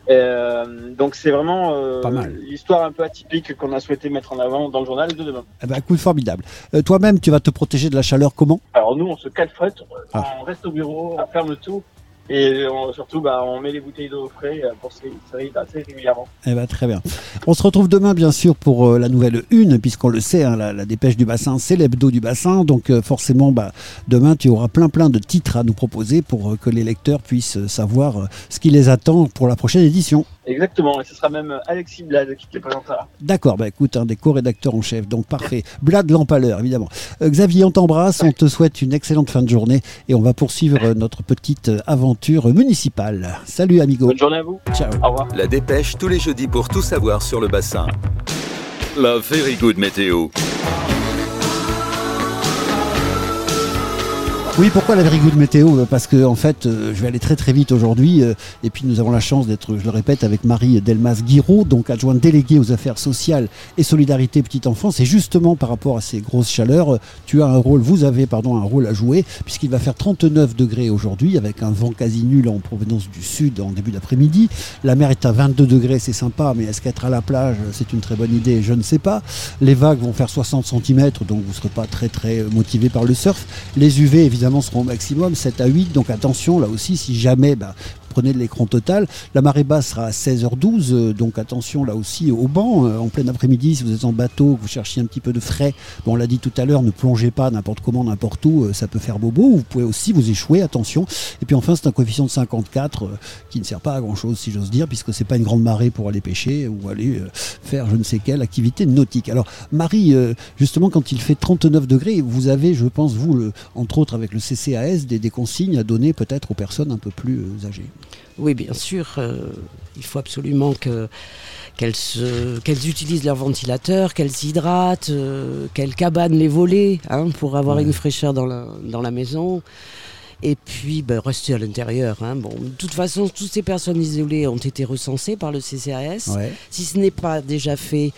[0.10, 2.02] Euh, donc c'est vraiment euh,
[2.48, 5.44] l'histoire un peu atypique qu'on a souhaité mettre en avant dans le journal de demain.
[5.64, 6.44] Eh ben, écoute, formidable.
[6.74, 8.60] Euh, Toi-même, tu vas te protéger de la chaleur comment?
[8.74, 10.24] Alors nous, on se calfrette, on, Ah.
[10.40, 11.82] on reste au bureau, on ferme tout.
[12.30, 15.00] Et on- surtout, bah, on met les bouteilles d'eau au frais euh, pour se
[15.32, 16.28] se réhydrater régulièrement.
[16.46, 17.02] Eh ben, très bien.
[17.46, 20.56] On se retrouve demain, bien sûr, pour euh, la nouvelle une, puisqu'on le sait, hein,
[20.56, 22.64] la, dépêche du bassin, c'est l'hebdo du bassin.
[22.64, 23.72] Donc, euh, forcément, bah,
[24.08, 27.22] demain, tu auras plein, plein de titres à nous proposer pour euh, que les lecteurs
[27.22, 30.26] puissent euh, savoir euh, ce qui les attend pour la prochaine édition.
[30.48, 33.08] Exactement, et ce sera même Alexis Blade qui te les présentera.
[33.20, 35.64] D'accord, bah écoute, un des co-rédacteurs en chef, donc parfait.
[35.82, 36.90] Blad Lampaleur, évidemment.
[37.22, 40.34] Euh, Xavier, on t'embrasse, on te souhaite une excellente fin de journée et on va
[40.34, 43.40] poursuivre euh, notre petite euh, aventure municipale.
[43.46, 44.08] Salut, amigo.
[44.08, 44.60] Bonne journée à vous.
[44.74, 44.90] Ciao.
[45.04, 45.28] Au revoir.
[45.36, 47.88] La dépêche tous les jeudis pour tout savoir sur le bassin.
[48.98, 50.30] La Very Good Météo.
[54.58, 57.52] Oui, pourquoi la good météo Parce que en fait, euh, je vais aller très très
[57.52, 58.24] vite aujourd'hui.
[58.24, 61.66] euh, et puis nous avons la chance d'être, je le répète, avec Marie Delmas Guiraud,
[61.66, 65.02] donc adjointe déléguée aux affaires sociales et solidarité petite enfance.
[65.02, 68.28] Et justement, par rapport à ces grosses chaleurs, euh, tu as un rôle, vous avez
[68.28, 72.24] pardon un rôle à jouer, puisqu'il va faire 39 degrés aujourd'hui, avec un vent quasi
[72.24, 74.48] nul en provenance du sud en début d'après-midi.
[74.86, 77.92] La mer est à 22 degrés, c'est sympa, mais est-ce qu'être à la plage, c'est
[77.92, 78.62] une très bonne idée?
[78.62, 79.22] Je ne sais pas.
[79.60, 83.04] Les vagues vont faire 60 cm, donc vous ne serez pas très très motivé par
[83.04, 83.46] le surf.
[83.76, 84.45] Les UV, évidemment,
[84.80, 85.92] au maximum, 7 à 8.
[85.92, 87.76] Donc attention, là aussi, si jamais, bah,
[88.16, 89.08] prenez de l'écran total.
[89.34, 92.86] La marée basse sera à 16h12, euh, donc attention là aussi au banc.
[92.86, 95.34] euh, en plein après-midi, si vous êtes en bateau, que vous cherchez un petit peu
[95.34, 95.74] de frais,
[96.06, 98.72] bon, on l'a dit tout à l'heure, ne plongez pas n'importe comment, n'importe où, euh,
[98.74, 99.58] ça peut faire bobo.
[99.58, 101.06] Vous pouvez aussi vous échouer, attention.
[101.42, 103.08] Et puis enfin, c'est un coefficient de 54 euh,
[103.50, 105.62] qui ne sert pas à grand chose, si j'ose dire, puisque c'est pas une grande
[105.62, 109.30] marée pour aller pêcher ou aller euh, faire je ne sais quelle activité nautique.
[109.30, 113.98] Alors, Marie, euh, justement, quand il fait 39 degrés, vous avez, je pense, vous, entre
[113.98, 117.68] autres avec le CCAS, des, consignes à donner peut-être aux personnes un peu plus euh,
[117.68, 117.86] âgées.
[118.38, 119.08] Oui, bien sûr.
[119.18, 119.48] euh,
[119.98, 121.08] il faut absolument que
[121.78, 127.58] qu'elles se- qu'elles utilisent leur ventilateur, qu'elles s'hydratent, euh, qu'elles cabanent les volets hein, pour
[127.58, 127.84] avoir Ouais.
[127.84, 129.62] une fraîcheur dans la, dans la maison.
[130.44, 132.18] Et puis, ben, rester à l'intérieur.
[132.22, 132.36] hein.
[132.36, 136.34] Bon, de toute façon, toutes ces personnes isolées ont été recensées par le CCAS.
[136.36, 136.54] Ouais.
[136.70, 138.12] Si ce n'est pas déjà fait,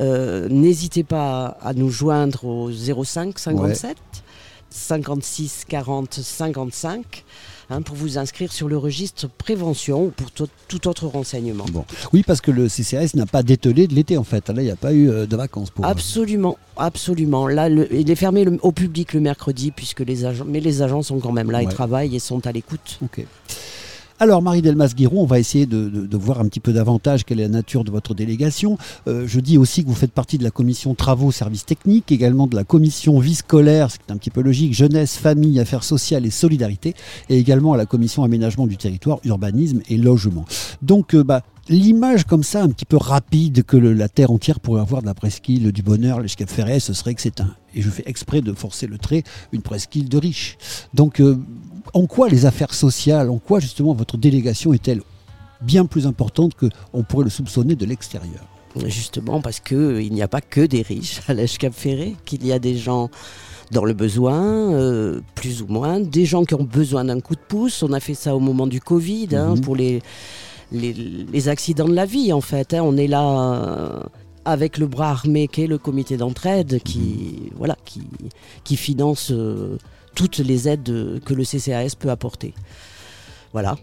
[0.00, 3.96] euh, n'hésitez pas à nous joindre au 05 57
[4.70, 7.24] 56 40 55
[7.70, 11.64] hein, pour vous inscrire sur le registre prévention ou pour tout, tout autre renseignement.
[11.72, 11.84] Bon.
[12.12, 14.48] Oui, parce que le CCAS n'a pas dételé de l'été, en fait.
[14.48, 15.84] Là, il n'y a pas eu euh, de vacances pour.
[15.84, 17.46] Absolument, absolument.
[17.48, 20.82] Là, le- il est fermé le- au public le mercredi puisque les agents, mais les
[20.82, 22.98] agents sont quand même là, ils travaillent et sont à l'écoute.
[23.02, 23.24] Ok.
[24.20, 27.82] Alors, Marie-Delmas-Guiron, on va essayer de, voir un petit peu davantage quelle est la nature
[27.82, 28.78] de votre délégation.
[29.08, 32.46] Euh, je dis aussi que vous faites partie de la commission travaux, services techniques, également
[32.46, 35.82] de la commission vie scolaire, ce qui est un petit peu logique, jeunesse, famille, affaires
[35.82, 36.94] sociales et solidarité,
[37.28, 40.44] et également à la commission aménagement du territoire, urbanisme et logement.
[40.80, 44.82] Donc, euh, bah, L'image comme ça, un petit peu rapide, que la Terre entière pourrait
[44.82, 47.88] avoir de la presqu'île du bonheur, les Cap ce serait que c'est un, et je
[47.88, 50.58] fais exprès de forcer le trait, une presqu'île de riches.
[50.92, 51.38] Donc, euh,
[51.92, 55.02] en quoi les affaires sociales, en quoi justement votre délégation est-elle
[55.60, 58.44] bien plus importante qu'on pourrait le soupçonner de l'extérieur?
[58.86, 62.16] Justement parce que euh, il n'y a pas que des riches à l'Èche Cap Ferré,
[62.24, 63.08] qu'il y a des gens
[63.70, 67.40] dans le besoin, euh, plus ou moins, des gens qui ont besoin d'un coup de
[67.40, 67.82] pouce.
[67.84, 69.60] On a fait ça au moment du Covid, hein, Mhm.
[69.60, 70.02] pour les,
[70.72, 72.74] les, les accidents de la vie en fait.
[72.74, 72.82] hein.
[72.82, 74.00] On est là euh,
[74.44, 78.02] avec le bras armé qu'est le comité d'entraide qui, voilà, qui,
[78.64, 79.78] qui finance euh,
[80.14, 82.54] toutes les aides que le CCAS peut apporter.
[83.52, 83.76] Voilà.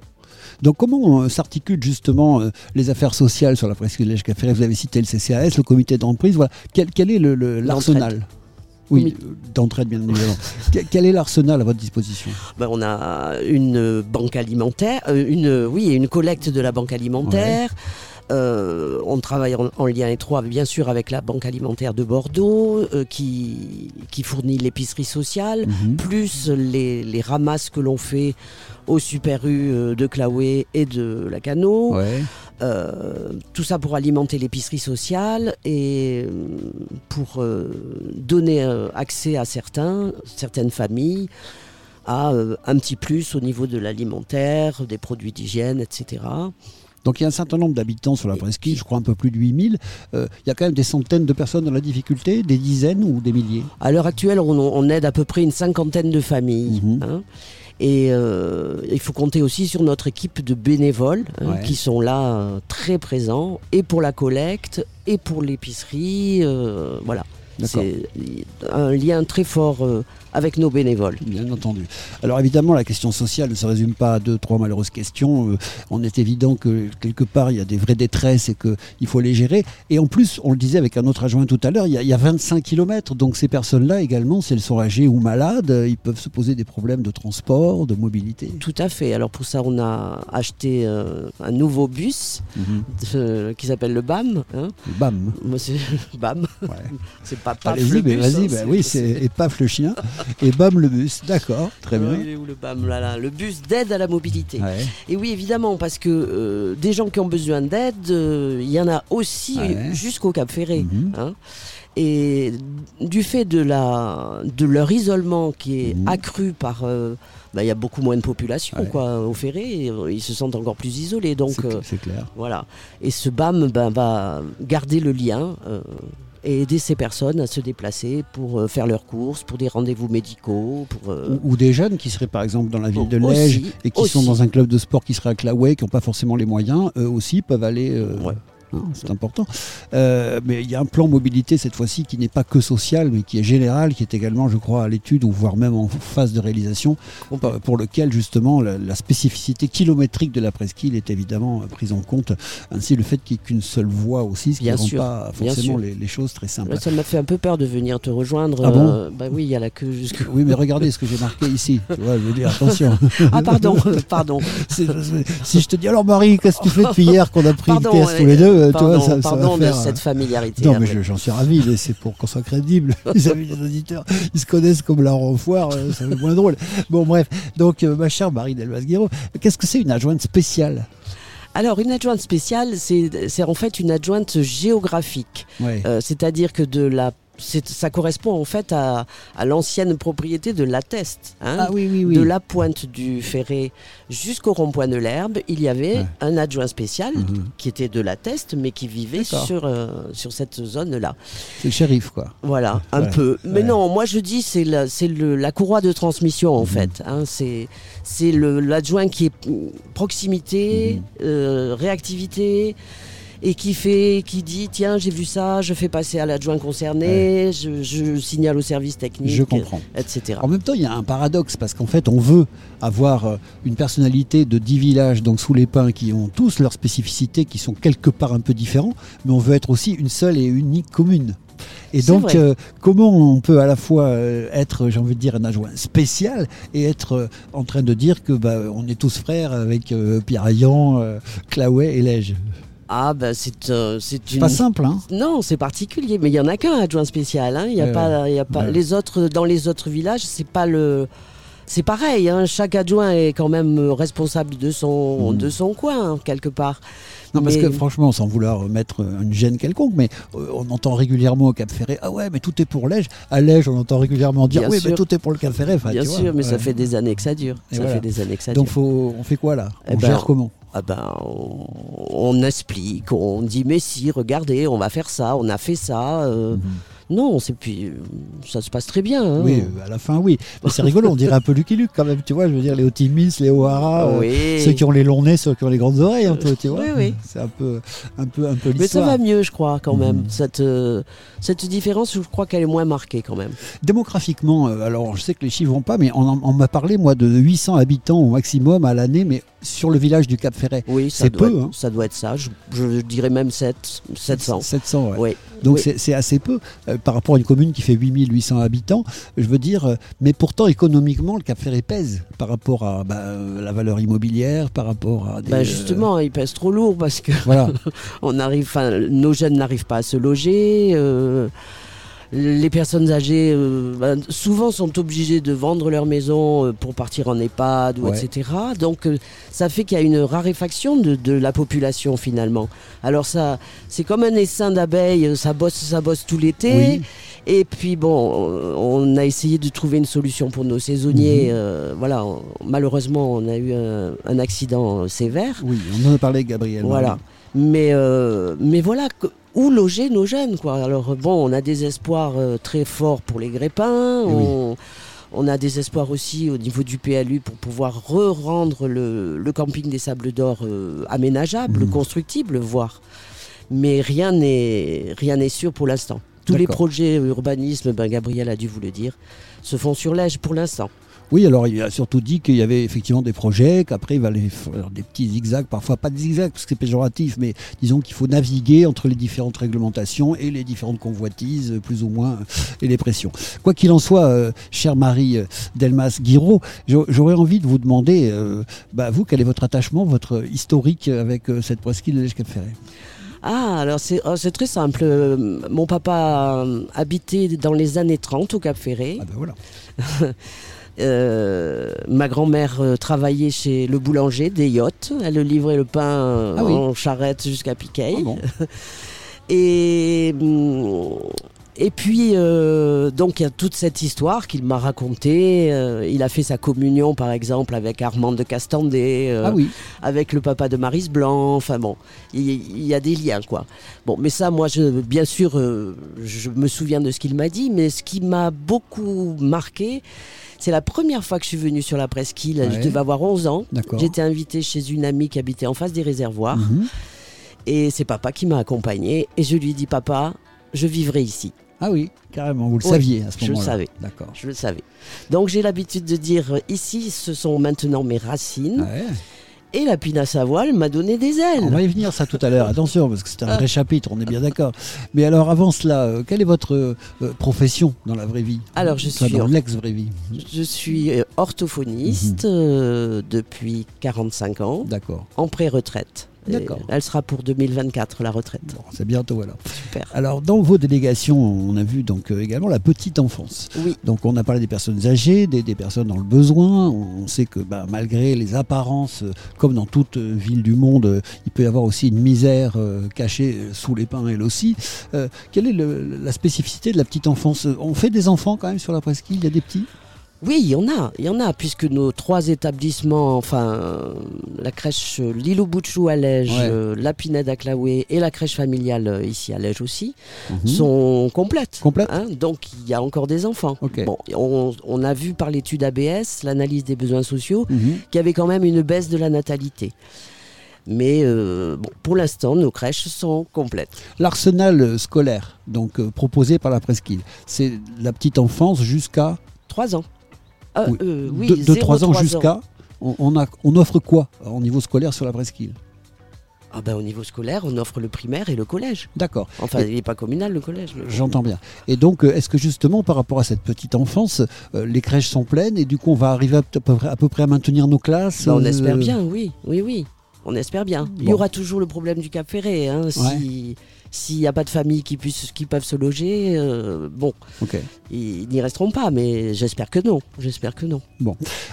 [0.62, 4.62] Donc comment euh, s'articulent justement euh, les affaires sociales sur la presqu'île de Ferret Vous
[4.62, 6.52] avez cité le CCAS, le comité d'entreprise, voilà.
[6.74, 8.28] Quel, quel est le- le- l'arsenal?
[8.90, 9.26] Oui, euh,
[9.56, 10.36] d'entraide bien évidemment.
[10.91, 12.30] quel, est l'arsenal à votre disposition?
[12.60, 17.74] Ben, on a une banque alimentaire, une, oui, une collecte de la banque alimentaire.
[18.32, 22.80] Euh, on travaille en, en lien étroit, bien sûr, avec la banque alimentaire de Bordeaux,
[22.94, 25.98] euh, qui, qui fournit l'épicerie sociale, Mhm.
[25.98, 28.34] plus les, les ramasses que l'on fait
[28.88, 31.95] au Super U euh, de Claoué et de la Cano.
[31.95, 32.24] Ouais.
[32.62, 36.26] Euh, tout ça pour alimenter l'épicerie sociale et
[37.10, 37.44] pour
[38.16, 38.62] donner
[38.94, 41.28] accès à certains, certaines familles
[42.06, 42.32] à
[42.66, 46.22] un petit plus au niveau de l'alimentaire, des produits d'hygiène, etc.
[47.03, 49.15] Donc il y a un certain nombre d'habitants sur la presqu'île, je crois un peu
[49.15, 49.78] plus de 8000.
[50.14, 53.03] Euh, il y a quand même des centaines de personnes dans la difficulté, des dizaines
[53.03, 53.64] ou des milliers?
[53.80, 56.82] À l'heure actuelle, on, on aide à peu près une cinquantaine de familles.
[56.84, 56.99] Mhm.
[57.03, 57.23] hein.
[57.80, 61.61] Et euh, il faut compter aussi sur notre équipe de bénévoles hein, Ouais.
[61.64, 66.41] qui sont là euh, très présents, et pour la collecte, et pour l'épicerie.
[66.44, 67.23] euh, voilà.
[67.64, 68.06] C'est
[68.72, 69.78] un lien très fort
[70.34, 71.18] avec nos bénévoles.
[71.26, 71.86] Bien entendu.
[72.24, 75.49] Alors évidemment, la question sociale ne se résume pas à deux, trois malheureuses questions.
[75.49, 75.58] Euh,
[75.90, 79.20] on est évident que quelque part, il y a des vraies détresses et qu'il faut
[79.20, 79.64] les gérer.
[79.90, 81.98] Et en plus, on le disait avec un autre adjoint tout à l'heure, il, y
[81.98, 83.16] a- il y a 25 km.
[83.16, 86.56] Donc ces personnes-là également, si elles sont âgées ou malades, euh, ils peuvent se poser
[86.56, 88.48] des problèmes de transport, de mobilité.
[88.60, 89.14] Tout à fait.
[89.14, 92.41] Alors pour ça, on a acheté euh, un nouveau bus
[93.16, 94.44] euh, qui s'appelle le BAM.
[94.53, 94.70] hein.
[94.99, 95.32] Bam.
[95.44, 95.74] Moi, c'est
[96.20, 96.48] BAM.
[96.62, 96.70] Ouais.
[97.24, 98.26] C'est pas paf Allez-y, le mais bus.
[98.26, 99.95] vas-y, hein, bah oui, c'est paf le chien
[100.41, 101.22] et bam le bus.
[101.27, 102.18] D'accord, très Ah, bien.
[102.48, 104.60] le BAM là, là Le bus d'aide à la mobilité.
[104.61, 104.85] Ouais.
[105.10, 108.80] Et oui, évidemment, parce que euh, des gens qui ont besoin d'aide, euh, il y
[108.80, 109.89] en a aussi Ouais.
[109.93, 110.84] jusqu'au Cap Ferré.
[110.89, 111.11] Mhm.
[111.18, 111.34] hein.
[111.98, 112.53] Et
[113.02, 116.07] du fait de, la, de leur isolement qui est Mhm.
[116.07, 116.81] accru par...
[116.84, 117.15] euh,
[117.53, 118.88] bah, Il y a beaucoup moins de population Ouais.
[118.88, 121.35] quoi, au Ferré, et, euh, ils se sentent encore plus isolés.
[121.35, 121.52] Donc
[121.84, 122.27] C'est- euh, clair.
[122.38, 122.64] voilà.
[123.02, 125.81] Et ce BAM ben, va garder le lien euh,
[126.44, 130.08] et aider ces personnes à se déplacer pour euh, faire leurs courses, pour des rendez-vous
[130.08, 131.12] médicaux, pour...
[131.12, 133.62] euh, Ou, ou des jeunes qui seraient par exemple dans la ville de Aussi, Lège
[133.84, 136.02] et qui sont dans un club de sport qui serait à Claouet, qui n'ont pas
[136.02, 137.92] forcément les moyens, eux aussi peuvent aller.
[137.92, 138.34] euh, Ouais.
[138.73, 139.45] Hein, c'est important.
[139.93, 143.10] Euh, mais il y a un plan mobilité cette fois-ci qui n'est pas que social,
[143.11, 145.88] mais qui est général, qui est également, je crois, à l'étude ou voire même en
[145.88, 146.98] phase de réalisation,
[147.64, 152.34] pour, lequel justement la, la spécificité kilométrique de la presqu'île est évidemment prise en compte,
[152.72, 155.02] ainsi le fait qu'il n'y ait qu'une seule voie aussi, ce qui ne rend sûr,
[155.02, 156.72] pas forcément les, les choses très simples.
[156.72, 158.64] Là, ça m'a fait un peu peur de venir te rejoindre.
[158.65, 160.23] Ah bon euh, bah oui, il y a la queue jusque.
[160.31, 161.80] Oui, mais regardez ce que j'ai marqué ici.
[161.93, 162.98] Tu vois, je veux dire, attention.
[163.31, 163.76] Ah pardon,
[164.10, 164.39] pardon.
[164.68, 167.72] Si je te dis alors Marie, qu'est-ce que tu fais depuis hier qu'on a pris
[167.72, 169.64] Pardon, une pièce tous les deux euh, tu pardon, vois, ça, ça va pardon de
[169.64, 170.64] faire, cette euh, familiarité.
[170.66, 170.88] Non, mais Hervé.
[171.00, 174.04] je- j'en suis ravi, mais c'est pour qu'on soit crédible vis-à-vis des auditeurs.
[174.34, 176.56] Ils se connaissent comme la foire, euh, ça fait moins drôle.
[176.90, 177.28] Bon, bref.
[177.58, 179.10] Donc, euh, ma chère Marie Delmas-Guiraud,
[179.40, 180.86] qu'est-ce que c'est une adjointe spéciale?
[181.54, 185.46] Alors, une adjointe spéciale, c'est c'est en fait une adjointe géographique.
[185.62, 189.06] Euh, C'est-à-dire que de la c'est- ça correspond en fait à,
[189.36, 191.36] à l'ancienne propriété de La Teste.
[191.42, 191.58] hein.
[191.60, 192.16] Ah oui, oui, oui.
[192.16, 193.72] De la pointe du Ferré
[194.10, 196.06] jusqu'au rond-point de l'Herbe, il y avait Ouais.
[196.22, 197.46] un adjoint spécial Mhm.
[197.58, 201.16] qui était de La Teste, mais qui vivait sur, euh, sur cette zone-là.
[201.60, 202.34] C'est le shérif, quoi.
[202.44, 203.10] Voilà, un Ouais.
[203.10, 203.38] peu.
[203.44, 203.64] Mais Ouais.
[203.64, 206.68] non, moi je dis c'est la, c'est le- la courroie de transmission en Mhm.
[206.68, 207.04] fait.
[207.06, 207.24] hein.
[207.26, 207.68] c'est
[208.04, 211.04] c'est le- l'adjoint qui est mm, proximité, Mhm.
[211.26, 212.76] euh, réactivité
[213.44, 217.52] et qui fait, qui dit tiens j'ai vu ça, je fais passer à l'adjoint concerné,
[217.52, 219.82] je, je signale au service technique, Je comprends.
[219.96, 220.40] etc.
[220.42, 222.46] En même temps, il y a un paradoxe parce qu'en fait, on veut
[222.82, 226.74] avoir euh, une personnalité de 10 villages, donc sous les pins, qui ont tous leurs
[226.74, 228.94] spécificités, qui sont quelque part un peu différents,
[229.26, 231.36] mais on veut être aussi une seule et unique commune.
[231.94, 235.36] Et donc, euh, comment on peut à la fois euh, être, j'ai envie de dire,
[235.36, 239.18] un adjoint spécial et être euh, en train de dire que bah, on est tous
[239.20, 239.94] frères avec
[240.26, 241.20] Pierre-Ayan, euh,
[241.50, 242.36] Claouet et Lège?
[242.94, 246.40] Ah ben c'est euh, c'est une pas simple, hein Non, c'est particulier, mais il y
[246.42, 247.56] en a qu'un adjoint spécial.
[247.56, 247.66] hein.
[247.70, 248.72] Il y a pas, il y a pas Ouais.
[248.72, 251.08] les autres dans les autres villages, c'est pas le.
[251.68, 252.46] C'est pareil, hein.
[252.46, 255.38] chaque adjoint est quand même responsable de son, Mhm.
[255.38, 256.82] de son coin, hein, quelque part.
[257.34, 260.96] Non, parce Mais- que franchement, sans vouloir mettre une gêne quelconque, mais euh, on entend
[260.96, 263.06] régulièrement au Cap Ferré, ah ouais, mais tout est pour Lège.
[263.30, 264.90] À Lège, on entend régulièrement dire, Bien oui, sûr.
[264.90, 265.76] mais tout est pour le Cap Ferré.
[265.76, 267.56] Enfin, Bien tu vois, sûr, mais ça fait des années que ça dure.
[267.72, 267.96] Et ça voilà.
[267.96, 268.74] fait des années que ça Donc, dure.
[268.74, 269.70] faut, on fait quoi là?
[269.88, 270.52] Eh On ben, gère comment?
[270.73, 271.65] Ah ben, on,
[272.11, 276.23] on explique, on dit mais si, regardez, on va faire ça, on a fait ça.
[276.23, 276.56] euh,
[277.10, 277.91] Non, c'est puis
[278.48, 279.22] ça se passe très bien.
[279.22, 279.39] hein.
[279.39, 279.43] Mhm.
[279.43, 280.38] Oui, à la fin, oui.
[280.64, 282.48] Mais c'est rigolo, on dirait un peu Lucky Luke quand même, tu vois.
[282.48, 284.61] Je veux dire, les Otimis, les O'Hara, euh, Oui.
[284.64, 286.69] ceux qui ont les longs nez, ceux qui ont les grandes oreilles, un peu, tu
[286.69, 286.80] vois.
[286.80, 287.14] Oui, oui.
[287.22, 287.81] C'est un peu,
[288.18, 290.19] un peu, un peu Mais ça va mieux, je crois, quand même.
[290.19, 290.26] Mhm.
[290.30, 291.03] Cette, euh,
[291.41, 293.52] cette différence, je crois qu'elle est moins marquée quand même.
[293.84, 297.14] Démographiquement, alors je sais que les chiffres vont pas, mais on, on m'a parlé, moi,
[297.15, 300.84] de 800 habitants au maximum à l'année, mais sur le village du Cap Ferret.
[300.88, 301.70] Oui, ça C'est peu, être, hein.
[301.74, 302.36] ça doit être ça.
[302.36, 303.76] Je, je dirais même 7,
[304.16, 304.62] 700.
[304.62, 305.18] 700, ouais.
[305.20, 305.36] Oui.
[305.64, 305.94] Donc Oui.
[305.98, 309.04] c'est- assez peu euh, par rapport à une commune qui fait 8800 habitants.
[309.38, 313.18] Je veux dire, euh, mais pourtant économiquement, le Cap Ferré pèse par rapport à bah,
[313.18, 315.52] euh, la valeur immobilière, par rapport à des.
[315.52, 317.70] Bah justement, il pèse trop lourd parce que voilà.
[318.24, 318.72] on arrive,
[319.12, 320.96] nos jeunes n'arrivent pas à se loger.
[322.34, 327.28] Les personnes âgées, euh, ben, souvent, sont obligées de vendre leur maison euh, pour partir
[327.28, 328.18] en EHPAD, ou Ouais.
[328.24, 328.49] etc.
[328.80, 329.18] Donc, euh,
[329.52, 332.70] ça fait qu'il y a une raréfaction de, de la population finalement.
[333.03, 333.60] Alors ça,
[333.90, 336.74] c'est comme un essaim d'abeilles, euh, ça bosse, ça bosse tout l'été.
[336.74, 337.02] Oui.
[337.48, 341.45] Et puis bon, euh, on a essayé de trouver une solution pour nos saisonniers.
[341.48, 341.52] Mhm.
[341.53, 345.62] euh, voilà, on- malheureusement, on a eu un, un accident sévère.
[345.66, 346.84] Oui, on en a parlé avec Gabriel.
[346.86, 347.18] Voilà.
[347.56, 350.84] Mais, euh, mais voilà, que- où loger nos jeunes quoi.
[350.84, 354.23] Alors bon, on a des espoirs euh, très forts pour les grépins.
[354.28, 354.76] Eh oui.
[355.34, 359.88] On, a des espoirs aussi au niveau du PLU pour pouvoir re-rendre le, le camping
[359.90, 361.90] des Sables d'Or euh, aménageable, Mhm.
[361.90, 363.02] constructible, voire.
[363.69, 366.19] Mais rien n'est rien n'est sûr pour l'instant.
[366.45, 369.18] Tous les projets urbanisme, ben Gabriel a dû vous le dire,
[369.61, 370.90] se font sur l'Ège pour l'instant.
[371.32, 374.28] Oui, alors il a surtout dit qu'il y avait effectivement des projets, qu'après il va
[374.28, 378.02] aller faire des petits zigzags, parfois pas des zigzags parce que c'est péjoratif, mais disons
[378.02, 382.38] qu'il faut naviguer entre les différentes réglementations et les différentes convoitises, plus ou moins,
[382.82, 383.32] et les pressions.
[383.64, 385.45] Quoi qu'il en soit, euh, chère Marie euh,
[385.76, 388.64] Delmas Guiraud, j'a- j'aurais envie de vous demander, euh,
[388.94, 392.74] bah, vous, quel est votre attachement, votre historique avec euh, cette presqu'île de l'Èche-Cap Ferret
[393.41, 395.06] Ah, alors c'est oh, très simple.
[395.70, 396.66] Mon papa a
[396.99, 399.18] habité dans les années 30 au Cap Ferré.
[399.22, 399.56] Ah ben voilà.
[401.00, 405.14] Euh, ma grand-mère euh, travaillait chez le boulanger des yachts.
[405.24, 406.74] Elle livrait le pain euh, Ah oui.
[406.74, 408.16] en charrette jusqu'à Piquet.
[408.18, 408.38] Ah bon.
[409.50, 411.18] Et, hum,
[411.78, 415.72] et puis, euh, donc, il y a toute cette histoire qu'il m'a racontée.
[415.72, 419.70] Euh, il a fait sa communion, par exemple, avec Armand de Castandé, euh, Ah oui.
[420.02, 421.56] avec le papa de Maris Blanc.
[421.56, 421.96] Enfin bon,
[422.34, 423.66] il y, a des liens, quoi.
[424.06, 425.52] Bon, mais ça, moi, je, bien sûr,
[426.24, 430.04] je me souviens de ce qu'il m'a dit, mais ce qui m'a beaucoup marqué,
[430.62, 432.70] c'est la première fois que je suis venue sur la presqu'île.
[432.72, 433.66] Je devais avoir 11 ans.
[433.98, 436.58] J'étais invitée chez une amie qui habitait en face des réservoirs.
[436.58, 436.88] Mhm.
[437.66, 440.34] Et c'est papa qui m'a accompagné et je lui dis papa,
[440.74, 441.52] je vivrai ici.
[441.80, 443.66] Ah oui, carrément, vous le Oui, saviez à ce je le moment-là.
[443.72, 443.88] savais.
[444.00, 444.28] D'accord.
[444.34, 444.84] Je le savais.
[445.32, 448.82] Donc j'ai l'habitude de dire ici, ce sont maintenant mes racines.
[448.82, 449.04] Ouais.
[449.73, 451.64] Et la pinasse à voile m'a donné des ailes.
[451.64, 454.10] On va y venir ça tout à l'heure, attention, parce que c'est un vrai chapitre,
[454.11, 454.73] on est bien d'accord.
[455.14, 456.95] Mais alors avant cela, euh, quelle est votre euh,
[457.39, 458.60] profession dans la vraie vie?
[458.76, 460.10] Alors, je Enfin, suis dans l'ex-vraie vie.
[460.53, 465.26] Je suis euh, orthophoniste euh, depuis 45 ans, D'accord.
[465.38, 466.27] en pré-retraite.
[466.48, 466.80] D'accord.
[466.88, 468.62] Elle sera pour 2024 la retraite.
[468.76, 469.58] Bon, c'est bientôt alors.
[469.86, 470.06] Super.
[470.14, 473.70] Alors dans vos délégations, on a vu donc euh, également la petite enfance.
[473.86, 473.96] Oui.
[474.04, 476.90] Donc on a parlé des personnes âgées, des, des personnes dans le besoin.
[476.90, 481.22] On sait que bah, malgré les apparences, euh, comme dans toute euh, ville du monde,
[481.46, 482.78] il peut y avoir aussi une misère
[483.16, 484.76] cachée sous les pins elle aussi.
[485.52, 487.68] Quelle est le- la spécificité de la petite enfance?
[487.80, 489.38] On fait des enfants quand même sur la presqu'île?
[489.38, 489.86] Il y a des petits?
[490.44, 494.14] Oui, il y en a, il y en a, puisque nos trois établissements, enfin euh,
[494.58, 496.68] la crèche euh, Lilo Bouchou à Lège, Ouais.
[496.68, 500.16] euh, la Pinède à Claoué et la crèche familiale ici à Lège aussi,
[500.50, 500.68] Mhm.
[500.68, 501.80] sont complètes.
[501.84, 502.26] Complètes hein.
[502.40, 503.78] donc il y a encore des enfants.
[504.06, 507.98] Bon, on, on a vu par l'étude ABS, l'analyse des besoins sociaux, Mhm.
[508.10, 509.92] qu'il y avait quand même une baisse de la natalité.
[510.88, 513.92] Mais euh, bon, pour l'instant, nos crèches sont complètes.
[514.18, 519.38] L'arsenal scolaire donc euh, proposé par la presqu'île, c'est la petite enfance jusqu'à
[519.68, 520.04] Trois ans.
[520.88, 520.98] Oui.
[521.02, 522.60] euh, oui, de, de zéro, 3 ans jusqu'à.
[523.02, 525.73] On, on a, on offre quoi euh, au niveau scolaire sur la presqu'île?
[526.73, 529.10] Ah ben, au niveau scolaire, on offre le primaire et le collège.
[529.18, 529.49] D'accord.
[529.61, 530.93] Enfin, Et- il n'est pas communal, le collège.
[531.10, 531.60] J'entends bien.
[531.89, 534.41] Et donc, euh, est-ce que justement, par rapport à cette petite enfance,
[534.73, 537.15] euh, les crèches sont pleines et du coup, on va arriver à, peu près, à
[537.18, 540.06] peu près à maintenir nos classes Bah, on euh, espère bien, oui, oui, oui.
[540.45, 541.07] On espère bien.
[541.19, 542.88] Il y aura toujours le problème du Cap Ferré.
[542.88, 543.76] Hein, si
[544.12, 547.34] s'il n'y a pas de famille qui puissent, qui peuvent se loger, euh, bon,
[548.12, 549.10] ils n'y resteront pas.
[549.10, 550.20] Mais j'espère que non.
[550.38, 551.02] J'espère que non.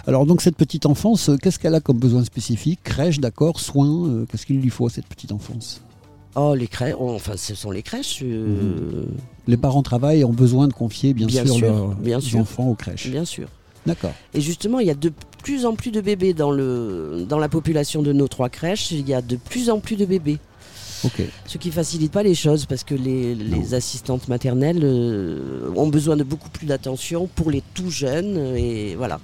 [0.06, 2.81] Alors, donc, cette petite enfance, euh, qu'est-ce qu'elle a comme besoin spécifique?
[2.85, 5.81] Crèche, d'accord Soins euh, Qu'est-ce qu'il lui faut à cette petite enfance?
[6.36, 6.94] Oh, les crèches.
[7.01, 8.20] enfin, ce sont les crèches.
[8.23, 9.05] euh,
[9.48, 12.39] Les parents travaillent et ont besoin de confier, bien, Bien sûr, sûr, leurs bien sûr.
[12.39, 13.09] enfants aux crèches.
[13.10, 13.48] Bien sûr.
[13.86, 14.12] D'accord.
[14.35, 15.10] Et justement, il y a de
[15.43, 18.90] plus en plus de bébés dans, le, dans la population de nos trois crèches.
[18.93, 20.39] Il y a de plus en plus de bébés.
[21.46, 26.16] Ce qui facilite pas les choses parce que les, les assistantes maternelles euh, ont besoin
[26.16, 28.54] de beaucoup plus d'attention pour les tout jeunes.
[28.56, 29.20] Et voilà.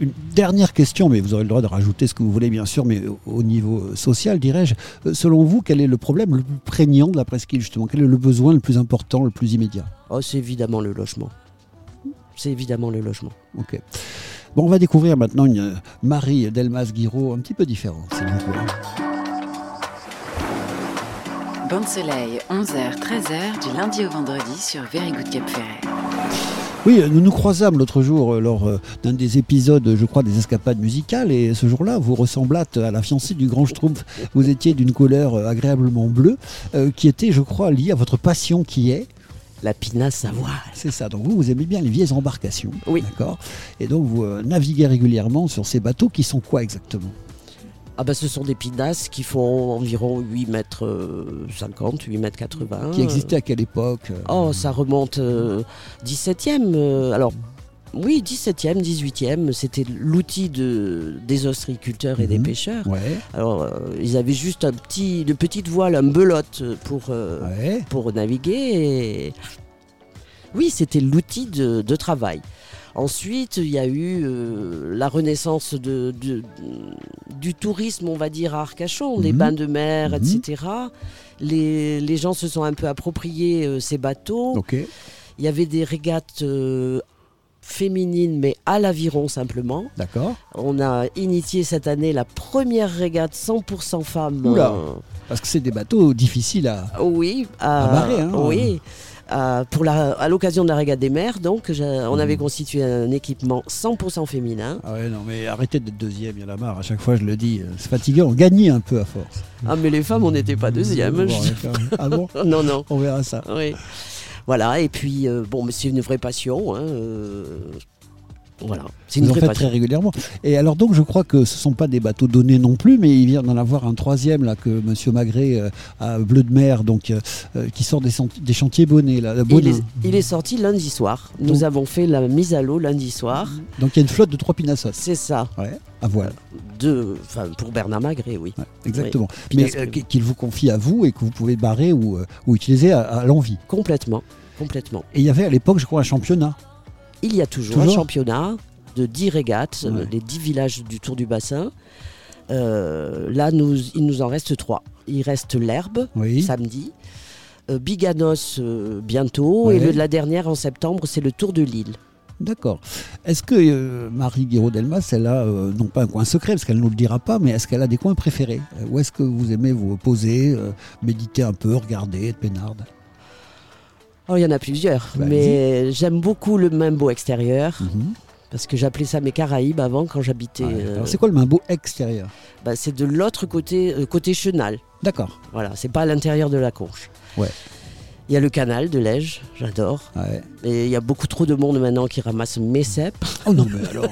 [0.00, 2.66] Une dernière question, mais vous aurez le droit de rajouter ce que vous voulez, bien
[2.66, 4.74] sûr, mais au- au niveau euh, social, dirais-je.
[5.06, 7.86] Euh, Selon vous, quel est le problème le plus prégnant de la presqu'île, justement?
[7.86, 9.84] Quel est le besoin le plus important, le plus immédiat?
[10.10, 11.28] Oh, c'est évidemment le logement.
[12.34, 13.30] C'est évidemment le logement.
[13.56, 13.80] Ok.
[14.56, 19.11] Bon, on va découvrir maintenant une euh, Marie Delmas-Guiraud un petit peu différente, vous
[21.72, 21.78] plaît.
[21.78, 25.80] Bande Soleil, 11h, 13h, du lundi au vendredi sur Very Good Cap Ferret.
[26.84, 30.22] Oui, euh, nous nous croisâmes l'autre jour euh, lors euh, d'un des épisodes, je crois,
[30.22, 34.04] des escapades musicales, et ce jour-là, vous ressemblâtes à la fiancée du Grand Schtroumpf.
[34.34, 36.38] Vous étiez d'une couleur agréablement bleue,
[36.74, 39.06] euh, qui était, je crois, liée à votre passion qui est
[39.62, 40.52] La pinasse à voile.
[40.74, 41.08] C'est ça.
[41.08, 42.72] Donc vous, vous aimez bien les vieilles embarcations.
[42.86, 43.02] Oui.
[43.02, 43.38] D'accord.
[43.78, 47.12] Et donc vous euh, naviguez régulièrement sur ces bateaux qui sont quoi exactement?
[47.98, 52.38] Ah bah ce sont des pinasses qui font environ 8 mètres euh, 50, 8 mètres
[52.38, 52.90] 80.
[52.92, 55.62] Qui existaient à quelle époque euh, Oh, ça remonte euh,
[56.04, 56.74] 17e.
[56.74, 57.32] euh, alors,
[57.92, 59.52] oui, 17e, 18e.
[59.52, 62.44] C'était l'outil de, des ostréiculteurs et des Mhm.
[62.44, 62.86] pêcheurs.
[62.86, 63.18] Ouais.
[63.34, 63.70] Alors, euh,
[64.00, 67.84] ils avaient juste un petit, de petite voile, un belote pour, euh, Ouais.
[67.90, 68.52] pour naviguer.
[69.26, 69.32] et-
[70.54, 72.40] Oui, c'était l'outil de, de travail.
[72.94, 76.42] Ensuite, il y a eu euh, la renaissance de, de-
[77.40, 79.38] du tourisme, on va dire, à Arcachon, des Mhm.
[79.38, 80.16] bains de mer, Mhm.
[80.16, 80.62] etc.
[81.40, 84.54] Les, les gens se sont un peu appropriés euh, ces bateaux.
[85.38, 87.00] Il y avait des régates euh,
[87.62, 89.84] féminines, mais à l'aviron simplement.
[89.96, 90.34] D'accord.
[90.54, 94.44] On a initié cette année la première régate 100% femmes.
[94.44, 94.72] Oula.
[95.28, 97.02] Parce que c'est des bateaux difficiles à.
[97.02, 98.32] oui, À barrer, hein.
[98.34, 98.80] oui.
[99.34, 102.20] Euh, pour la, à l'occasion de la régate des mers, donc, on Mhm.
[102.20, 104.78] avait constitué un équipement 100% féminin.
[104.84, 106.78] Ah ouais, non, mais arrêtez d'être deuxième, il y en a marre.
[106.78, 108.26] À chaque fois, je le dis, euh, c'est fatigant.
[108.26, 109.42] On gagnait un peu à force.
[109.66, 111.14] Ah, mais les femmes, on n'était pas deuxième.
[111.14, 111.80] Bon, je- d'accord.
[111.98, 112.84] ah bon non, non.
[112.90, 113.42] On verra ça.
[113.48, 113.74] Oui.
[114.46, 116.74] Voilà, et puis, euh, bon, mais c'est une vraie passion.
[116.74, 117.44] hein, euh,
[118.66, 119.64] voilà, c'est une Vous en vraie faites passion.
[119.66, 120.12] très régulièrement.
[120.44, 122.98] Et alors donc, je crois que ce ne sont pas des bateaux donnés non plus,
[122.98, 125.70] mais il vient d'en avoir un troisième là que Monsieur Magré euh,
[126.00, 127.20] a bleu de mer, donc euh,
[127.56, 128.10] euh, qui sort des,
[128.52, 129.34] chantiers bonnets là.
[129.50, 131.32] Il est, il est sorti lundi soir.
[131.40, 133.50] Nous Donc- avons fait la mise à l'eau lundi soir.
[133.78, 134.90] Donc il y a une flotte de trois pinassos.
[134.92, 135.48] C'est ça.
[135.58, 136.32] Ouais, à voile.
[136.78, 138.52] De, enfin, pour Bernard Magré, oui.
[138.58, 139.28] Ouais, exactement.
[139.52, 142.26] Oui, Mais euh, qu'il vous confie à vous et que vous pouvez barrer ou, euh,
[142.46, 143.56] ou utiliser à, à l'envie.
[143.68, 144.22] Complètement.
[144.58, 145.04] Complètement.
[145.14, 146.56] Et il y avait à l'époque, je crois, un championnat.
[147.22, 148.56] Il y a toujours, Toujours un championnat
[148.96, 150.08] de 10 régates, euh, Ouais.
[150.10, 151.70] les 10 villages du Tour du Bassin.
[152.50, 154.82] Euh, là, nous, il nous en reste 3.
[155.08, 156.42] il reste l'herbe Oui.
[156.42, 156.92] samedi.
[157.70, 159.66] Euh, Biganos euh, bientôt.
[159.66, 159.76] Ouais.
[159.76, 161.94] Et le- la dernière en septembre, c'est le Tour de Lille.
[162.40, 162.80] D'accord.
[163.24, 166.88] Est-ce que Marie Guiraud-Delmas, elle a, non pas un coin secret, parce qu'elle ne nous
[166.90, 168.60] le dira pas, mais est-ce qu'elle a des coins préférés?
[168.90, 170.56] Où est-ce que vous aimez vous poser,
[171.02, 172.82] méditer un peu, regarder, être peinarde
[174.32, 175.08] Oh, il y en a plusieurs.
[175.16, 177.76] Bah, mais j'aime beaucoup le Mimbo extérieur.
[177.80, 178.14] Mhm.
[178.50, 180.64] Parce que j'appelais ça mes Caraïbes avant quand j'habitais.
[180.64, 180.72] Ouais.
[180.76, 182.28] euh, Alors, c'est quoi le Mimbo extérieur?
[182.64, 184.78] Bah, c'est de l'autre côté, euh, côté chenal.
[185.02, 185.40] D'accord.
[185.52, 187.10] Voilà, c'est pas à l'intérieur de la conche.
[187.36, 187.50] Ouais.
[188.28, 190.12] Il y a le canal de Lège, j'adore.
[190.16, 190.40] Ouais.
[190.64, 193.22] Et il y a beaucoup trop de monde maintenant qui ramasse mes cèpes.
[193.46, 194.06] Oh non, mais alors,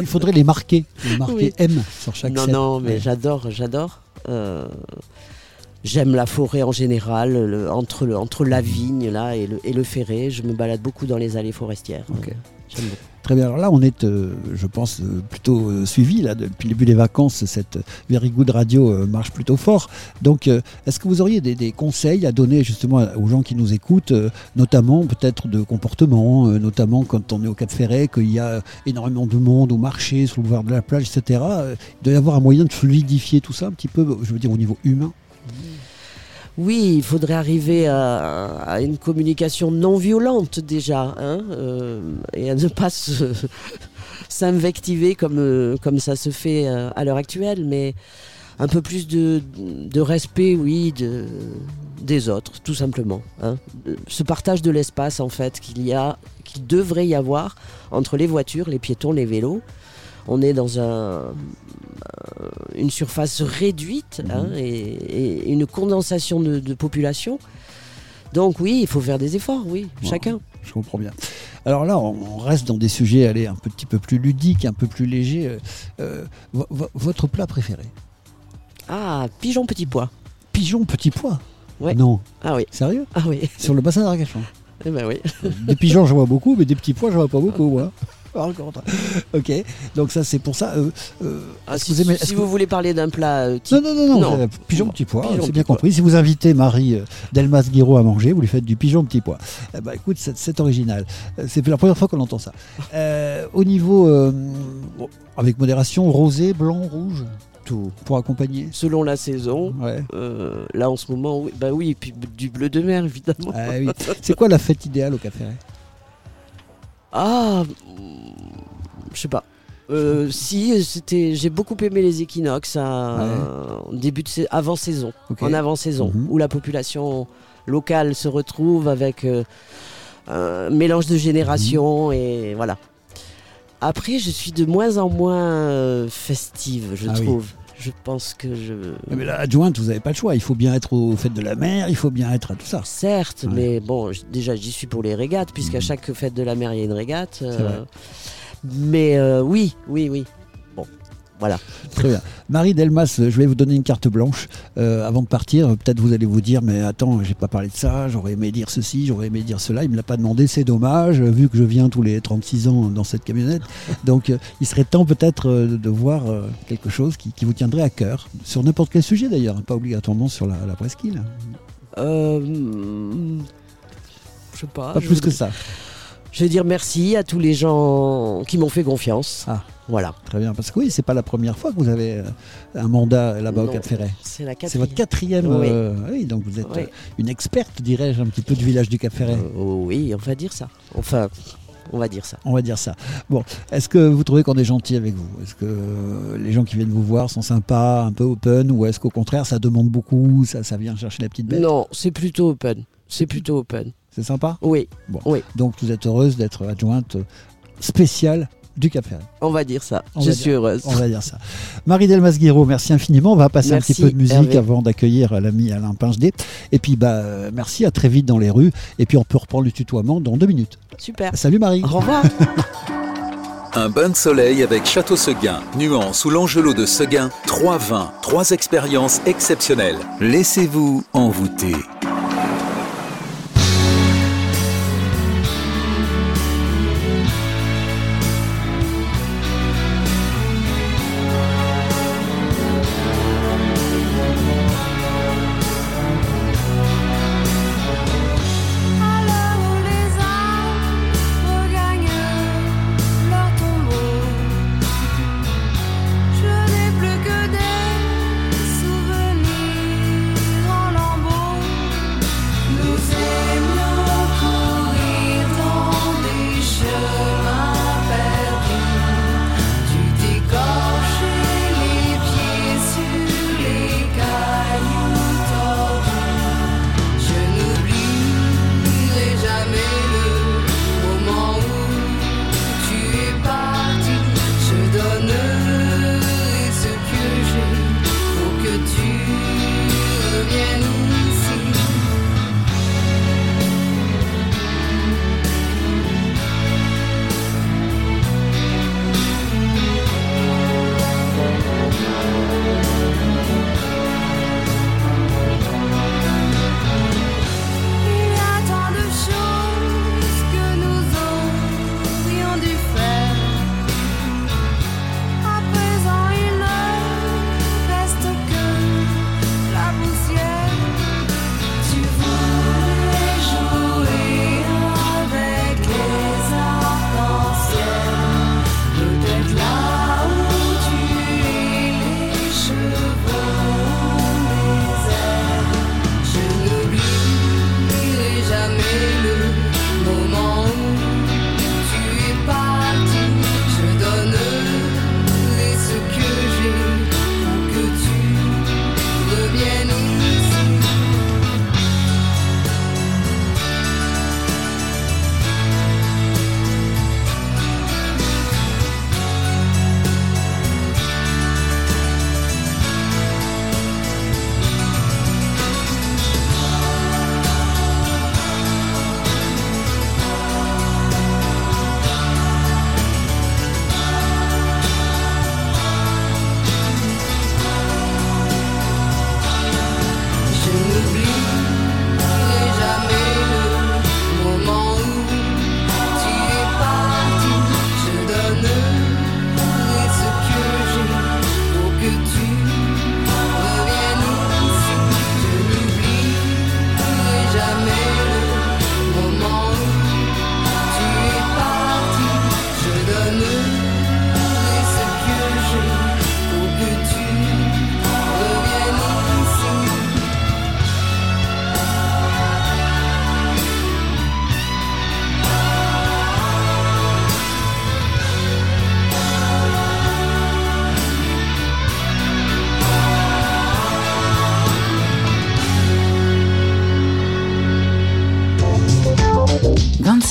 [0.00, 1.52] il faudrait les marquer, les marquer Oui.
[1.58, 2.52] M sur chaque non, cèpe.
[2.54, 2.98] non, mais Ouais.
[3.00, 4.00] j'adore, j'adore.
[4.28, 4.66] Euh,
[5.84, 9.72] J'aime la forêt en général, le- entre, le, entre la vigne là et le, et
[9.72, 10.30] le ferré.
[10.30, 12.04] Je me balade beaucoup dans les allées forestières.
[12.10, 12.34] Ok.
[12.68, 12.96] J'aime beaucoup.
[13.22, 13.44] Très bien.
[13.44, 16.86] Alors là, on est, euh, je pense, euh, plutôt euh, suivi là depuis le début
[16.86, 17.44] des vacances.
[17.44, 17.78] Cette
[18.10, 19.88] Very Good Radio marche plutôt fort.
[20.22, 23.72] Donc, est-ce que vous auriez des, des conseils à donner justement aux gens qui nous
[23.72, 24.12] écoutent,
[24.56, 29.26] notamment peut-être de comportement, notamment quand on est au Cap Ferret, qu'il y a énormément
[29.26, 31.40] de monde au marché, sur le boulevard de la plage, etc.
[31.40, 34.40] Il doit y avoir un moyen de fluidifier tout ça un petit peu, je veux
[34.40, 35.12] dire au niveau humain?
[36.58, 42.68] Oui, il faudrait arriver à, une communication non violente déjà, hein, euh, et à ne
[42.68, 42.90] pas
[44.28, 47.94] s'invectiver comme, euh, comme ça se fait euh, à l'heure actuelle, mais
[48.58, 49.40] un peu plus de,
[50.00, 51.24] respect, oui, de,
[52.02, 53.22] des autres, tout simplement.
[53.42, 53.56] hein.
[54.06, 57.56] Ce partage de l'espace, en fait, qu'il y a, qu'il devrait y avoir
[57.90, 59.62] entre les voitures, les piétons, les vélos.
[60.28, 61.34] On est dans un,
[62.74, 67.38] une surface réduite hein, et, et une condensation de, de population.
[68.32, 70.40] Donc oui, il faut faire des efforts, oui, chacun.
[70.62, 71.10] Je comprends bien.
[71.66, 74.86] Alors là, on reste dans des sujets allez, un petit peu plus ludiques, un peu
[74.86, 75.46] plus légers.
[75.48, 75.58] Euh,
[76.00, 77.82] euh, vo- vo- votre plat préféré?
[78.88, 80.10] Ah, pigeon petit pois.
[80.52, 81.40] Pigeon petit pois?
[81.80, 81.94] Ouais.
[81.94, 82.20] Non.
[82.42, 83.06] Ah oui, Sérieux?
[83.14, 84.40] Ah oui, Sur le bassin d'Arcachon
[84.84, 85.20] eh ben oui.
[85.66, 87.92] Des pigeons, j'en vois beaucoup, mais des petits pois, j'en vois pas beaucoup, moi.
[88.32, 88.82] Contre.
[89.34, 89.52] Ok,
[89.94, 90.72] donc ça, c'est pour ça.
[90.76, 90.90] euh,
[91.22, 92.16] euh, Ah, si vous aimez.
[92.16, 94.48] si est-ce vous que- voulez parler d'un plat euh, type- Non, non, non, non, Non.
[94.66, 95.76] pigeon petit pois, c'est bien pois.
[95.76, 95.92] compris.
[95.92, 96.98] Si vous invitez Marie
[97.32, 99.36] Delmas Guiraud à manger, vous lui faites du pigeon petit pois.
[99.76, 101.04] Eh ben, écoute, c'est, original.
[101.46, 102.52] C'est la première fois qu'on entend ça.
[103.52, 104.06] Au niveau,
[104.98, 107.24] bon, avec modération, rosé, blanc, rouge,
[107.64, 107.90] tout.
[108.06, 108.68] pour accompagner.
[108.72, 110.02] Selon la saison, Ouais.
[110.14, 113.52] euh, là en ce moment, oui, bah oui, et puis du bleu de mer évidemment.
[113.54, 113.88] Ah oui.
[114.22, 115.44] C'est quoi la fête idéale au Café?
[117.12, 117.62] Ah,
[119.16, 119.44] je sais pas.
[119.90, 123.28] Euh, si, c'était, j'ai beaucoup aimé les équinoxes à,
[123.86, 126.26] en début de sa- avant saison, en avant saison, Mhm.
[126.30, 127.26] où la population
[127.66, 129.44] locale se retrouve avec euh,
[130.28, 132.12] un mélange de générations Mhm.
[132.14, 132.78] et voilà.
[133.80, 137.24] Après, je suis de moins en moins euh, festive, je Ah oui.
[137.26, 137.46] trouve.
[137.78, 138.74] Je pense que je.
[139.10, 140.36] Eh ben, La adjointe, vous n'avez pas le choix.
[140.36, 142.64] Il faut bien être aux fêtes de la mer, il faut bien être à tout
[142.64, 142.80] ça.
[142.84, 143.52] Certes, Ouais.
[143.52, 145.82] mais bon, déjà j'y suis pour les régates, puisqu'à Mhm.
[145.82, 147.40] chaque fête de la mer il y a une régate.
[147.42, 147.82] euh.
[148.64, 150.24] Mais euh, oui, oui, oui.
[150.76, 150.86] Bon,
[151.40, 151.58] voilà.
[151.94, 152.20] Très bien.
[152.48, 154.48] Marie Delmas, je vais vous donner une carte blanche.
[154.78, 157.74] Euh, avant de partir, peut-être vous allez vous dire, mais attends, j'ai pas parlé de
[157.74, 159.84] ça, j'aurais aimé dire ceci, j'aurais aimé dire cela.
[159.84, 162.68] Il me l'a pas demandé, c'est dommage, euh, vu que je viens tous les 36
[162.68, 163.62] ans dans cette camionnette.
[164.04, 166.22] Donc euh, il serait temps peut-être euh, de voir
[166.66, 169.74] quelque chose qui, qui vous tiendrait à cœur, sur n'importe quel sujet d'ailleurs, hein, pas
[169.74, 171.22] obligatoirement sur la, la presqu'île.
[171.98, 173.42] Euh, hmm,
[174.54, 174.92] je sais pas.
[174.92, 175.50] Pas je plus veux que ça.
[176.32, 179.44] Je veux dire merci à tous les gens qui m'ont fait confiance.
[179.48, 179.62] Ah.
[179.88, 180.14] Voilà.
[180.24, 182.22] Très bien, parce que oui, c'est pas la première fois que vous avez euh,
[182.74, 184.10] un mandat là-bas au Cap Ferret.
[184.22, 185.42] C'est la C'est votre quatrième.
[185.44, 185.60] quatrième.
[185.60, 185.66] Oui.
[185.70, 186.82] euh, oui, donc vous êtes Oui.
[186.82, 189.34] euh, une experte, dirais-je, un petit peu du village du Cap Ferret.
[189.36, 190.68] Euh, oui, on va dire ça.
[190.96, 191.28] Enfin,
[191.92, 192.38] on va dire ça.
[192.46, 192.94] On va dire ça.
[193.28, 195.28] Bon, est-ce que vous trouvez qu'on est gentil avec vous?
[195.42, 199.00] Est-ce que les gens qui viennent vous voir sont sympas, un peu open, ou est-ce
[199.00, 201.60] qu'au contraire ça demande beaucoup, ça, ça vient chercher la petite bête?
[201.60, 202.84] Non, c'est plutôt open.
[203.08, 203.92] C'est plutôt open.
[204.14, 205.20] C'est sympa Oui, Bon.
[205.24, 205.42] oui.
[205.56, 207.16] Donc vous êtes heureuse d'être adjointe
[207.80, 209.20] spéciale du Cap Ferret.
[209.42, 210.02] on va dire ça.
[210.14, 210.82] On je suis dire- heureuse.
[210.86, 211.36] On va dire ça.
[211.86, 213.32] Marie Delmas Guiraud, merci infiniment.
[213.32, 214.56] On va passer Merci, un petit peu de musique Hervé.
[214.56, 216.32] avant d'accueillir l'ami Alain Pingedet.
[216.72, 218.72] Et puis bah euh, merci, à très vite dans les rues.
[218.98, 220.78] Et puis on peut reprendre le tutoiement dans deux minutes.
[220.96, 221.36] Super.
[221.36, 221.82] Salut Marie.
[221.84, 222.22] Au revoir.
[223.74, 228.50] Un bain de soleil avec Château Seguin, Nuance ou l'Angelot de Seguin, trois vins, trois
[228.50, 229.96] expériences exceptionnelles.
[230.20, 231.72] Laissez-vous envoûter.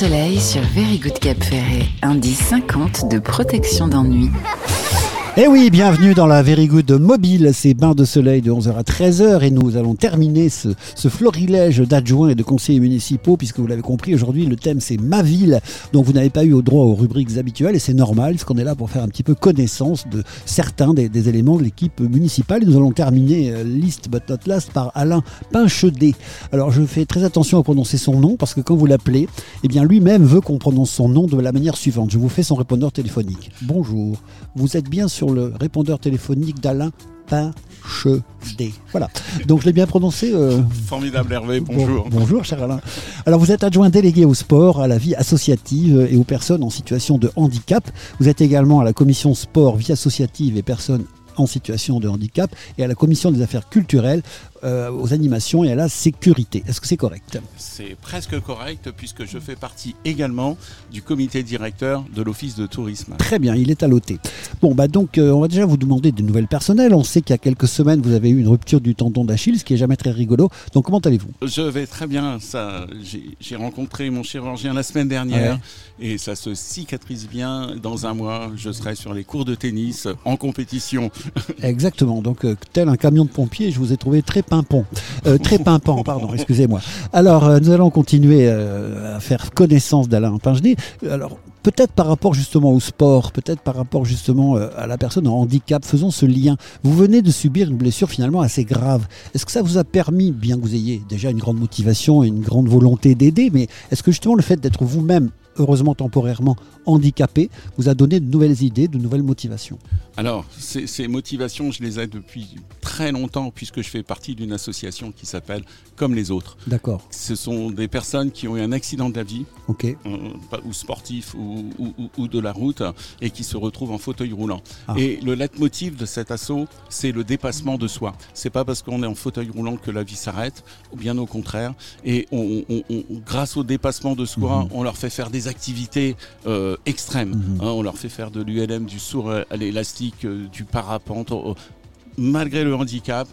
[0.01, 1.85] Soleil sur Very Good Cap Ferret.
[2.01, 4.31] Indice 50 de protection d'ennui.
[5.37, 8.81] Eh oui, bienvenue dans la Very Good Mobile, c'est bain de soleil de 11h à
[8.81, 10.67] 13h et nous allons terminer ce,
[11.07, 15.21] florilège d'adjoints et de conseillers municipaux puisque vous l'avez compris, aujourd'hui le thème c'est ma
[15.21, 15.61] ville,
[15.93, 18.57] donc vous n'avez pas eu au droit aux rubriques habituelles et c'est normal parce qu'on
[18.57, 22.63] est là pour faire un petit peu connaissance de certains des, éléments de l'équipe municipale
[22.63, 26.13] et nous allons terminer euh, list but not last par Alain Pinchedet.
[26.51, 29.29] Alors je fais très attention à prononcer son nom parce que quand vous l'appelez,
[29.63, 32.11] eh bien lui-même veut qu'on prononce son nom de la manière suivante.
[32.11, 33.49] Je vous fais son répondeur téléphonique.
[33.61, 34.17] Bonjour,
[34.55, 36.89] vous êtes bien sur le répondeur téléphonique d'Alain
[37.27, 38.71] Pinchedet.
[38.91, 39.07] Voilà.
[39.45, 40.31] Donc je l'ai bien prononcé.
[40.33, 42.07] euh, Formidable Hervé, Bon- bonjour.
[42.09, 42.79] bonjour, cher Alain.
[43.27, 46.71] Alors, vous êtes adjoint délégué au sport, à la vie associative et aux personnes en
[46.71, 47.87] situation de handicap.
[48.19, 51.03] Vous êtes également à la commission sport, vie associative et personnes
[51.37, 52.49] en situation de handicap
[52.79, 54.23] et à la commission des affaires culturelles,
[54.63, 56.63] euh, aux animations et à la sécurité.
[56.67, 57.39] Est-ce que c'est correct?
[57.57, 60.57] C'est presque correct puisque je fais partie également
[60.91, 63.15] du comité directeur de l'office de tourisme.
[63.17, 64.19] Très bien, il est à l'OT.
[64.61, 66.93] Bon, bah donc, euh, on va déjà vous demander des nouvelles personnelles.
[66.93, 69.57] On sait qu'il y a quelques semaines, vous avez eu une rupture du tendon d'Achille,
[69.57, 70.49] ce qui est jamais très rigolo.
[70.73, 71.31] Donc, comment allez-vous?
[71.41, 72.39] Je vais très bien.
[72.39, 75.59] Ça, j'ai j'ai rencontré mon chirurgien la semaine dernière
[75.99, 77.75] et ça se cicatrise bien.
[77.81, 81.11] Dans un mois, je serai sur les cours de tennis en compétition.
[81.61, 82.21] Exactement.
[82.21, 84.41] Donc, euh, tel un camion de pompiers, je vous ai trouvé très
[85.25, 86.81] Euh, très pimpant, pardon, excusez-moi.
[87.13, 90.75] Alors, euh, nous allons continuer euh, à faire connaissance d'Alain Pingenet.
[91.09, 95.35] Alors, peut-être par rapport justement au sport, peut-être par rapport justement à la personne en
[95.35, 96.57] handicap, faisons ce lien.
[96.83, 99.07] Vous venez de subir une blessure finalement assez grave.
[99.33, 102.27] Est-ce que ça vous a permis, bien que vous ayez déjà une grande motivation et
[102.27, 106.55] une grande volonté d'aider, mais est-ce que justement le fait d'être vous-même heureusement temporairement
[106.85, 109.77] handicapés, vous a donné de nouvelles idées, de nouvelles motivations.
[110.17, 114.51] Alors, ces, ces motivations, je les ai depuis très longtemps, puisque je fais partie d'une
[114.51, 115.63] association qui s'appelle
[115.95, 116.57] Comme les autres.
[116.67, 117.07] D'accord.
[117.11, 119.93] Ce sont des personnes qui ont eu un accident de la vie, euh,
[120.65, 122.81] ou sportif, ou, ou- ou- ou de la route,
[123.21, 124.61] et qui se retrouvent en fauteuil roulant.
[124.87, 124.95] Ah.
[124.97, 128.13] Et le leitmotiv de cet assaut, c'est le dépassement de soi.
[128.33, 131.25] C'est pas parce qu'on est en fauteuil roulant que la vie s'arrête, ou bien au
[131.27, 131.73] contraire.
[132.03, 134.69] Et on- on- on- grâce au dépassement de soi, Mhm.
[134.71, 136.15] on leur fait faire des activités
[136.47, 137.29] euh, extrêmes.
[137.35, 137.57] Mhm.
[137.61, 137.65] hein.
[137.71, 141.31] on leur fait faire de l'ULM, du sourd à l'élastique, euh, du parapente.
[141.31, 141.55] Oh, oh.
[142.17, 143.27] Malgré le handicap,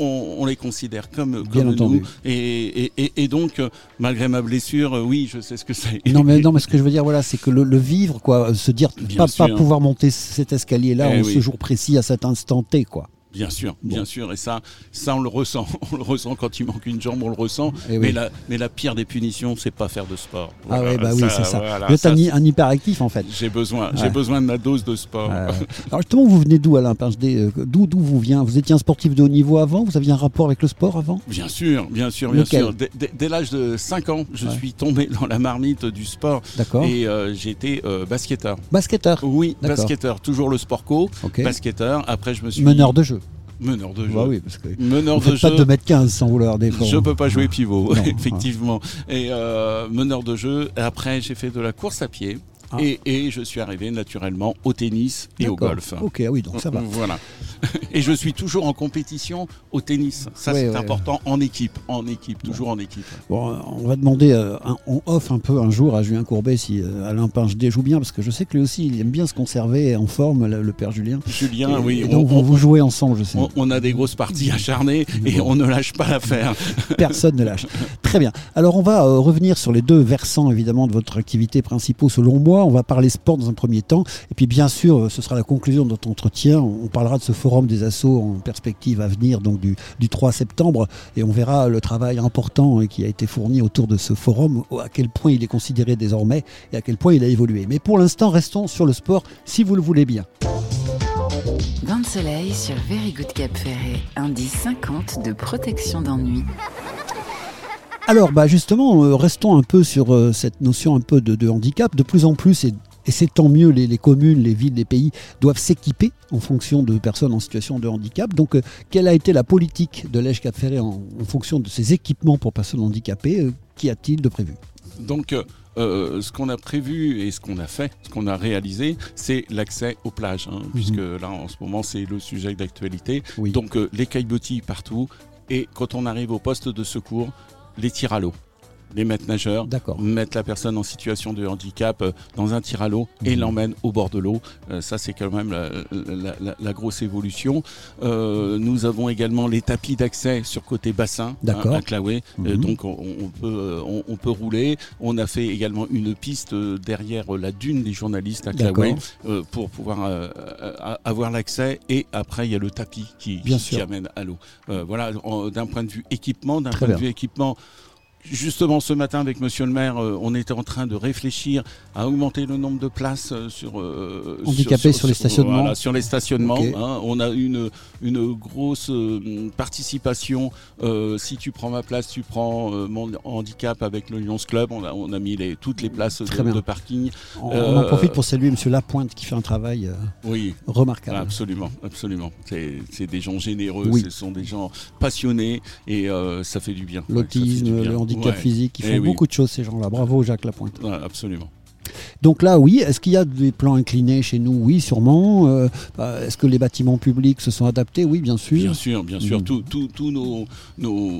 [0.00, 2.00] on, on les considère comme, Bien comme entendu.
[2.00, 2.06] nous.
[2.24, 3.68] Et, et- et- et donc, euh,
[3.98, 6.00] malgré ma blessure, oui, je sais ce que c'est.
[6.06, 8.20] Non mais, non mais ce que je veux dire voilà c'est que le, le vivre
[8.20, 11.34] quoi, se dire Bien pas, pouvoir monter cet escalier là Eh en oui.
[11.34, 13.08] ce jour précis à cet instant T quoi.
[13.32, 13.94] Bien sûr, Bon.
[13.94, 14.60] bien sûr, et ça,
[14.90, 17.72] ça on le ressent, on le ressent quand il manque une jambe, on le ressent.
[17.88, 17.98] Eh oui.
[17.98, 20.52] mais, la, mais la pire des punitions, c'est pas faire de sport.
[20.70, 21.58] Ah ouais bah oui c'est ça.
[21.58, 23.26] voilà, un, ça, un hyperactif en fait.
[23.30, 23.96] J'ai besoin, Ouais.
[23.96, 25.30] j'ai besoin de ma dose de sport.
[25.32, 25.52] Euh,
[25.90, 28.42] alors justement vous venez d'où Alain Euh, D'où d'où vous vient?
[28.42, 29.84] Vous étiez un sportif de haut niveau avant?
[29.84, 31.20] Vous aviez un rapport avec le sport avant?
[31.28, 32.62] Bien sûr, bien sûr, bien Lequel?
[32.64, 32.74] sûr.
[33.18, 34.54] Dès, l'âge de 5 ans, je Ouais.
[34.54, 36.84] suis tombé dans la marmite du sport D'accord.
[36.84, 38.56] et euh, j'étais euh, basketteur.
[38.72, 39.20] Basketteur.
[39.22, 42.02] Oui, basketteur, toujours le sport co, basketteur.
[42.08, 43.20] Après, je me suis Meneur de jeu.
[43.60, 44.12] Meneur de jeu.
[44.14, 45.48] Bah oui parce que Meneur de jeu.
[45.50, 46.90] pas 2 m 15 sans vouloir défendre.
[46.90, 48.02] Je peux pas jouer pivot, Non.
[48.18, 48.80] effectivement.
[49.08, 50.70] Et euh, meneur de jeu.
[50.76, 52.38] Après, j'ai fait de la course à pied.
[52.70, 52.76] Ah.
[52.80, 55.94] Et, et je suis arrivé naturellement au tennis et au golf.
[56.02, 56.80] Ok ah oui donc ça va.
[56.84, 57.18] Voilà.
[57.92, 60.26] Et je suis toujours en compétition au tennis.
[60.34, 61.76] Ça, Ouais, c'est ouais, important en équipe.
[61.88, 63.04] En équipe, toujours en équipe.
[63.30, 66.56] Bon, on va demander, euh, un- on offre un peu un jour à Julien Courbet
[66.56, 69.10] si euh, Alain Pingedet joue bien, parce que je sais que lui aussi, il aime
[69.10, 71.18] bien se conserver en forme, le, le père Julien.
[71.26, 72.00] Julien, Et- oui.
[72.00, 73.38] et on- donc vous, on- vous jouez ensemble, je sais.
[73.38, 76.54] on, on a des grosses parties acharnées et on ne lâche pas l'affaire.
[76.98, 77.66] Personne ne lâche.
[78.02, 78.32] Très bien.
[78.54, 82.38] Alors on va euh, revenir sur les deux versants évidemment de votre activité principaux selon
[82.38, 82.57] moi.
[82.64, 84.04] On va parler sport dans un premier temps.
[84.30, 86.60] Et puis bien sûr, euh, ce sera la conclusion de notre entretien.
[86.60, 90.32] On parlera de ce forum des assauts en perspective à venir, donc du, du 3
[90.32, 90.88] septembre.
[91.16, 94.64] Et on verra le travail important euh, qui a été fourni autour de ce forum,
[94.80, 97.66] à quel point il est considéré désormais et à quel point il a évolué.
[97.68, 100.24] Mais pour l'instant, restons sur le sport si vous le voulez bien.
[101.98, 104.00] De soleil sur Very Good Cap Ferret.
[104.16, 106.44] Indice 50 de protection d'ennui.
[108.08, 111.46] Alors, bah justement, euh, restons un peu sur euh, cette notion un peu de, de
[111.46, 111.94] handicap.
[111.94, 112.72] De plus en plus, et,
[113.04, 115.10] et c'est tant mieux, les, les communes, les villes, les pays
[115.42, 118.32] doivent s'équiper en fonction de personnes en situation de handicap.
[118.32, 121.68] Donc, euh, quelle a été la politique de l'Èche Cap Ferré en, en fonction de
[121.68, 124.54] ces équipements pour personnes handicapées euh, Qu'y a-t-il de prévu?
[125.00, 125.34] Donc,
[125.76, 129.44] euh, ce qu'on a prévu et ce qu'on a fait, ce qu'on a réalisé, c'est
[129.50, 133.22] l'accès aux plages, hein, puisque là, en ce moment, c'est le sujet d'actualité.
[133.36, 133.52] Oui.
[133.52, 135.08] Donc, les caillebotis partout.
[135.50, 137.28] Et quand on arrive au poste de secours,
[137.78, 138.34] les tirs à l'eau.
[138.96, 140.00] Les maîtres nageurs D'accord.
[140.00, 143.40] mettent la personne en situation de handicap euh, dans un tir à l'eau et Mhm.
[143.40, 144.40] l'emmènent au bord de l'eau.
[144.70, 147.62] Euh, ça, c'est quand même la, la- la- la grosse évolution.
[148.02, 151.74] Euh, nous avons également les tapis d'accès sur côté bassin D'accord.
[151.74, 152.22] hein, à Claouet.
[152.40, 152.56] Euh, Mhm.
[152.56, 154.76] donc, on, on peut, euh, on, on peut rouler.
[155.00, 158.52] On a fait également une piste derrière la dune des journalistes à
[159.26, 159.98] euh, pour pouvoir
[161.04, 161.80] avoir l'accès.
[161.88, 163.82] Et après, il y a le tapis qui, Bien qui sûr.
[163.82, 164.38] amène à l'eau.
[164.68, 165.12] Euh, voilà,
[165.52, 167.56] d'un point de vue équipement, d'un point de vue équipement.
[168.30, 171.62] Justement, ce matin, avec Monsieur le maire, euh, on était en train de réfléchir
[171.94, 175.58] à augmenter le nombre de places euh, sur, euh, Handicapés sur les stationnements.
[175.60, 176.58] voilà, sur les stationnements.
[176.58, 177.00] Hein.
[177.02, 177.70] on a une,
[178.02, 178.90] une grosse
[179.56, 180.50] participation.
[180.82, 184.72] Euh, si tu prends ma place, tu prends euh, mon handicap avec le Lions Club.
[184.72, 187.10] On a, on a mis les, toutes les places de, de parking.
[187.42, 189.90] On, on en profite pour saluer Monsieur Lapointe qui fait un travail
[190.24, 191.16] Oui, remarquable.
[191.18, 192.30] Absolument, absolument.
[192.46, 194.02] C'est des gens généreux, Oui.
[194.02, 196.08] ce sont des gens passionnés et
[196.42, 197.04] ça fait du bien.
[197.08, 198.32] L'autisme, le handicap Ouais.
[198.32, 199.00] physique, ils Eh font oui.
[199.00, 199.88] beaucoup de choses ces gens-là.
[199.90, 200.78] Bravo Jacques Lapointe.
[200.82, 201.48] Ouais, absolument.
[202.22, 205.46] Donc là, oui, est-ce qu'il y a des plans inclinés chez nous Oui, sûrement.
[205.48, 208.58] Euh, bah, est-ce que les bâtiments publics se sont adaptés Oui, bien sûr.
[208.58, 209.40] Bien sûr, bien sûr.
[209.40, 209.44] Mm.
[209.94, 210.44] Tous nos,
[210.78, 211.10] nos,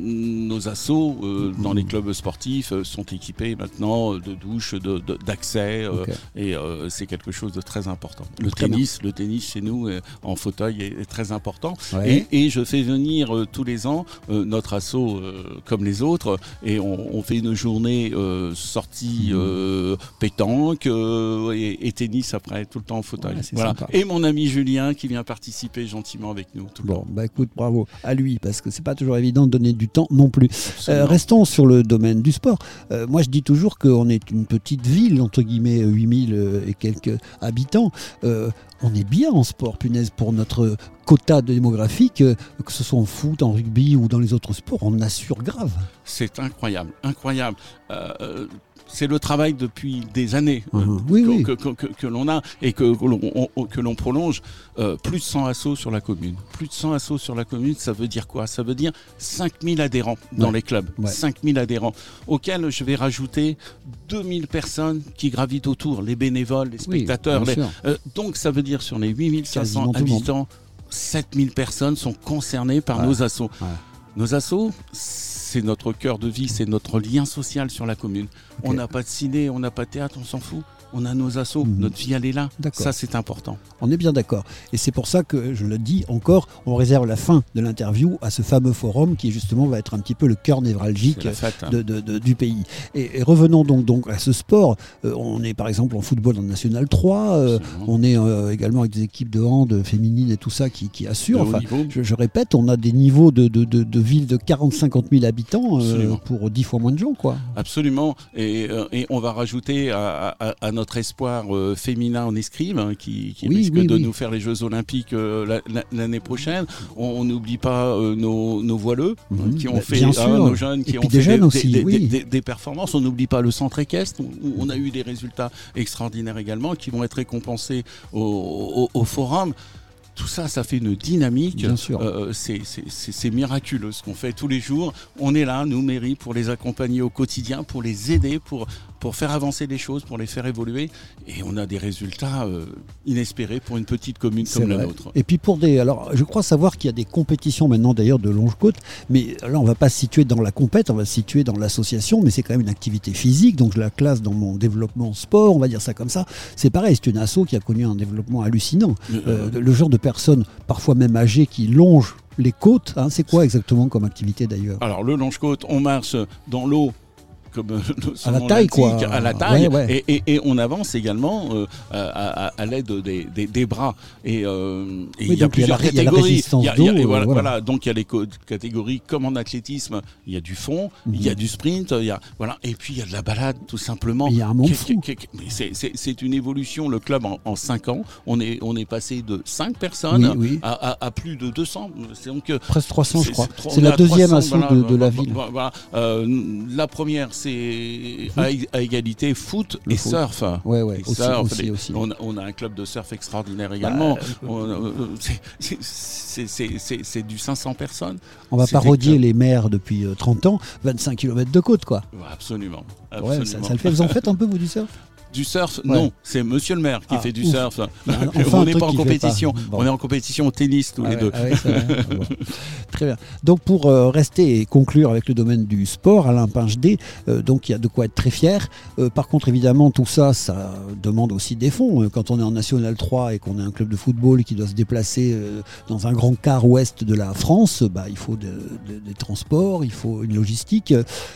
[0.00, 5.18] nos assos euh, dans les clubs sportifs euh, sont équipés maintenant de douches, de- de-
[5.26, 6.08] d'accès, Ok.
[6.36, 6.54] et
[6.88, 8.24] c'est quelque chose de très important.
[8.40, 9.88] Le Très tennis, le tennis chez nous
[10.22, 11.74] en fauteuil est, est très important.
[11.92, 12.26] Ouais.
[12.30, 16.78] Et, et je fais venir tous les ans notre asso euh, comme les autres, et
[16.80, 18.12] on, on fait une journée
[18.54, 19.96] sortie Mhm.
[20.18, 23.36] Pétanque euh, et, et tennis après, tout le temps en fauteuil.
[23.36, 23.74] Ouais, Voilà.
[23.92, 27.86] Et mon ami Julien qui vient participer gentiment avec nous tout Bon, bah écoute, bravo
[28.02, 30.48] à lui, parce que c'est pas toujours évident de donner du temps non plus.
[30.88, 32.58] Euh, restons sur le domaine du sport.
[32.90, 36.74] Euh, moi, je dis toujours qu'on est une petite ville, entre guillemets, 8000 euh, et
[36.74, 37.90] quelques habitants.
[38.82, 40.76] On est bien en sport, punaise, pour notre
[41.06, 45.00] quota démographique, que ce soit en foot, en rugby ou dans les autres sports, on
[45.00, 45.72] assure grave.
[46.04, 47.56] C'est incroyable, incroyable.
[47.90, 48.46] Euh,
[48.88, 51.06] c'est le travail depuis des années euh, Mhm.
[51.06, 51.42] Que, oui.
[51.42, 52.94] que- que- que- que l'on a et que,
[53.66, 54.42] que l'on prolonge.
[54.78, 56.36] Euh, plus de 100 assos sur la commune.
[56.52, 58.46] Plus de 100 assos sur la commune, ça veut dire quoi?
[58.46, 60.54] Ça veut dire 5000 adhérents dans Ouais.
[60.54, 60.88] les clubs.
[60.98, 61.10] Ouais.
[61.10, 61.92] 5000 adhérents,
[62.26, 63.56] auxquels je vais rajouter
[64.08, 67.44] 2000 personnes qui gravitent autour, les bénévoles, les spectateurs.
[67.44, 67.56] les-
[67.86, 70.18] euh, donc ça veut dire sur les 8500 Quasiment tout le monde.
[70.18, 70.48] habitants,
[70.90, 73.06] 7000 personnes sont concernées par Ouais.
[73.06, 73.50] nos assos.
[73.60, 73.66] Ouais.
[74.16, 74.72] Nos assos,
[75.56, 78.26] c'est notre cœur de vie, c'est notre lien social sur la commune.
[78.62, 80.62] On n'a pas de ciné, on n'a pas de théâtre, on s'en fout.
[80.92, 81.78] On a nos assos, Mhm.
[81.78, 82.48] notre vie elle est là.
[82.72, 83.58] Ça c'est important.
[83.80, 84.44] On est bien d'accord.
[84.72, 88.18] Et c'est pour ça que, je le dis encore, on réserve la fin de l'interview
[88.22, 91.56] à ce fameux forum qui justement va être un petit peu le cœur névralgique fête,
[91.62, 91.70] hein.
[91.70, 92.62] de- de- de- du pays.
[92.94, 94.76] Et, et revenons donc, donc à ce sport.
[95.04, 98.80] Euh, on est par exemple en football en National 3, euh, on est euh, également
[98.80, 101.42] avec des équipes de hand féminines et tout ça qui, qui assurent.
[101.42, 101.58] Enfin,
[101.90, 105.80] je, je répète, on a des niveaux de, de, villes de 40-50 000 habitants
[106.24, 107.14] pour 10 fois moins de gens.
[107.14, 107.36] quoi.
[107.56, 108.16] Absolument.
[108.34, 112.92] Et, et on va rajouter à, à- à notre espoir euh, féminin en escrime, hein,
[112.96, 114.02] qui, qui Oui, risque oui, de oui.
[114.02, 116.66] nous faire les Jeux Olympiques euh, la- la- l'année prochaine.
[116.96, 119.54] On n'oublie pas euh, nos, nos voileux hein, Mhm.
[119.56, 121.98] qui ont Bah, fait, nos jeunes qui ont puis fait des des, aussi, des- des-
[121.98, 122.94] des- des performances.
[122.94, 126.74] On n'oublie pas le centre équestre, où où on a eu des résultats extraordinaires également,
[126.74, 129.52] qui vont être récompensés au, au- au forum.
[130.16, 131.56] Tout ça, ça fait une dynamique.
[131.56, 132.00] Bien sûr.
[132.00, 134.92] Euh, c'est- c'est miraculeux ce qu'on fait tous les jours.
[135.20, 138.66] On est là, nous, mairie, pour les accompagner au quotidien, pour les aider, pour,
[138.98, 140.90] pour faire avancer les choses, pour les faire évoluer.
[141.28, 142.64] Et on a des résultats euh,
[143.04, 145.12] inespérés pour une petite commune comme la nôtre.
[145.14, 148.18] Et puis pour des, alors je crois savoir qu'il y a des compétitions maintenant d'ailleurs
[148.18, 148.76] de longe-côte,
[149.10, 151.56] mais là on va pas se situer dans la compète, on va se situer dans
[151.56, 155.12] l'association, mais c'est quand même une activité physique, donc je la classe dans mon développement
[155.12, 156.24] sport, on va dire ça comme ça.
[156.56, 158.94] C'est pareil, c'est une asso qui a connu un développement hallucinant.
[159.12, 159.98] Euh, le genre de
[160.66, 164.78] parfois même âgées, qui longent les côtes, hein, c'est quoi exactement comme activité d'ailleurs?
[164.80, 166.16] Alors le longe-côte, on marche
[166.48, 166.92] dans l'eau.
[167.56, 167.80] Comme euh,
[168.26, 168.96] À la taille, quoi.
[169.10, 169.68] À la taille.
[169.68, 170.04] Ouais, ouais.
[170.06, 173.94] Et, et- et on avance également euh, à, à- à l'aide des, des- des bras.
[174.24, 174.84] Et, euh,
[175.18, 176.30] et Oui, il y a plusieurs ré- il y a la catégories.
[176.32, 177.40] résistance Il y a- il y a- d'eau, et euh, voilà, voilà.
[177.42, 177.60] voilà.
[177.62, 178.06] Donc il y a les
[178.46, 180.02] catégories comme en athlétisme.
[180.26, 182.58] Il y a du fond, il y a du sprint, il y a voilà.
[182.62, 184.26] Et puis il y a de la balade tout simplement.
[184.26, 184.32] Mhm.
[184.32, 184.68] Il y a un monde
[185.96, 186.88] c'est- une évolution.
[186.88, 190.48] Le club en, en 5 ans, on est on est passé de 5 personnes Oui,
[190.52, 190.58] oui.
[190.62, 191.90] À, plus de 200.
[192.14, 193.48] C'est donc euh, Presque 300 je crois.
[193.70, 195.32] C'est la deuxième 300, asso de, de la ville.
[195.94, 196.26] Euh,
[196.70, 197.45] la première, c'est
[198.36, 198.42] à,
[198.76, 200.10] à égalité foot Le et foot.
[200.10, 200.42] surf.
[200.64, 201.92] Ouais, ouais, aussi, surf, aussi, les- aussi.
[201.94, 204.14] On, a, on a un club de surf extraordinaire également.
[204.14, 204.92] Bah, On- euh,
[205.80, 208.18] c'est- du 500 personnes.
[208.50, 212.02] On va parodier les maires depuis euh, 30 ans, 25 km de côte quoi.
[212.30, 212.84] Absolument.
[213.12, 213.44] Ouais, absolument.
[213.44, 213.90] ça, ça le fait.
[213.90, 214.88] Vous en faites un peu vous du surf?
[215.36, 215.80] Du surf?
[215.84, 215.94] Ouais.
[215.94, 217.50] Non, c'est monsieur le maire qui Ah, fait du ouf.
[217.50, 217.76] surf.
[218.06, 219.52] Bah, enfin, on n'est pas en compétition.
[219.52, 219.60] pas.
[219.70, 219.78] Bon.
[219.80, 221.30] On est en compétition au tennis tous Ah les ouais, deux.
[221.34, 221.52] ah ouais.
[222.16, 222.24] Bon.
[222.90, 223.16] Très bien.
[223.44, 226.96] Donc pour euh, rester et conclure avec le domaine du sport, Alain Pinchedé,
[227.28, 228.66] euh, donc il y a de quoi être très fier.
[228.98, 230.72] Euh, par contre, évidemment, tout ça, ça
[231.02, 232.08] demande aussi des fonds.
[232.08, 234.66] Quand on est en National 3 et qu'on est un club de football qui doit
[234.68, 235.36] se déplacer
[235.88, 239.84] dans un grand quart ouest de la France, bah, il faut de- de- des transports,
[239.84, 240.94] il faut une logistique.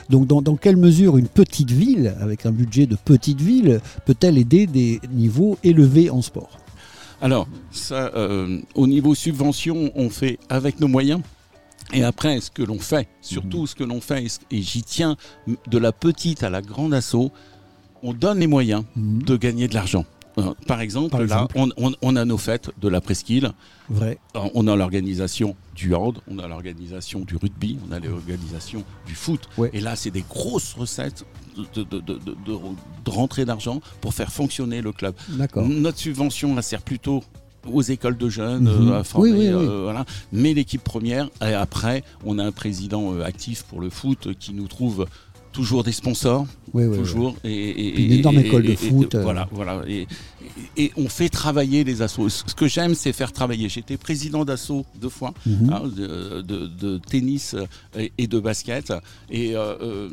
[0.08, 4.38] Donc dans, dans quelle mesure une petite ville, avec un budget de petite ville, peut-elle
[4.38, 6.58] aider des niveaux élevés en sport
[7.20, 11.20] Alors, ça, euh, au niveau subvention, on fait avec nos moyens.
[11.92, 15.16] Et après, ce que l'on fait, surtout ce que l'on fait, et j'y tiens,
[15.68, 17.32] de la petite à la grande assaut,
[18.02, 20.04] on donne les moyens de gagner de l'argent.
[20.38, 21.54] Euh, Par exemple, Par là, exemple.
[21.58, 23.50] on, on- on a nos fêtes de la presqu'île.
[23.88, 24.18] Vrai.
[24.36, 29.16] Euh, On a l'organisation du hand, on a l'organisation du rugby, on a l'organisation du
[29.16, 29.48] foot.
[29.58, 29.70] Ouais.
[29.72, 31.24] Et là, c'est des grosses recettes
[31.56, 35.14] de, de, de, de- rentrée d'argent pour faire fonctionner le club.
[35.56, 37.22] Notre subvention, elle sert plutôt
[37.70, 38.88] aux écoles de jeunes Mhm.
[38.88, 39.52] euh, à former, Oui, oui, oui.
[39.52, 40.06] euh, voilà.
[40.32, 44.54] mais l'équipe première et après on a un président euh, actif pour le foot qui
[44.54, 45.06] nous trouve
[45.52, 50.06] toujours des sponsors toujours et, une énorme école de foot, voilà voilà et,
[50.76, 54.44] et- et on fait travailler les assos ce que j'aime c'est faire travailler j'étais président
[54.44, 55.72] d'assaut deux fois Mhm.
[55.72, 57.54] hein, de, de- de tennis
[57.98, 58.92] et, et de basket
[59.30, 60.08] et euh, euh,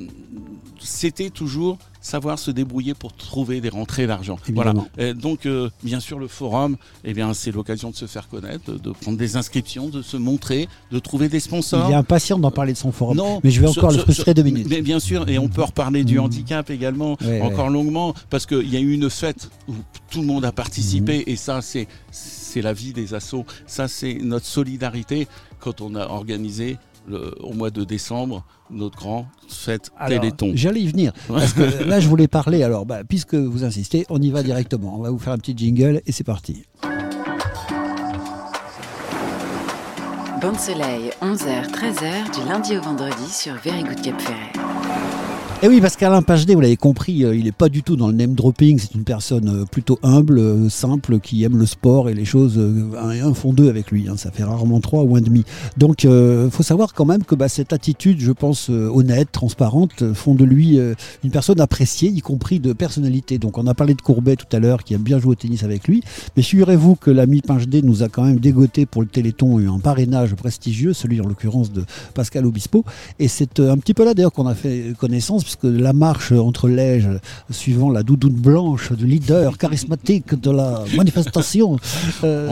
[0.79, 5.99] c'était toujours savoir se débrouiller pour trouver des rentrées d'argent voilà et donc, euh, bien
[5.99, 9.35] sûr, le forum, eh bien, c'est l'occasion de se faire connaître, de, de prendre des
[9.35, 11.89] inscriptions, de se montrer, de trouver des sponsors.
[11.89, 13.17] Il est impatient d'en parler de son forum.
[13.17, 14.67] Non, mais je vais ce- encore le frustrer ce- deux minutes.
[14.69, 17.73] Mais bien sûr, et on peut reparler du handicap également, Ouais, encore ouais.
[17.73, 19.73] longuement, parce qu'il y a eu une fête où
[20.09, 21.23] tout le monde a participé, Mhm.
[21.27, 23.45] et ça, c'est c'est la vie des assos.
[23.67, 25.27] Ça, c'est notre solidarité
[25.59, 26.77] quand on a organisé
[27.07, 30.51] le- au mois de décembre notre grand fête Alors, Téléthon.
[30.55, 31.13] J'allais y venir.
[31.27, 32.63] Parce que là, je voulais parler.
[32.63, 34.95] Alors, bah, puisque vous insistez, on y va directement.
[34.97, 36.63] On va vous faire un petit jingle et c'est parti.
[40.41, 44.66] Bande Soleil, 11h, 13h, du lundi au vendredi sur Very Good Cap Ferret.
[45.63, 48.09] Et oui, parce qu'Alain Pagedé, vous l'avez compris, euh, il n'est pas du tout dans
[48.09, 48.77] le name dropping.
[48.77, 52.59] C'est une personne euh, plutôt humble, euh, simple, qui aime le sport et les choses.
[52.95, 54.07] un et un font deux avec lui.
[54.07, 54.17] hein.
[54.17, 55.45] Ça fait rarement trois ou un demi.
[55.75, 60.35] Donc, il faut savoir quand même que bah, cette attitude, je pense, honnête, transparente, font
[60.35, 60.77] de lui
[61.23, 63.39] une personne appréciée, y compris de personnalité.
[63.39, 65.63] Donc, on a parlé de Courbet tout à l'heure, qui aime bien jouer au tennis
[65.63, 66.03] avec lui.
[66.35, 70.35] Mais figurez-vous que l'ami Pagedé nous a quand même dégoté pour le Téléthon un parrainage
[70.35, 72.85] prestigieux, celui en l'occurrence de Pascal Obispo.
[73.17, 76.67] Et c'est un petit peu là d'ailleurs qu'on a fait connaissance, puisque la marche entre
[76.67, 77.07] Lège,
[77.49, 81.77] suivant la doudoune blanche du leader charismatique de la manifestation,
[82.25, 82.49] euh,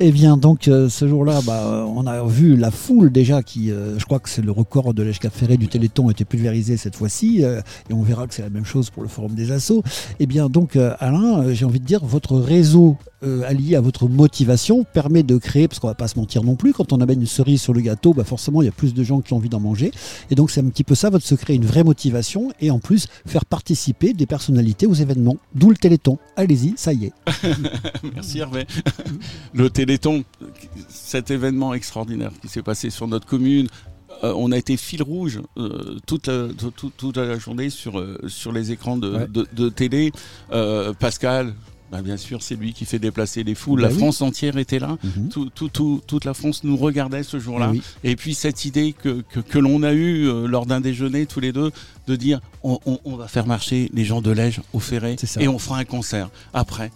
[0.00, 3.96] et bien donc euh, ce jour-là, bah, on a vu la foule déjà qui, euh,
[4.00, 7.44] je crois que c'est le record de Lège Ferré du Téléthon, était pulvérisé cette fois-ci,
[7.44, 9.84] euh, et on verra que c'est la même chose pour le Forum des Assauts.
[10.18, 14.84] Et bien donc Alain, j'ai envie de dire, votre réseau euh, allié à votre motivation
[14.84, 17.26] permet de créer, parce qu'on va pas se mentir non plus, quand on amène une
[17.26, 19.48] cerise sur le gâteau, bah forcément il y a plus de gens qui ont envie
[19.48, 19.90] d'en manger.
[20.30, 23.06] Et donc c'est un petit peu ça votre secret, une vraie motivation, et en plus
[23.26, 25.36] faire participer des personnalités aux événements.
[25.54, 26.18] D'où le Téléthon.
[26.36, 27.12] Allez-y, ça y est.
[28.14, 28.66] Merci Hervé.
[29.54, 30.24] Le Téléthon,
[30.88, 33.68] cet événement extraordinaire qui s'est passé sur notre commune,
[34.22, 38.18] euh, on a été fil rouge euh, toute, la, toute, toute la journée sur, euh,
[38.28, 39.26] sur les écrans de, Ouais.
[39.28, 40.12] de- de télé.
[40.52, 41.54] Euh, Pascal,
[41.94, 43.80] bah, bien sûr, c'est lui qui fait déplacer les foules.
[43.80, 43.98] Bah la oui.
[44.00, 44.98] France entière était là.
[45.04, 45.28] Mhm.
[45.28, 47.66] Tout- tout- tout- toute la France nous regardait ce jour-là.
[47.68, 47.82] Ah oui.
[48.02, 51.38] Et puis cette idée que, que, que l'on a eue euh, lors d'un déjeuner tous
[51.38, 51.70] les deux,
[52.06, 55.48] de dire on, on- on va faire marcher les gens de Lège au Ferré et
[55.48, 56.30] on fera un concert.
[56.52, 56.90] Après,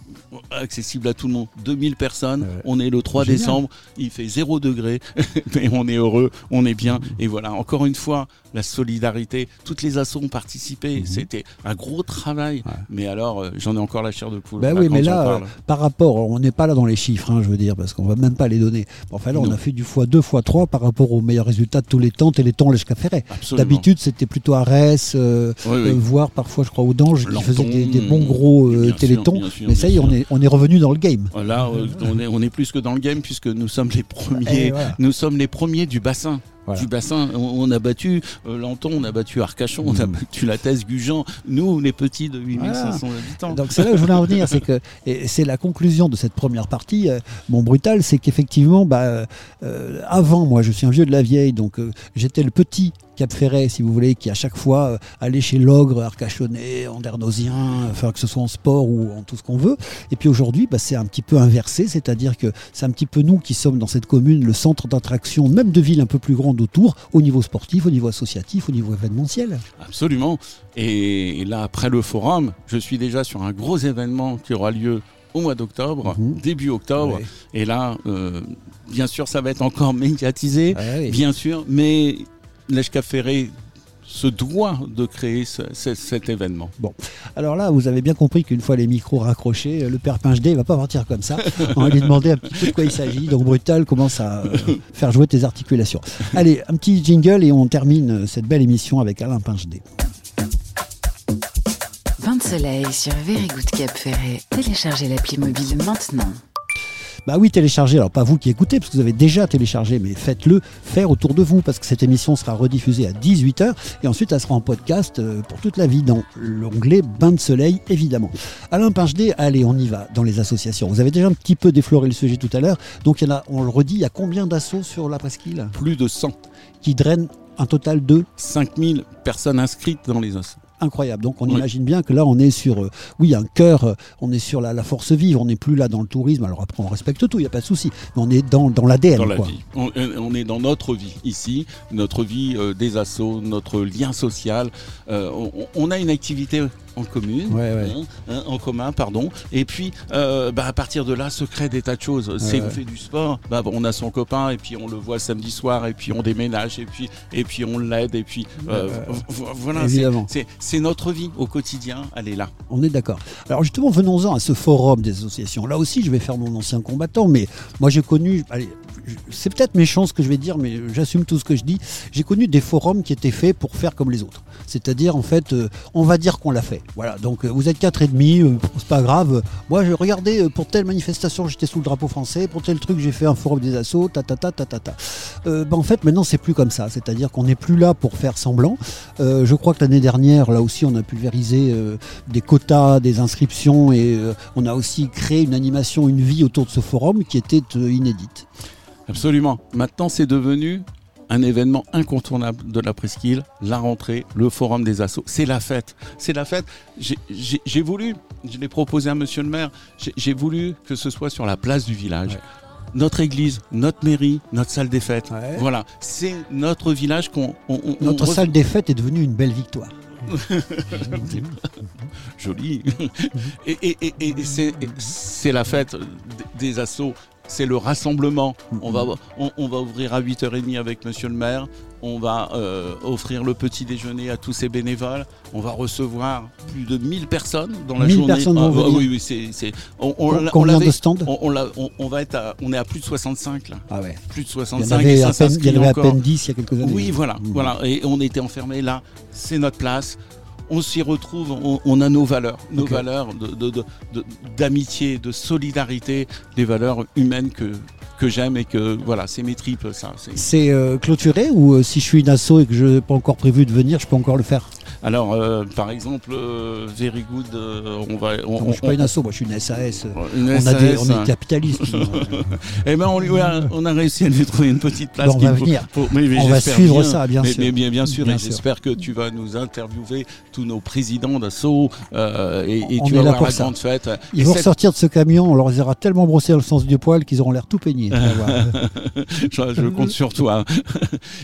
[0.51, 3.37] accessible à tout le monde, 2000 personnes, on est le 3 Génial.
[3.39, 4.99] décembre, il fait 0 degré,
[5.55, 6.99] mais on est heureux, on est bien.
[7.19, 12.01] Et voilà, encore une fois, la solidarité, toutes les assos ont participé, c'était un gros
[12.03, 12.63] travail.
[12.65, 12.71] Mhm.
[12.71, 12.77] Ouais.
[12.89, 14.61] Mais alors, euh, j'en ai encore la chair de poule.
[14.61, 17.29] Bah là, oui, mais là, euh, par rapport, on n'est pas là dans les chiffres,
[17.31, 18.85] hein, je veux dire, parce qu'on va même pas les donner.
[19.11, 19.51] Enfin là, on Non.
[19.53, 22.71] a fait du x2, x3 par rapport aux meilleurs résultats de tous les temps, Téléthon,
[22.71, 22.85] Lège.
[22.89, 23.57] Absolument.
[23.57, 24.53] D'habitude, c'était plutôt
[24.99, 25.89] Arès, euh, Oui, oui.
[25.89, 28.95] euh, voire parfois, je crois, Audange, qui Lenton, faisait des, des bons gros euh, sûr,
[28.95, 29.49] Télétons.
[29.49, 31.29] sûr, mais ça y est, on est, on est revenu dans le game.
[31.45, 31.69] Là,
[32.01, 34.45] on, est, on est plus que dans le game puisque nous sommes les premiers.
[34.67, 34.95] Eh, voilà.
[34.99, 36.41] Nous sommes les premiers du bassin.
[36.65, 36.81] Voilà.
[36.81, 40.11] Du bassin, on, a battu Lenton, on a battu Arcachon, on a Mhm.
[40.11, 41.25] battu la Thèse Gujan.
[41.47, 43.53] Nous, les petits de 8500 habitants.
[43.55, 46.15] Donc c'est là où je voulais en venir, c'est que et c'est la conclusion de
[46.15, 47.09] cette première partie.
[47.49, 49.25] mon brutal, c'est qu'effectivement, bah,
[49.63, 52.93] euh, avant, moi, je suis un vieux de la vieille, donc euh, j'étais le petit
[53.19, 57.53] Cap Ferret, si vous voulez, qui à chaque fois euh, allait chez l'ogre, arcachonnais, andernosien,
[57.91, 59.75] enfin que ce soit en sport ou en tout ce qu'on veut.
[60.09, 63.21] Et puis aujourd'hui, bah, c'est un petit peu inversé, c'est-à-dire que c'est un petit peu
[63.21, 66.33] nous qui sommes dans cette commune le centre d'attraction, même de villes un peu plus
[66.35, 69.59] grandes autour, au niveau sportif, au niveau associatif, au niveau événementiel.
[69.85, 70.39] Absolument.
[70.77, 75.01] Et là, après le forum, je suis déjà sur un gros événement qui aura lieu
[75.33, 76.39] au mois d'octobre, Mhm.
[76.41, 77.15] début octobre.
[77.17, 77.25] Ouais.
[77.53, 78.39] Et là, euh,
[78.89, 82.15] bien sûr, ça va être encore médiatisé, Ah bien sûr, mais
[82.69, 83.49] l'Eshka Ferré
[84.11, 86.71] se doit de créer ce- ce- cet événement.
[87.35, 90.55] Alors là, vous avez bien compris qu'une fois les micros raccrochés, le père Pinchedé ne
[90.55, 91.37] va pas partir comme ça.
[91.75, 93.27] On va lui demander un petit peu de quoi il s'agit.
[93.27, 94.57] Donc Brutal commence à euh,
[94.93, 96.01] faire jouer tes articulations.
[96.35, 99.83] Allez, un petit jingle et on termine euh, cette belle émission avec Alain Pinchedé.
[102.17, 104.41] Vin de soleil sur Very Good Cap Ferret.
[104.49, 106.33] Téléchargez l'appli mobile maintenant.
[107.27, 107.97] Bah oui, téléchargez.
[107.97, 111.33] Alors pas vous qui écoutez, parce que vous avez déjà téléchargé, mais faites-le faire autour
[111.33, 113.73] de vous, parce que cette émission sera rediffusée à 18h
[114.03, 117.39] et ensuite elle sera en podcast euh, pour toute la vie dans l'onglet Bain de
[117.39, 118.31] soleil, évidemment.
[118.71, 120.87] Alain Pinchedé, allez, on y va dans les associations.
[120.87, 123.31] Vous avez déjà un petit peu défloré le sujet tout à l'heure, donc il y
[123.31, 125.67] en a, on le redit, il y a combien d'assauts sur la presqu'île?
[125.73, 126.31] Plus de 100,
[126.81, 127.27] qui drainent
[127.57, 130.57] un total de 5000 personnes inscrites dans les os.
[130.81, 131.23] Incroyable.
[131.23, 131.55] Donc on Oui.
[131.55, 132.89] imagine bien que là on est sur, euh,
[133.19, 135.87] oui, un cœur, euh, on est sur la, la force vive, on n'est plus là
[135.87, 136.43] dans le tourisme.
[136.45, 138.69] Alors après on respecte tout, il n'y a pas de souci, mais on est dans,
[138.69, 139.17] dans l'ADN.
[139.17, 139.47] dans la quoi.
[139.47, 139.59] vie.
[139.75, 144.13] On, euh, on est dans notre vie ici, notre vie euh, des assos, notre lien
[144.13, 144.69] social.
[145.09, 146.63] Euh, on, on a une activité
[146.99, 147.87] en commune, Ouais, ouais.
[147.95, 149.29] hein, hein, en commun, pardon.
[149.51, 152.37] Et puis, euh, bah, à partir de là, se créent des tas de choses.
[152.39, 155.19] C'est on fait du sport, bah, on a son copain et puis on le voit
[155.19, 158.89] samedi soir et puis on déménage et puis et puis on l'aide et puis euh,
[159.27, 159.85] voilà.
[160.59, 162.03] c'est- notre vie au quotidien.
[162.15, 162.49] Elle est là.
[162.69, 163.19] On est d'accord.
[163.49, 165.67] Alors justement, venons-en à ce forum des associations.
[165.67, 167.47] Là aussi, je vais faire mon ancien combattant, mais
[167.79, 168.69] moi j'ai connu, allez,
[169.29, 171.77] c'est peut-être méchant ce que je vais dire, mais j'assume tout ce que je dis.
[172.11, 174.43] J'ai connu des forums qui étaient faits pour faire comme les autres.
[174.67, 176.81] C'est-à-dire, en fait, euh, on va dire qu'on l'a fait.
[176.95, 179.41] Voilà, donc euh, vous êtes quatre et demi, euh, c'est pas grave.
[179.69, 182.47] Moi, je regardais euh, pour telle manifestation, j'étais sous le drapeau français.
[182.47, 184.09] Pour tel truc, j'ai fait un forum des assos.
[184.09, 184.79] Ta ta ta ta ta
[185.45, 186.89] ben, en fait, maintenant, c'est plus comme ça.
[186.89, 188.77] C'est-à-dire qu'on n'est plus là pour faire semblant.
[189.19, 191.73] Je crois que l'année dernière, là aussi, on a pulvérisé
[192.27, 194.19] des quotas, des inscriptions et
[194.55, 198.47] on a aussi créé une animation, une vie autour de ce forum qui était inédite.
[199.07, 199.59] Absolument.
[199.73, 200.83] Maintenant, c'est devenu
[201.29, 205.23] un événement incontournable de la presqu'île, la rentrée, le forum des assos.
[205.25, 205.95] C'est la fête.
[206.17, 206.65] C'est la fête.
[206.99, 208.15] J'ai- voulu,
[208.49, 209.69] je l'ai proposé à monsieur le maire,
[210.17, 212.37] j'ai- voulu que ce soit sur la place du village.
[212.95, 215.31] Notre église, notre mairie, notre salle des fêtes.
[215.59, 217.53] Voilà, c'est notre village qu'on.
[217.67, 219.89] on- on- Notre on- salle des fêtes est devenue une belle victoire.
[222.37, 222.83] Joli.
[223.65, 224.35] et et- et- et
[224.97, 225.95] c'est- la fête
[226.57, 227.13] des assos.
[227.49, 228.55] C'est le rassemblement.
[228.81, 229.03] On va,
[229.39, 231.67] on, on va ouvrir à 8h30 avec monsieur le maire.
[232.01, 235.25] On va euh, offrir le petit déjeuner à tous ces bénévoles.
[235.53, 238.33] On va recevoir plus de 1000 personnes dans la 1000 journée.
[238.35, 238.97] personnes vont Ah, venir.
[238.97, 239.49] oui, oui, c'est.
[239.51, 242.21] c'est- On, on- Com- on combien l'avait- de stands on, on l'a- on- on va
[242.21, 243.77] être à, on est à plus de 65 là.
[243.89, 244.15] Ah ouais.
[244.29, 244.95] Plus de Il y 65.
[244.95, 246.93] en avait à peine, il y avait à peine 10 il y a quelques années.
[246.93, 247.51] Oui, voilà, Mmh.
[247.51, 247.77] voilà.
[247.83, 249.01] Et on était enfermés là.
[249.31, 250.17] C'est notre place.
[250.69, 251.51] On s'y retrouve.
[251.51, 253.83] On, on a nos valeurs, nos valeurs de- de- de-
[254.13, 254.23] de-
[254.57, 257.71] d'amitié, de, solidarité, des valeurs humaines que
[258.19, 260.11] que j'aime et que voilà, c'est mes tripes, ça.
[260.17, 262.99] c'est- C'est euh, clôturé ou euh, si je suis une asso et que je n'ai
[263.01, 264.69] pas encore prévu de venir, je peux encore le faire?
[265.01, 268.33] Alors, euh, par exemple, euh, Very Good, euh, on va.
[268.45, 270.05] On, Non, Je suis pas une asso, moi je suis une SAS.
[270.35, 271.23] Une on, A SAS, des, on hein.
[271.23, 271.81] est capitaliste.
[271.93, 271.99] nous.
[272.85, 275.27] Eh ben, on, lui a, on a réussi à lui trouver une petite place.
[275.27, 275.87] Bon, on va faut- venir.
[276.11, 277.63] mais- mais On va suivre ça, bien mais, sûr.
[277.63, 281.39] Mais, bien, bien sûr, Bien et j'espère que tu vas nous interviewer tous nos présidents
[281.39, 283.63] d'assaut et, et tu vas là voir pour la ça.
[283.63, 284.09] grande fête.
[284.33, 286.63] Ils Et vont cette- ressortir de ce camion, on leur aura tellement brossé dans le
[286.63, 288.11] sens du poil qu'ils auront l'air tout peignés.
[289.51, 290.63] Je, je compte sur toi.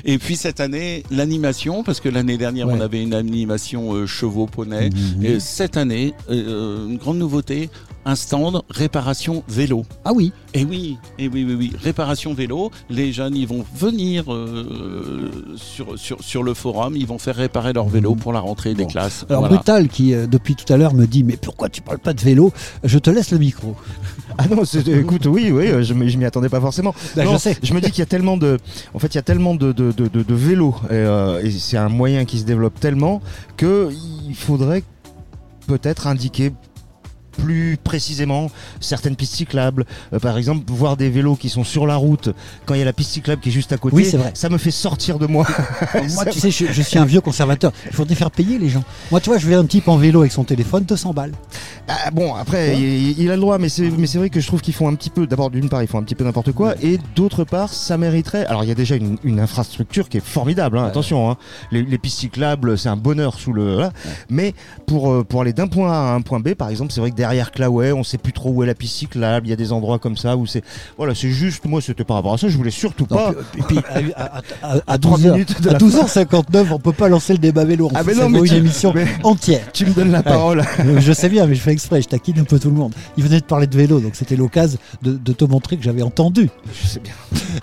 [0.04, 2.74] Et puis cette année, l'animation, parce que l'année dernière, Ouais.
[2.78, 4.90] on avait une animation euh, chevaux-poney.
[4.90, 5.26] Mhm.
[5.26, 7.70] Et cette année, euh, une grande nouveauté,
[8.08, 9.84] un stand réparation vélo.
[10.04, 12.72] Ah oui Et oui, et oui, oui, oui, réparation vélo.
[12.90, 17.74] Les jeunes, ils vont venir euh, sur, sur, sur le forum, ils vont faire réparer
[17.74, 19.26] leur vélo pour la rentrée des classes.
[19.30, 19.56] Alors Voilà.
[19.56, 22.22] Brutal qui euh, depuis tout à l'heure me dit mais pourquoi tu parles pas de
[22.22, 22.54] vélo?
[22.84, 23.76] Je te laisse le micro.
[24.38, 26.94] Ah non, c'est- écoute, oui, oui, euh, je, m'y- je m'y attendais pas forcément.
[27.16, 27.58] Bah, Non, je sais.
[27.74, 28.58] me dis qu'il y a tellement de,
[28.94, 31.52] en fait, il y a tellement de, de, de, de- de vélos et, euh, et
[31.52, 33.22] c'est un moyen qui se développe tellement
[33.56, 33.90] que
[34.28, 34.84] il faudrait
[35.68, 36.52] peut-être indiquer
[37.36, 38.50] plus précisément
[38.80, 39.86] certaines pistes cyclables.
[40.14, 42.30] Euh, par exemple, voir des vélos qui sont sur la route
[42.66, 43.96] quand il y a la piste cyclable qui est juste à côté.
[43.96, 44.32] Oui, c'est vrai.
[44.34, 45.46] Ça me fait sortir de moi.
[46.16, 47.72] Moi, tu sais, je, je suis un vieux conservateur.
[47.86, 48.84] Il faudrait faire payer les gens.
[49.12, 51.34] Moi, tu vois, je vais un type en vélo avec son téléphone, 200 balles.
[51.88, 54.48] Ah, bon, après, il, il a le droit, mais c'est, mais c'est vrai que je
[54.48, 55.28] trouve qu'ils font un petit peu.
[55.28, 58.46] D'abord, d'une part, ils font un petit peu n'importe quoi, et d'autre part, ça mériterait.
[58.46, 60.78] Alors, il y a déjà une, une infrastructure qui est formidable.
[60.78, 61.38] hein, attention, hein.
[61.72, 63.90] les, les pistes cyclables, c'est un bonheur sous le.
[64.30, 64.54] Mais
[64.88, 67.12] pour euh, pour aller d'un point A à un point B, par exemple, c'est vrai
[67.12, 69.48] que derrière Claouet, on sait plus trop où est la piste cyclable.
[69.48, 70.64] Il y a des endroits comme ça où c'est.
[70.98, 71.66] Voilà, c'est juste.
[71.66, 72.48] Moi, c'était par rapport à ça.
[72.50, 73.32] Je voulais surtout pas.
[73.58, 73.80] Et puis,
[74.16, 76.92] à, à- à- à À trois 12 heures- minutes de à la 12h59, on peut
[76.94, 77.90] pas lancer le débat vélo.
[77.96, 79.66] Ah, mais non, mais une tu- émission mais- entière.
[79.74, 80.64] Tu me donnes la parole.
[80.82, 82.94] Euh, Je sais bien, mais je fais exprès, je taquine un peu tout le monde.
[83.18, 86.04] Il venait de parler de vélo, donc c'était l'occasion de, de te montrer que j'avais
[86.04, 86.50] entendu.
[86.80, 87.14] Je sais bien.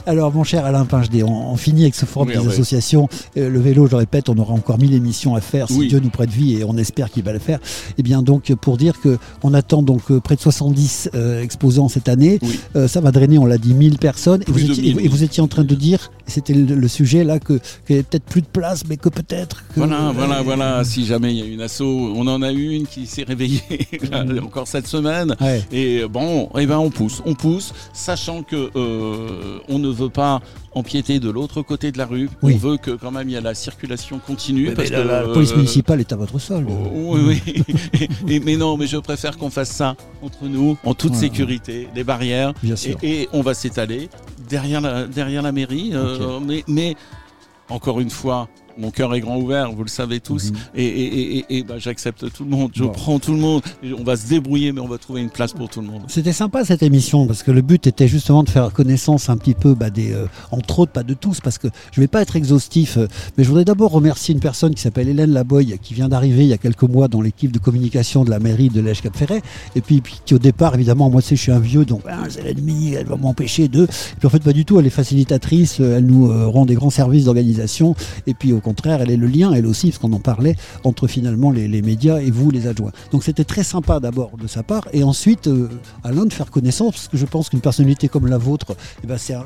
[0.07, 2.53] Alors, mon cher Alain Pinchedé, on, on finit avec ce forum Oui, des ouais.
[2.53, 3.09] associations.
[3.37, 5.89] Euh, le vélo, je le répète, on aura encore mille émissions à faire si Oui.
[5.89, 7.61] Dieu nous prête vie et on espère qu'il va le faire.
[7.99, 11.89] Et bien donc, pour dire que on attend donc euh, près de 70 euh, exposants
[11.89, 12.39] cette année.
[12.43, 12.59] Oui.
[12.77, 14.43] Euh, ça va drainer, on l'a dit, 1000 personnes.
[14.47, 17.24] Et vous, étiez, 1000, et vous étiez en train de dire, c'était le, le sujet
[17.24, 17.61] là, que- qu'il
[17.91, 19.65] n'y avait peut-être plus de place, mais que peut-être.
[19.69, 20.85] que- Voilà, voilà, voilà.
[20.85, 23.62] Si jamais il y a une asso, on en a une qui s'est réveillée
[24.11, 25.35] là, encore cette semaine.
[25.41, 25.62] Ouais.
[25.73, 30.41] Et bon, eh ben on pousse, on pousse, sachant que euh, on ne veut pas
[30.74, 32.28] empiéter de l'autre côté de la rue.
[32.43, 32.55] Oui.
[32.55, 34.69] On veut que quand même il y a la circulation continue.
[34.69, 36.66] Mais parce la, que la euh, police municipale est à votre sol.
[36.69, 38.09] Oh, Oui, oui.
[38.28, 41.19] Et- mais non, mais je préfère qu'on fasse ça entre nous, en toute Ouais.
[41.19, 42.53] sécurité, les barrières.
[42.62, 42.97] Bien sûr.
[43.03, 44.09] Et, et on va s'étaler
[44.49, 45.90] derrière la, derrière la mairie.
[45.93, 46.94] euh, mais, mais
[47.69, 50.51] encore une fois, mon cœur est grand ouvert, vous le savez tous.
[50.51, 50.57] Mhm.
[50.77, 52.90] Et, et- et- et- bah, j'accepte tout le monde, je Bon.
[52.90, 53.62] prends tout le monde.
[53.99, 56.03] On va se débrouiller, mais on va trouver une place pour tout le monde.
[56.09, 59.55] C'était sympa cette émission parce que le but était justement de faire connaissance un petit
[59.55, 62.36] peu bah, des, euh, entre autres pas de tous parce que je vais pas être
[62.36, 66.09] exhaustif, euh, mais je voudrais d'abord remercier une personne qui s'appelle Hélène Laboy qui vient
[66.09, 69.03] d'arriver il y a quelques mois dans l'équipe de communication de la mairie de l'Èche
[69.03, 69.43] Cap Ferret
[69.77, 72.24] et puis, puis qui au départ évidemment moi sais je suis un vieux donc ah,
[72.28, 73.86] c'est l'ennemi elle va m'empêcher de et
[74.19, 76.74] puis en fait pas du tout elle est facilitatrice euh, elle nous euh, rend des
[76.74, 77.94] grands services d'organisation
[78.27, 81.07] et puis au contraire elle est le lien elle aussi parce qu'on en parlait entre
[81.07, 82.93] finalement les, médias et vous les adjoints.
[83.11, 85.69] Donc c'était très sympa d'abord de sa part et ensuite euh,
[86.05, 89.19] Alain de faire connaissance parce que je pense qu'une personnalité comme la vôtre eh ben,
[89.19, 89.45] c'est un,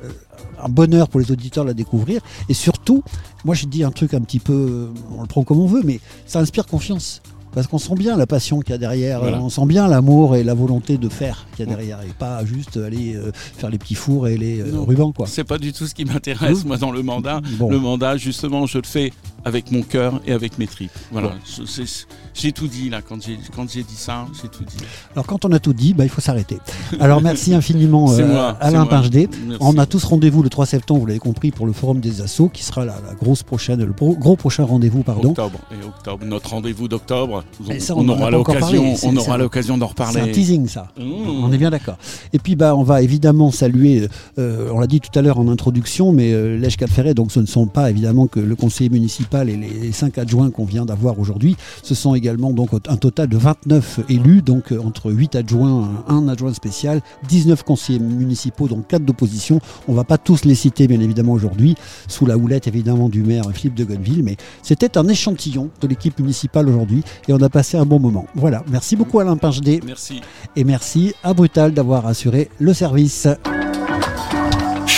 [0.62, 2.20] un bonheur pour les auditeurs de la découvrir.
[2.48, 3.02] Et surtout
[3.44, 5.82] moi je dis un truc un petit peu euh, on le prend comme on veut
[5.84, 7.22] mais ça inspire confiance
[7.56, 9.40] parce qu'on sent bien la passion qu'il y a derrière, Voilà.
[9.40, 12.44] on sent bien l'amour et la volonté de faire qu'il y a derrière, et pas
[12.44, 15.10] juste aller euh, faire les petits fours et les euh, rubans.
[15.10, 15.26] quoi.
[15.26, 17.40] C'est pas du tout ce qui m'intéresse, moi, dans le mandat.
[17.58, 17.70] Bon.
[17.70, 19.10] Le mandat, justement, je le fais
[19.46, 20.90] avec mon cœur et avec mes tripes.
[21.12, 24.76] Voilà, c'est- j'ai tout dit là quand j'ai quand j'ai dit ça, j'ai tout dit.
[25.14, 26.58] Alors quand on a tout dit, bah, il faut s'arrêter.
[27.00, 28.84] Alors merci infiniment C'est euh, moi, c'est Alain.
[28.86, 29.28] Pingedet.
[29.60, 32.48] On a tous rendez-vous le 3 septembre, vous l'avez compris, pour le forum des assos,
[32.48, 35.30] qui sera la, la grosse prochaine, le pro- gros prochain rendez-vous, pardon.
[35.30, 37.44] Octobre et octobre, notre rendez-vous d'octobre.
[37.68, 38.96] On, ça, on aura l'occasion.
[38.96, 40.20] C'est- on c'est aura un- l'occasion d'en C'est reparler.
[40.30, 40.88] un teasing ça.
[40.98, 41.02] Mmh.
[41.44, 41.96] On est bien d'accord.
[42.32, 44.08] Et puis bah on va évidemment saluer,
[44.38, 46.76] euh, on l'a dit tout à l'heure en introduction, mais euh, l'Èche
[47.14, 50.64] donc ce ne sont pas évidemment que le conseiller municipal et les cinq adjoints qu'on
[50.64, 51.56] vient d'avoir aujourd'hui.
[51.82, 56.28] Ce sont également donc un total de 29 élus, donc euh, entre 8 adjoints, un
[56.28, 59.60] adjoint spécial, 19 conseillers municipaux, donc 4 d'opposition.
[59.88, 61.74] On va pas tous les citer bien évidemment aujourd'hui,
[62.08, 66.18] sous la houlette évidemment du maire Philippe de Gonneville, mais c'était un échantillon de l'équipe
[66.18, 68.26] municipale aujourd'hui et on a passé un bon moment.
[68.34, 69.80] Voilà, merci beaucoup Alain Pingedet.
[69.84, 70.20] Merci.
[70.54, 73.28] Et merci à Brutal d'avoir assuré le service.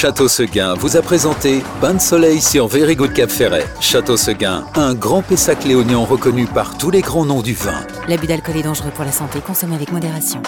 [0.01, 3.67] Château Seguin vous a présenté Bain de soleil sur Very Good Cap Ferret.
[3.81, 7.85] Château Seguin, un grand Pessac léognan reconnu par tous les grands noms du vin.
[8.07, 10.41] L'abus d'alcool est dangereux pour la santé, consommez avec modération.